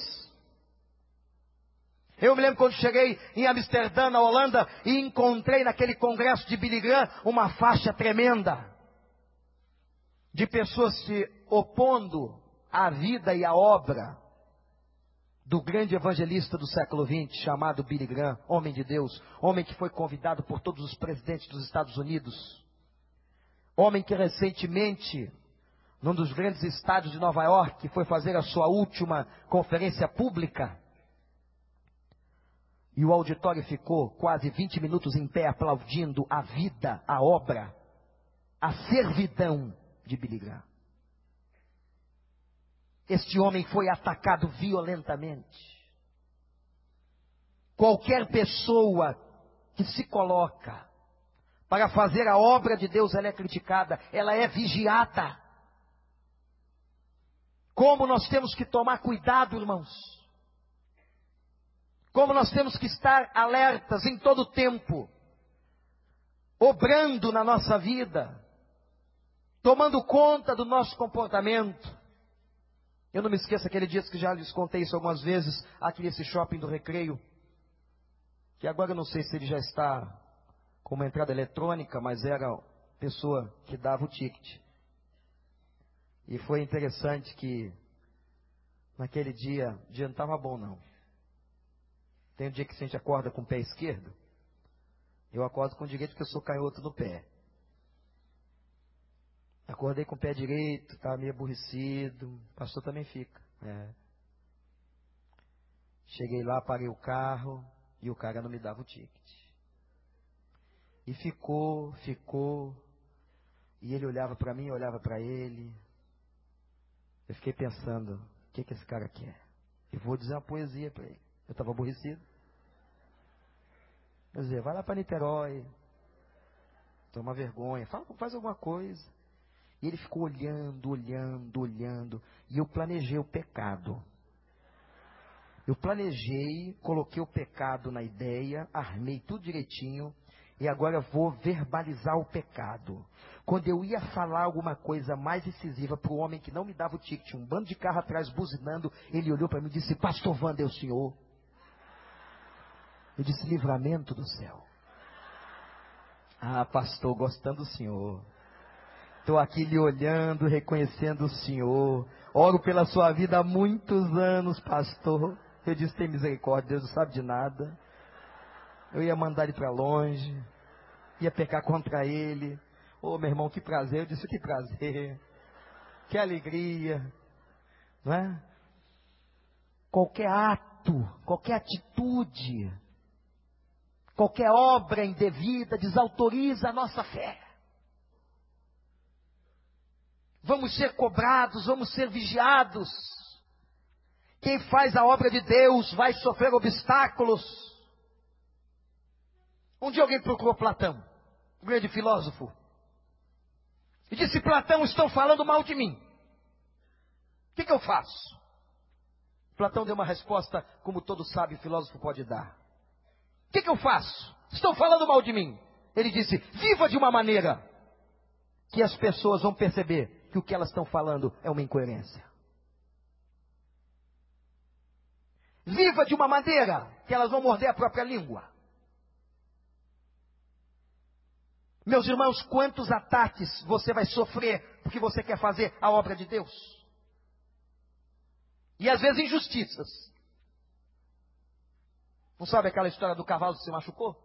Eu 2.18 2.36
me 2.36 2.42
lembro 2.42 2.58
quando 2.58 2.74
cheguei 2.74 3.20
em 3.36 3.46
Amsterdã, 3.46 4.10
na 4.10 4.22
Holanda, 4.22 4.68
e 4.86 5.00
encontrei 5.00 5.64
naquele 5.64 5.96
congresso 5.96 6.48
de 6.48 6.56
Billy 6.56 6.80
Graham 6.80 7.10
uma 7.26 7.50
faixa 7.50 7.94
tremenda 7.94 8.74
de 10.34 10.48
pessoas 10.48 10.98
se 11.06 11.30
opondo 11.48 12.42
à 12.72 12.90
vida 12.90 13.36
e 13.36 13.46
à 13.46 13.54
obra 13.54 14.25
do 15.46 15.62
grande 15.62 15.96
evangelista 15.96 16.58
do 16.58 16.66
século 16.66 17.06
XX, 17.06 17.32
chamado 17.44 17.84
Billy 17.84 18.08
Graham, 18.08 18.38
homem 18.48 18.74
de 18.74 18.84
Deus, 18.84 19.22
homem 19.40 19.64
que 19.64 19.76
foi 19.76 19.90
convidado 19.90 20.42
por 20.42 20.60
todos 20.60 20.84
os 20.84 20.96
presidentes 20.96 21.48
dos 21.48 21.64
Estados 21.64 21.96
Unidos, 21.98 22.66
homem 23.78 24.02
que 24.02 24.16
recentemente, 24.16 25.32
num 26.02 26.16
dos 26.16 26.34
grandes 26.34 26.64
estádios 26.64 27.14
de 27.14 27.20
Nova 27.20 27.44
York, 27.44 27.88
foi 27.90 28.06
fazer 28.06 28.36
a 28.36 28.42
sua 28.42 28.68
última 28.68 29.28
conferência 29.48 30.08
pública, 30.08 30.80
e 32.98 33.06
o 33.06 33.14
auditório 33.14 33.64
ficou 33.66 34.10
quase 34.12 34.50
20 34.50 34.82
minutos 34.82 35.16
em 35.16 35.28
pé 35.28 35.48
aplaudindo 35.48 36.26
a 36.30 36.42
vida, 36.42 37.04
a 37.06 37.22
obra, 37.22 37.76
a 38.60 38.74
servidão 38.90 39.76
de 40.06 40.16
Billy 40.16 40.40
Graham. 40.40 40.64
Este 43.08 43.40
homem 43.40 43.64
foi 43.66 43.90
atacado 43.90 44.48
violentamente. 44.50 45.76
Qualquer 47.76 48.28
pessoa 48.28 49.16
que 49.76 49.84
se 49.84 50.06
coloca 50.08 50.88
para 51.68 51.90
fazer 51.90 52.28
a 52.28 52.38
obra 52.38 52.78
de 52.78 52.88
Deus, 52.88 53.14
ela 53.14 53.28
é 53.28 53.34
criticada, 53.34 54.00
ela 54.14 54.34
é 54.34 54.48
vigiada. 54.48 55.38
Como 57.74 58.08
nós 58.08 58.28
temos 58.30 58.56
que 58.56 58.66
tomar 58.66 59.00
cuidado, 59.00 59.58
irmãos 59.58 60.16
como 62.16 62.34
nós 62.34 62.50
temos 62.50 62.78
que 62.78 62.86
estar 62.86 63.30
alertas 63.36 64.06
em 64.06 64.18
todo 64.18 64.44
o 64.44 64.52
tempo, 64.52 65.10
obrando 66.58 67.30
na 67.30 67.44
nossa 67.44 67.78
vida, 67.78 68.42
tomando 69.62 70.02
conta 70.02 70.56
do 70.56 70.64
nosso 70.64 70.96
comportamento. 70.96 72.05
Eu 73.16 73.22
não 73.22 73.30
me 73.30 73.38
esqueço 73.38 73.66
aquele 73.66 73.88
dia 73.88 74.04
que 74.04 74.18
já 74.18 74.34
lhes 74.34 74.52
contei 74.52 74.82
isso 74.82 74.94
algumas 74.94 75.22
vezes, 75.22 75.66
aqui 75.80 76.04
nesse 76.04 76.22
shopping 76.26 76.60
do 76.60 76.68
recreio, 76.68 77.18
que 78.60 78.68
agora 78.68 78.92
eu 78.92 78.96
não 78.96 79.06
sei 79.06 79.24
se 79.24 79.38
ele 79.38 79.46
já 79.46 79.58
está 79.58 80.22
com 80.84 80.96
uma 80.96 81.08
entrada 81.08 81.32
eletrônica, 81.32 82.02
mas 82.02 82.26
era 82.26 82.46
a 82.46 82.60
pessoa 83.00 83.50
que 83.68 83.78
dava 83.78 84.04
o 84.04 84.10
ticket. 84.10 84.60
E 86.28 86.38
foi 86.40 86.62
interessante 86.62 87.34
que 87.38 87.72
naquele 88.98 89.32
dia, 89.32 89.80
dia 89.90 90.08
não 90.08 90.12
estava 90.12 90.38
bom 90.38 90.58
não. 90.58 90.78
Tem 92.36 92.50
um 92.50 92.52
dia 92.52 92.66
que 92.66 92.76
a 92.76 92.80
gente 92.80 92.98
acorda 92.98 93.32
com 93.32 93.44
o 93.44 93.48
pé 93.48 93.60
esquerdo. 93.60 94.14
Eu 95.32 95.46
acordo 95.46 95.78
com 95.78 95.86
o 95.86 95.88
direito 95.88 96.10
porque 96.10 96.24
eu 96.24 96.28
sou 96.28 96.42
canhoto 96.42 96.82
no 96.82 96.94
pé. 96.94 97.24
Acordei 99.68 100.06
com 100.06 100.16
o 100.16 100.20
pé 100.20 100.34
direito, 100.34 100.94
estava 100.94 101.18
meio 101.18 101.34
aborrecido. 101.34 102.36
O 102.36 102.56
pastor 102.56 102.84
também 102.84 103.04
fica. 103.06 103.42
É. 103.64 103.94
Cheguei 106.06 106.44
lá, 106.44 106.62
parei 106.62 106.88
o 106.88 106.96
carro 106.96 107.66
e 108.02 108.10
o 108.10 108.16
cara 108.16 108.42
não 108.42 108.50
me 108.50 108.60
dava 108.60 108.82
o 108.82 108.86
ticket. 108.86 109.10
E 111.08 111.14
ficou, 111.16 111.94
ficou. 112.04 112.76
E 113.82 113.94
ele 113.94 114.06
olhava 114.06 114.36
para 114.36 114.54
mim, 114.54 114.70
olhava 114.70 115.00
para 115.00 115.20
ele. 115.20 115.74
Eu 117.28 117.36
fiquei 117.36 117.54
pensando, 117.54 118.16
o 118.16 118.52
que, 118.54 118.64
que 118.64 118.74
esse 118.74 118.86
cara 118.86 119.10
quer? 119.10 119.40
Eu 119.92 120.00
vou 120.02 120.16
dizer 120.18 120.34
uma 120.34 120.42
poesia 120.42 120.92
para 120.92 121.06
ele. 121.06 121.22
Eu 121.48 121.52
estava 121.52 121.72
aborrecido. 121.72 122.22
Quer 124.32 124.42
dizer, 124.42 124.62
vai 124.62 124.74
lá 124.74 124.84
para 124.84 124.96
Niterói. 124.96 125.66
Toma 127.12 127.34
vergonha. 127.34 127.88
Fala, 127.88 128.06
faz 128.18 128.34
alguma 128.34 128.56
coisa. 128.56 129.15
Ele 129.88 129.98
ficou 129.98 130.24
olhando, 130.24 130.90
olhando, 130.90 131.60
olhando. 131.60 132.22
E 132.50 132.58
eu 132.58 132.66
planejei 132.66 133.18
o 133.18 133.24
pecado. 133.24 134.02
Eu 135.68 135.76
planejei, 135.76 136.74
coloquei 136.82 137.22
o 137.22 137.28
pecado 137.28 137.92
na 137.92 138.04
ideia, 138.04 138.68
armei 138.74 139.20
tudo 139.20 139.44
direitinho. 139.44 140.14
E 140.60 140.68
agora 140.68 141.02
vou 141.12 141.32
verbalizar 141.32 142.16
o 142.18 142.26
pecado. 142.26 143.06
Quando 143.46 143.68
eu 143.68 143.84
ia 143.84 144.00
falar 144.14 144.44
alguma 144.44 144.76
coisa 144.76 145.16
mais 145.16 145.46
incisiva 145.46 145.98
para 145.98 146.12
o 146.12 146.18
homem 146.18 146.40
que 146.40 146.52
não 146.52 146.64
me 146.64 146.74
dava 146.74 146.96
o 146.96 147.00
ticket, 147.00 147.34
um 147.34 147.46
bando 147.46 147.66
de 147.66 147.76
carro 147.76 148.00
atrás 148.00 148.30
buzinando, 148.30 148.92
ele 149.10 149.32
olhou 149.32 149.50
para 149.50 149.60
mim 149.60 149.68
e 149.68 149.74
disse: 149.74 149.96
Pastor 149.96 150.42
Wanda, 150.42 150.62
é 150.62 150.66
o 150.66 150.70
senhor. 150.70 151.14
Eu 153.18 153.24
disse: 153.24 153.48
Livramento 153.48 154.16
do 154.16 154.26
céu. 154.38 154.64
Ah, 156.40 156.66
pastor, 156.66 157.16
gostando 157.16 157.58
do 157.58 157.66
senhor. 157.66 158.24
Estou 159.26 159.40
aqui 159.40 159.66
lhe 159.66 159.80
olhando, 159.80 160.46
reconhecendo 160.46 161.26
o 161.26 161.30
senhor. 161.30 162.08
Oro 162.32 162.62
pela 162.62 162.86
sua 162.86 163.12
vida 163.12 163.40
há 163.40 163.44
muitos 163.44 164.16
anos, 164.16 164.60
pastor. 164.60 165.36
Eu 165.66 165.74
disse: 165.74 165.96
Tem 165.96 166.08
misericórdia, 166.08 166.78
Deus 166.78 166.84
não 166.84 166.94
sabe 166.94 167.12
de 167.12 167.24
nada. 167.24 167.76
Eu 168.94 169.02
ia 169.02 169.16
mandar 169.16 169.46
ele 169.46 169.54
para 169.54 169.72
longe, 169.72 170.32
ia 171.20 171.32
pecar 171.32 171.64
contra 171.64 172.06
ele. 172.06 172.54
Ô 173.02 173.16
oh, 173.16 173.18
meu 173.18 173.28
irmão, 173.28 173.50
que 173.50 173.60
prazer. 173.60 174.02
Eu 174.02 174.06
disse: 174.06 174.28
Que 174.28 174.38
prazer, 174.40 175.20
que 176.08 176.20
alegria, 176.20 177.12
não 178.04 178.14
é? 178.14 178.44
Qualquer 179.90 180.30
ato, 180.30 181.04
qualquer 181.26 181.56
atitude 181.56 182.72
Qualquer 184.16 184.50
obra 184.50 185.04
indevida 185.04 185.78
desautoriza 185.78 186.70
a 186.70 186.74
nossa 186.74 187.04
fé. 187.04 187.45
Vamos 190.46 190.76
ser 190.76 190.96
cobrados, 190.96 191.66
vamos 191.66 191.92
ser 191.94 192.10
vigiados. 192.10 192.90
Quem 194.42 194.60
faz 194.70 194.96
a 194.96 195.04
obra 195.06 195.30
de 195.30 195.42
Deus 195.42 195.92
vai 195.94 196.14
sofrer 196.14 196.54
obstáculos. 196.54 197.44
Um 199.82 199.92
dia 199.92 200.04
alguém 200.04 200.22
procurou 200.22 200.56
Platão, 200.56 201.04
um 201.62 201.66
grande 201.66 201.90
filósofo, 201.90 202.52
e 204.10 204.16
disse: 204.16 204.40
Platão, 204.40 204.84
estão 204.84 205.10
falando 205.10 205.44
mal 205.44 205.64
de 205.64 205.76
mim. 205.76 205.92
O 207.52 207.56
que, 207.56 207.66
que 207.66 207.72
eu 207.72 207.80
faço? 207.80 208.40
Platão 209.58 209.86
deu 209.86 209.96
uma 209.96 210.06
resposta, 210.06 210.62
como 210.84 211.02
todo 211.02 211.24
sábio 211.26 211.58
filósofo 211.58 212.00
pode 212.00 212.24
dar 212.24 212.66
que, 213.56 213.62
que 213.62 213.70
eu 213.70 213.78
faço? 213.78 214.36
Estão 214.52 214.76
falando 214.76 215.08
mal 215.08 215.22
de 215.22 215.32
mim. 215.32 215.58
Ele 215.96 216.12
disse: 216.12 216.38
viva 216.38 216.90
de 216.90 216.98
uma 216.98 217.10
maneira 217.10 217.64
que 218.74 218.84
as 218.84 218.94
pessoas 218.98 219.42
vão 219.42 219.54
perceber 219.54 220.25
que 220.36 220.40
o 220.40 220.44
que 220.44 220.54
elas 220.54 220.68
estão 220.68 220.84
falando 220.84 221.34
é 221.44 221.50
uma 221.50 221.62
incoerência. 221.62 222.22
Viva 225.66 226.06
de 226.06 226.14
uma 226.14 226.28
maneira 226.28 226.92
que 227.08 227.14
elas 227.14 227.32
vão 227.32 227.42
morder 227.42 227.70
a 227.70 227.74
própria 227.74 228.04
língua. 228.04 228.44
Meus 231.86 232.06
irmãos, 232.06 232.42
quantos 232.48 232.92
ataques 232.92 233.64
você 233.64 233.94
vai 233.94 234.06
sofrer 234.06 234.82
porque 234.84 235.00
você 235.00 235.24
quer 235.24 235.40
fazer 235.40 235.74
a 235.80 235.90
obra 235.90 236.14
de 236.18 236.26
Deus? 236.26 236.52
E 238.78 238.90
às 238.90 239.00
vezes 239.00 239.24
injustiças. 239.24 239.88
Não 242.38 242.46
sabe 242.46 242.68
aquela 242.68 242.90
história 242.90 243.16
do 243.16 243.24
cavalo 243.24 243.56
que 243.56 243.64
se 243.64 243.72
machucou? 243.72 244.22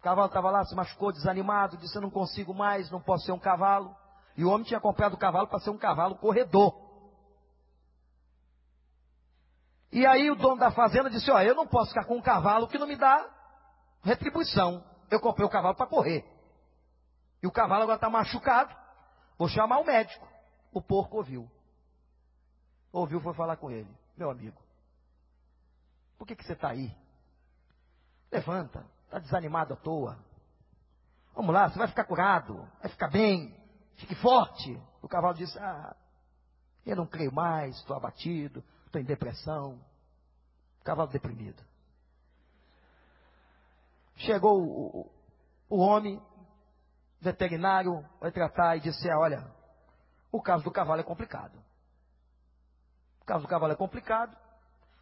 O 0.00 0.02
cavalo 0.02 0.28
estava 0.28 0.50
lá, 0.50 0.64
se 0.64 0.74
machucou, 0.74 1.12
desanimado, 1.12 1.76
disse: 1.76 1.94
Eu 1.94 2.00
não 2.00 2.08
consigo 2.08 2.54
mais, 2.54 2.90
não 2.90 3.02
posso 3.02 3.26
ser 3.26 3.32
um 3.32 3.38
cavalo. 3.38 3.94
E 4.34 4.42
o 4.42 4.48
homem 4.48 4.66
tinha 4.66 4.80
comprado 4.80 5.12
o 5.12 5.18
cavalo 5.18 5.46
para 5.46 5.60
ser 5.60 5.68
um 5.68 5.76
cavalo 5.76 6.16
corredor. 6.16 6.74
E 9.92 10.06
aí 10.06 10.30
o 10.30 10.36
dono 10.36 10.56
da 10.56 10.70
fazenda 10.70 11.10
disse: 11.10 11.30
Olha, 11.30 11.48
eu 11.48 11.54
não 11.54 11.66
posso 11.66 11.90
ficar 11.90 12.06
com 12.06 12.16
um 12.16 12.22
cavalo 12.22 12.66
que 12.66 12.78
não 12.78 12.86
me 12.86 12.96
dá 12.96 13.28
retribuição. 14.02 14.82
Eu 15.10 15.20
comprei 15.20 15.46
o 15.46 15.50
cavalo 15.50 15.74
para 15.74 15.86
correr. 15.86 16.24
E 17.42 17.46
o 17.46 17.52
cavalo 17.52 17.82
agora 17.82 17.96
está 17.96 18.08
machucado. 18.08 18.74
Vou 19.36 19.48
chamar 19.48 19.80
o 19.80 19.84
médico. 19.84 20.26
O 20.72 20.80
porco 20.80 21.18
ouviu. 21.18 21.46
Ouviu, 22.90 23.20
foi 23.20 23.34
falar 23.34 23.58
com 23.58 23.70
ele. 23.70 23.94
Meu 24.16 24.30
amigo, 24.30 24.58
por 26.16 26.26
que, 26.26 26.34
que 26.34 26.44
você 26.44 26.54
está 26.54 26.70
aí? 26.70 26.90
Levanta, 28.32 28.86
está 29.10 29.18
desanimado 29.18 29.74
à 29.74 29.76
toa. 29.76 30.16
Vamos 31.34 31.52
lá, 31.52 31.68
você 31.68 31.78
vai 31.78 31.88
ficar 31.88 32.04
curado, 32.04 32.66
vai 32.80 32.90
ficar 32.90 33.08
bem, 33.08 33.54
fique 33.96 34.14
forte. 34.14 34.80
O 35.02 35.08
cavalo 35.08 35.34
disse: 35.34 35.58
Ah, 35.58 35.96
eu 36.86 36.94
não 36.94 37.06
creio 37.06 37.32
mais, 37.32 37.76
estou 37.76 37.96
abatido, 37.96 38.64
estou 38.86 39.00
em 39.00 39.04
depressão. 39.04 39.80
O 40.80 40.84
cavalo 40.84 41.10
deprimido. 41.10 41.60
Chegou 44.16 44.62
o, 44.62 45.10
o, 45.68 45.78
homem, 45.78 46.22
veterinário, 47.20 48.04
vai 48.20 48.30
tratar 48.30 48.76
e 48.76 48.80
disse: 48.80 49.08
Olha, 49.10 49.44
o 50.30 50.40
caso 50.40 50.62
do 50.62 50.70
cavalo 50.70 51.00
é 51.00 51.04
complicado. 51.04 51.58
O 53.22 53.24
caso 53.24 53.42
do 53.42 53.48
cavalo 53.48 53.72
é 53.72 53.76
complicado. 53.76 54.36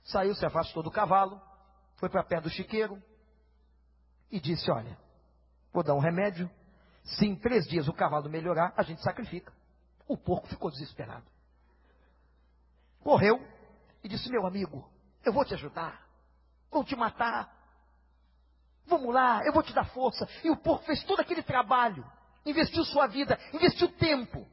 Saiu, 0.05 0.35
se 0.35 0.47
afastou 0.47 0.83
do 0.83 0.91
cavalo, 0.91 1.41
foi 1.97 2.09
para 2.09 2.25
perto 2.25 2.45
do 2.45 2.51
chiqueiro 2.51 3.03
e 4.31 4.41
disse: 4.41 4.71
Olha, 4.71 4.97
vou 5.73 5.83
dar 5.83 5.95
um 5.95 6.01
remédio. 6.01 6.51
Se 7.03 7.25
em 7.27 7.37
três 7.37 7.67
dias 7.67 7.89
o 7.89 7.93
cavalo 7.93 8.29
melhorar, 8.29 8.75
a 8.77 8.83
gente 8.83 9.03
sacrifica. 9.03 9.53
O 10.07 10.17
porco 10.17 10.47
ficou 10.49 10.71
desesperado. 10.71 11.25
Correu 13.01 13.41
e 14.03 14.09
disse: 14.09 14.31
Meu 14.31 14.47
amigo, 14.47 14.89
eu 15.25 15.33
vou 15.33 15.45
te 15.45 15.55
ajudar. 15.55 16.07
Vou 16.71 16.85
te 16.85 16.95
matar. 16.95 17.57
Vamos 18.87 19.13
lá, 19.13 19.43
eu 19.45 19.53
vou 19.53 19.63
te 19.63 19.73
dar 19.75 19.85
força. 19.87 20.27
E 20.43 20.51
o 20.51 20.57
porco 20.57 20.85
fez 20.85 21.03
todo 21.05 21.21
aquele 21.21 21.43
trabalho. 21.43 22.05
Investiu 22.45 22.85
sua 22.85 23.07
vida, 23.07 23.39
investiu 23.53 23.89
tempo. 23.97 24.47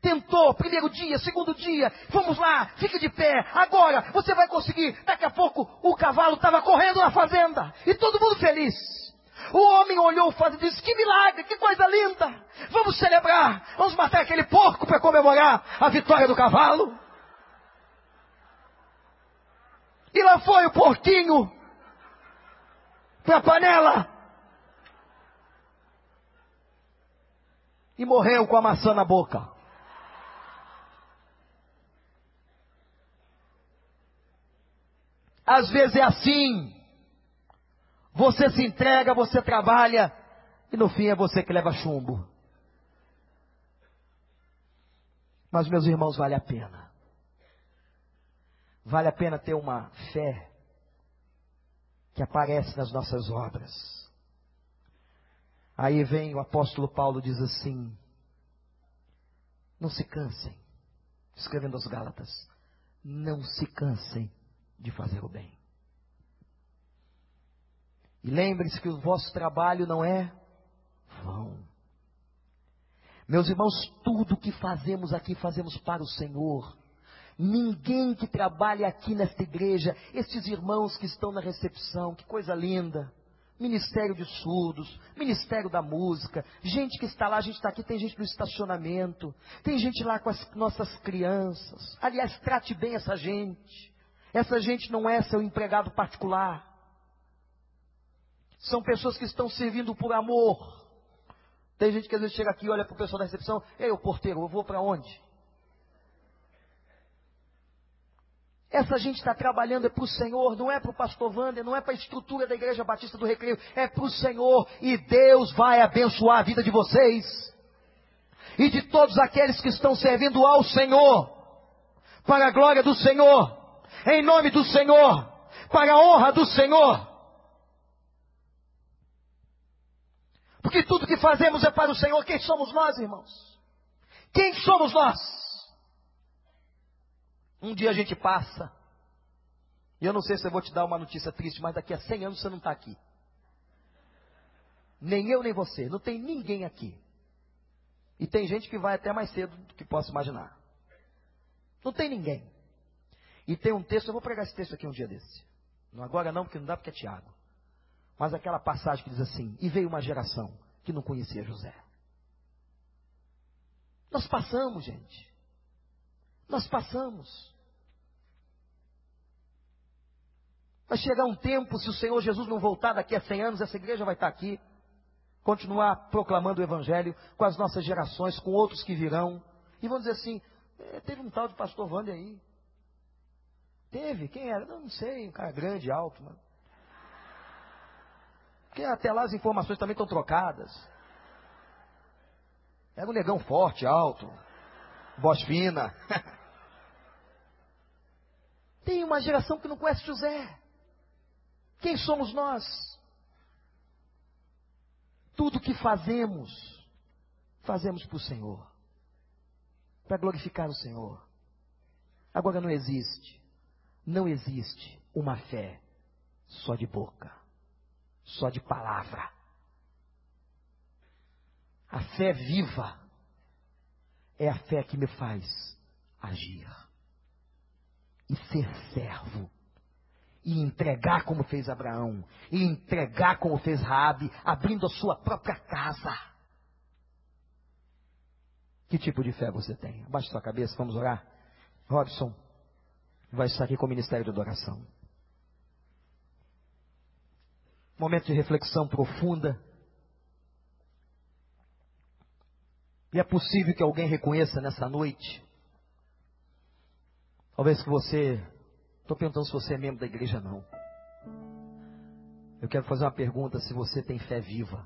Tentou, 0.00 0.54
primeiro 0.54 0.88
dia, 0.90 1.18
segundo 1.18 1.54
dia, 1.54 1.92
vamos 2.10 2.38
lá, 2.38 2.66
fique 2.76 2.98
de 2.98 3.08
pé, 3.08 3.32
agora 3.54 4.02
você 4.12 4.34
vai 4.34 4.46
conseguir. 4.46 4.92
Daqui 5.04 5.24
a 5.24 5.30
pouco 5.30 5.68
o 5.82 5.96
cavalo 5.96 6.36
estava 6.36 6.62
correndo 6.62 7.00
na 7.00 7.10
fazenda 7.10 7.74
e 7.86 7.94
todo 7.94 8.20
mundo 8.20 8.36
feliz. 8.36 8.74
O 9.52 9.58
homem 9.58 9.98
olhou 9.98 10.28
o 10.28 10.54
e 10.54 10.56
disse: 10.56 10.82
Que 10.82 10.94
milagre, 10.94 11.44
que 11.44 11.56
coisa 11.56 11.86
linda! 11.86 12.44
Vamos 12.70 12.98
celebrar, 12.98 13.64
vamos 13.76 13.94
matar 13.94 14.22
aquele 14.22 14.44
porco 14.44 14.86
para 14.86 15.00
comemorar 15.00 15.64
a 15.80 15.88
vitória 15.88 16.26
do 16.26 16.34
cavalo. 16.34 16.98
E 20.12 20.22
lá 20.22 20.40
foi 20.40 20.66
o 20.66 20.72
porquinho 20.72 21.52
para 23.22 23.36
a 23.36 23.42
panela. 23.42 24.08
E 27.98 28.04
morreu 28.04 28.46
com 28.46 28.56
a 28.56 28.62
maçã 28.62 28.94
na 28.94 29.04
boca. 29.04 29.55
Às 35.46 35.70
vezes 35.70 35.94
é 35.94 36.02
assim. 36.02 36.74
Você 38.12 38.50
se 38.50 38.66
entrega, 38.66 39.14
você 39.14 39.40
trabalha, 39.40 40.12
e 40.72 40.76
no 40.76 40.88
fim 40.88 41.06
é 41.06 41.14
você 41.14 41.42
que 41.42 41.52
leva 41.52 41.70
chumbo. 41.72 42.26
Mas, 45.50 45.68
meus 45.68 45.86
irmãos, 45.86 46.16
vale 46.16 46.34
a 46.34 46.40
pena. 46.40 46.90
Vale 48.84 49.08
a 49.08 49.12
pena 49.12 49.38
ter 49.38 49.54
uma 49.54 49.90
fé 50.12 50.50
que 52.14 52.22
aparece 52.22 52.76
nas 52.76 52.90
nossas 52.92 53.28
obras. 53.30 53.72
Aí 55.76 56.02
vem 56.04 56.34
o 56.34 56.40
apóstolo 56.40 56.88
Paulo 56.88 57.20
diz 57.20 57.38
assim: 57.38 57.96
Não 59.78 59.90
se 59.90 60.04
cansem, 60.04 60.56
escrevendo 61.36 61.74
aos 61.74 61.86
Gálatas, 61.86 62.48
não 63.04 63.42
se 63.42 63.66
cansem 63.66 64.30
de 64.78 64.90
fazer 64.90 65.24
o 65.24 65.28
bem. 65.28 65.52
E 68.22 68.30
lembre-se 68.30 68.80
que 68.80 68.88
o 68.88 69.00
vosso 69.00 69.32
trabalho 69.32 69.86
não 69.86 70.04
é 70.04 70.32
vão. 71.22 71.56
Meus 73.28 73.48
irmãos, 73.48 73.74
tudo 74.04 74.36
que 74.36 74.52
fazemos 74.52 75.12
aqui 75.12 75.34
fazemos 75.34 75.76
para 75.78 76.02
o 76.02 76.06
Senhor. 76.06 76.76
Ninguém 77.38 78.14
que 78.14 78.26
trabalha 78.26 78.88
aqui 78.88 79.14
nesta 79.14 79.42
igreja, 79.42 79.94
estes 80.14 80.46
irmãos 80.46 80.96
que 80.96 81.06
estão 81.06 81.32
na 81.32 81.40
recepção, 81.40 82.14
que 82.14 82.24
coisa 82.24 82.54
linda. 82.54 83.12
Ministério 83.58 84.14
de 84.14 84.24
Surdos, 84.42 85.00
Ministério 85.16 85.70
da 85.70 85.80
Música, 85.80 86.44
gente 86.62 86.98
que 86.98 87.06
está 87.06 87.26
lá, 87.26 87.38
a 87.38 87.40
gente 87.40 87.54
está 87.54 87.70
aqui, 87.70 87.82
tem 87.82 87.98
gente 87.98 88.18
no 88.18 88.24
estacionamento, 88.24 89.34
tem 89.62 89.78
gente 89.78 90.04
lá 90.04 90.18
com 90.18 90.28
as 90.28 90.54
nossas 90.54 90.94
crianças. 90.98 91.96
Aliás, 92.00 92.38
trate 92.40 92.74
bem 92.74 92.94
essa 92.94 93.16
gente. 93.16 93.95
Essa 94.36 94.60
gente 94.60 94.92
não 94.92 95.08
é 95.08 95.22
seu 95.22 95.40
empregado 95.40 95.90
particular. 95.92 96.62
São 98.58 98.82
pessoas 98.82 99.16
que 99.16 99.24
estão 99.24 99.48
servindo 99.48 99.94
por 99.94 100.12
amor. 100.12 100.84
Tem 101.78 101.90
gente 101.90 102.06
que 102.06 102.14
às 102.14 102.20
vezes 102.20 102.36
chega 102.36 102.50
aqui 102.50 102.68
olha 102.68 102.84
para 102.84 102.92
o 102.92 102.98
pessoal 102.98 103.20
da 103.20 103.24
recepção, 103.24 103.62
ei, 103.78 103.90
o 103.90 103.96
porteiro, 103.96 104.42
eu 104.42 104.48
vou 104.48 104.62
para 104.62 104.78
onde? 104.78 105.08
Essa 108.70 108.98
gente 108.98 109.16
está 109.16 109.34
trabalhando 109.34 109.86
é 109.86 109.88
para 109.88 110.04
o 110.04 110.06
Senhor, 110.06 110.54
não 110.54 110.70
é 110.70 110.78
para 110.80 110.90
o 110.90 110.96
pastor 110.96 111.34
Wander, 111.34 111.64
não 111.64 111.74
é 111.74 111.80
para 111.80 111.92
a 111.92 111.96
estrutura 111.96 112.46
da 112.46 112.54
Igreja 112.54 112.84
Batista 112.84 113.16
do 113.16 113.24
Recreio, 113.24 113.58
é 113.74 113.88
para 113.88 114.04
o 114.04 114.10
Senhor 114.10 114.68
e 114.82 114.98
Deus 114.98 115.50
vai 115.54 115.80
abençoar 115.80 116.40
a 116.40 116.42
vida 116.42 116.62
de 116.62 116.70
vocês 116.70 117.24
e 118.58 118.68
de 118.68 118.82
todos 118.82 119.16
aqueles 119.18 119.58
que 119.62 119.68
estão 119.68 119.94
servindo 119.94 120.44
ao 120.44 120.62
Senhor, 120.62 121.30
para 122.26 122.48
a 122.48 122.50
glória 122.50 122.82
do 122.82 122.94
Senhor, 122.94 123.65
em 124.04 124.22
nome 124.22 124.50
do 124.50 124.64
Senhor, 124.64 125.32
para 125.70 125.92
a 125.92 125.98
honra 125.98 126.32
do 126.32 126.44
Senhor. 126.46 127.16
Porque 130.62 130.82
tudo 130.82 131.06
que 131.06 131.16
fazemos 131.16 131.62
é 131.62 131.70
para 131.70 131.90
o 131.90 131.94
Senhor. 131.94 132.24
Quem 132.24 132.40
somos 132.40 132.72
nós, 132.72 132.98
irmãos? 132.98 133.56
Quem 134.32 134.52
somos 134.54 134.92
nós? 134.92 135.16
Um 137.62 137.74
dia 137.74 137.90
a 137.90 137.92
gente 137.92 138.14
passa. 138.16 138.72
E 140.00 140.06
eu 140.06 140.12
não 140.12 140.20
sei 140.20 140.36
se 140.36 140.46
eu 140.46 140.50
vou 140.50 140.60
te 140.60 140.72
dar 140.72 140.84
uma 140.84 140.98
notícia 140.98 141.32
triste, 141.32 141.62
mas 141.62 141.74
daqui 141.74 141.94
a 141.94 141.98
100 141.98 142.26
anos 142.26 142.40
você 142.40 142.48
não 142.48 142.58
está 142.58 142.70
aqui. 142.70 142.96
Nem 145.00 145.28
eu, 145.30 145.42
nem 145.42 145.52
você. 145.52 145.88
Não 145.88 145.98
tem 145.98 146.18
ninguém 146.18 146.64
aqui. 146.64 146.98
E 148.18 148.26
tem 148.26 148.46
gente 148.46 148.68
que 148.68 148.78
vai 148.78 148.94
até 148.94 149.12
mais 149.12 149.30
cedo 149.30 149.56
do 149.56 149.74
que 149.74 149.84
posso 149.84 150.10
imaginar. 150.10 150.58
Não 151.84 151.92
tem 151.92 152.08
ninguém. 152.08 152.50
E 153.46 153.56
tem 153.56 153.72
um 153.72 153.82
texto, 153.82 154.08
eu 154.08 154.12
vou 154.12 154.22
pregar 154.22 154.44
esse 154.44 154.54
texto 154.54 154.74
aqui 154.74 154.86
um 154.86 154.92
dia 154.92 155.06
desse. 155.06 155.44
Não 155.92 156.02
agora 156.02 156.32
não, 156.32 156.44
porque 156.44 156.58
não 156.58 156.66
dá 156.66 156.76
porque 156.76 156.90
é 156.90 156.92
Tiago. 156.92 157.32
Mas 158.18 158.34
aquela 158.34 158.58
passagem 158.58 159.04
que 159.04 159.10
diz 159.10 159.20
assim: 159.20 159.56
E 159.60 159.68
veio 159.68 159.88
uma 159.88 160.00
geração 160.00 160.52
que 160.84 160.92
não 160.92 161.02
conhecia 161.02 161.44
José. 161.44 161.74
Nós 164.10 164.26
passamos, 164.26 164.84
gente. 164.84 165.34
Nós 166.48 166.66
passamos. 166.66 167.54
Vai 170.88 170.98
chegar 170.98 171.24
um 171.24 171.34
tempo, 171.34 171.78
se 171.78 171.88
o 171.88 171.92
Senhor 171.92 172.20
Jesus 172.20 172.46
não 172.46 172.60
voltar 172.60 172.92
daqui 172.92 173.16
a 173.16 173.20
100 173.20 173.42
anos, 173.42 173.60
essa 173.60 173.76
igreja 173.76 174.04
vai 174.04 174.14
estar 174.14 174.28
aqui, 174.28 174.60
continuar 175.42 176.10
proclamando 176.10 176.60
o 176.60 176.64
Evangelho 176.64 177.14
com 177.36 177.44
as 177.44 177.56
nossas 177.58 177.84
gerações, 177.84 178.38
com 178.38 178.52
outros 178.52 178.84
que 178.84 178.94
virão, 178.94 179.42
e 179.82 179.88
vão 179.88 179.98
dizer 179.98 180.12
assim: 180.12 180.40
é, 180.78 181.00
teve 181.00 181.20
um 181.20 181.30
tal 181.30 181.48
de 181.48 181.54
pastor 181.54 181.92
Wander 181.92 182.14
aí. 182.14 182.40
Teve? 183.96 184.28
Quem 184.28 184.50
era? 184.50 184.66
Não, 184.66 184.80
não 184.80 184.90
sei, 184.90 185.26
um 185.26 185.32
cara 185.32 185.50
grande, 185.52 185.90
alto, 185.90 186.22
mano. 186.22 186.38
Porque 188.68 188.84
até 188.84 189.10
lá 189.10 189.24
as 189.24 189.32
informações 189.32 189.78
também 189.78 189.92
estão 189.92 190.06
trocadas. 190.06 190.70
Era 192.94 193.08
um 193.08 193.14
negão 193.14 193.38
forte, 193.38 193.86
alto, 193.86 194.30
voz 195.16 195.42
fina. 195.44 195.94
Tem 198.84 199.02
uma 199.02 199.18
geração 199.22 199.58
que 199.58 199.66
não 199.66 199.78
conhece 199.78 200.04
José. 200.04 200.60
Quem 201.80 201.96
somos 201.96 202.34
nós? 202.34 202.62
Tudo 205.34 205.58
que 205.58 205.72
fazemos, 205.72 206.50
fazemos 207.62 208.04
para 208.04 208.16
o 208.16 208.20
Senhor, 208.20 208.70
para 210.06 210.18
glorificar 210.18 210.68
o 210.68 210.74
Senhor. 210.74 211.26
Agora 212.34 212.60
não 212.60 212.68
existe, 212.68 213.45
não 214.06 214.28
existe 214.28 214.98
uma 215.14 215.36
fé 215.36 215.80
só 216.46 216.76
de 216.76 216.86
boca, 216.86 217.32
só 218.22 218.48
de 218.48 218.60
palavra. 218.60 219.30
A 221.90 222.00
fé 222.16 222.32
viva 222.32 223.00
é 224.38 224.48
a 224.48 224.58
fé 224.60 224.82
que 224.84 224.96
me 224.96 225.06
faz 225.06 225.44
agir 226.20 226.68
e 228.28 228.36
ser 228.36 228.68
servo 228.92 229.50
e 230.44 230.60
entregar 230.60 231.24
como 231.24 231.42
fez 231.42 231.68
Abraão, 231.68 232.24
e 232.52 232.62
entregar 232.62 233.38
como 233.40 233.58
fez 233.58 233.82
Rabi, 233.82 234.30
abrindo 234.44 234.86
a 234.86 234.90
sua 234.90 235.16
própria 235.16 235.56
casa. 235.56 236.16
Que 238.88 238.96
tipo 238.96 239.24
de 239.24 239.32
fé 239.32 239.50
você 239.50 239.74
tem? 239.74 240.04
Abaixe 240.04 240.30
sua 240.30 240.40
cabeça, 240.40 240.76
vamos 240.78 240.94
orar. 240.94 241.26
Robson 241.88 242.32
vai 243.32 243.46
estar 243.46 243.64
aqui 243.64 243.76
com 243.76 243.86
o 243.86 243.88
ministério 243.88 244.24
de 244.24 244.30
adoração. 244.30 244.86
Momento 247.98 248.26
de 248.26 248.32
reflexão 248.32 248.86
profunda. 248.86 249.60
E 253.12 253.18
é 253.18 253.24
possível 253.24 253.74
que 253.74 253.82
alguém 253.82 254.08
reconheça 254.08 254.60
nessa 254.60 254.88
noite. 254.88 255.42
Talvez 257.54 257.82
que 257.82 257.88
você 257.88 258.42
Estou 259.06 259.16
perguntando 259.16 259.46
se 259.46 259.52
você 259.52 259.74
é 259.74 259.78
membro 259.78 260.00
da 260.00 260.06
igreja, 260.06 260.40
não. 260.40 260.64
Eu 262.60 262.68
quero 262.68 262.84
fazer 262.86 263.04
uma 263.04 263.12
pergunta 263.12 263.60
se 263.60 263.72
você 263.72 264.02
tem 264.02 264.18
fé 264.18 264.40
viva. 264.40 264.84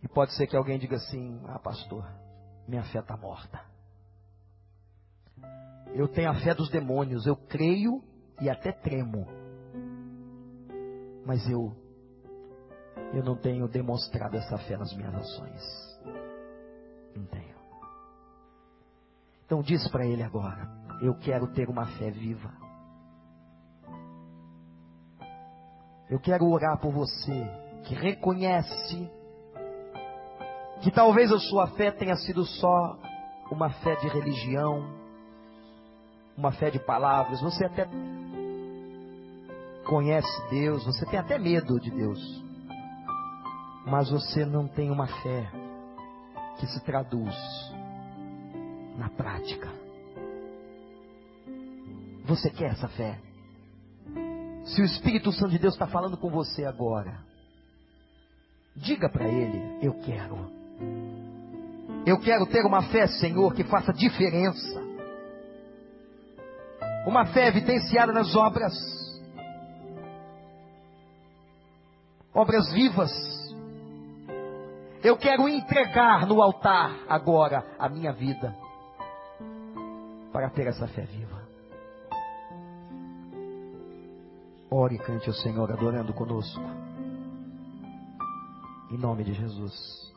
E 0.00 0.06
pode 0.06 0.32
ser 0.36 0.46
que 0.46 0.56
alguém 0.56 0.78
diga 0.78 0.94
assim: 0.94 1.42
Ah, 1.48 1.58
pastor, 1.58 2.08
minha 2.68 2.84
fé 2.84 3.00
está 3.00 3.16
morta. 3.16 3.60
Eu 5.94 6.08
tenho 6.08 6.28
a 6.30 6.34
fé 6.34 6.52
dos 6.52 6.68
demônios, 6.70 7.24
eu 7.24 7.36
creio 7.36 8.02
e 8.40 8.50
até 8.50 8.72
tremo. 8.72 9.26
Mas 11.24 11.48
eu 11.48 11.72
eu 13.12 13.22
não 13.22 13.36
tenho 13.36 13.68
demonstrado 13.68 14.36
essa 14.36 14.58
fé 14.58 14.76
nas 14.76 14.92
minhas 14.92 15.14
ações. 15.14 15.62
Não 17.14 17.24
tenho. 17.26 17.54
Então 19.46 19.62
diz 19.62 19.86
para 19.88 20.04
ele 20.04 20.22
agora: 20.22 20.68
eu 21.00 21.14
quero 21.18 21.46
ter 21.52 21.68
uma 21.68 21.86
fé 21.98 22.10
viva. 22.10 22.52
Eu 26.10 26.18
quero 26.18 26.44
orar 26.46 26.80
por 26.80 26.92
você 26.92 27.46
que 27.84 27.94
reconhece 27.94 29.10
que 30.82 30.90
talvez 30.90 31.30
a 31.32 31.38
sua 31.38 31.68
fé 31.68 31.90
tenha 31.92 32.16
sido 32.16 32.44
só 32.44 32.98
uma 33.50 33.70
fé 33.70 33.94
de 33.96 34.08
religião, 34.08 35.03
uma 36.36 36.52
fé 36.52 36.70
de 36.70 36.78
palavras. 36.78 37.40
Você 37.40 37.64
até 37.64 37.88
conhece 39.84 40.50
Deus, 40.50 40.84
você 40.84 41.04
tem 41.06 41.18
até 41.18 41.38
medo 41.38 41.78
de 41.78 41.90
Deus, 41.90 42.44
mas 43.86 44.10
você 44.10 44.44
não 44.44 44.66
tem 44.66 44.90
uma 44.90 45.06
fé 45.06 45.50
que 46.58 46.66
se 46.66 46.80
traduz 46.84 47.34
na 48.96 49.08
prática. 49.10 49.68
Você 52.24 52.48
quer 52.50 52.70
essa 52.70 52.88
fé? 52.88 53.18
Se 54.64 54.80
o 54.80 54.84
Espírito 54.84 55.30
Santo 55.32 55.50
de 55.50 55.58
Deus 55.58 55.74
está 55.74 55.86
falando 55.86 56.16
com 56.16 56.30
você 56.30 56.64
agora, 56.64 57.18
diga 58.74 59.10
para 59.10 59.28
Ele: 59.28 59.78
Eu 59.82 59.92
quero. 60.00 60.50
Eu 62.06 62.18
quero 62.18 62.46
ter 62.46 62.64
uma 62.64 62.82
fé, 62.84 63.06
Senhor, 63.06 63.54
que 63.54 63.64
faça 63.64 63.92
diferença. 63.92 64.93
Uma 67.06 67.26
fé 67.26 67.48
evidenciada 67.48 68.12
nas 68.12 68.34
obras. 68.34 68.72
Obras 72.32 72.72
vivas. 72.72 73.10
Eu 75.02 75.16
quero 75.18 75.48
entregar 75.48 76.26
no 76.26 76.40
altar 76.40 76.96
agora 77.08 77.64
a 77.78 77.88
minha 77.88 78.12
vida 78.12 78.56
para 80.32 80.48
ter 80.50 80.66
essa 80.66 80.88
fé 80.88 81.02
viva. 81.02 81.44
Ore 84.70 84.96
e 84.96 84.98
cante 84.98 85.28
o 85.28 85.34
Senhor 85.34 85.70
adorando 85.70 86.12
conosco. 86.14 86.60
Em 88.90 88.98
nome 88.98 89.24
de 89.24 89.34
Jesus. 89.34 90.13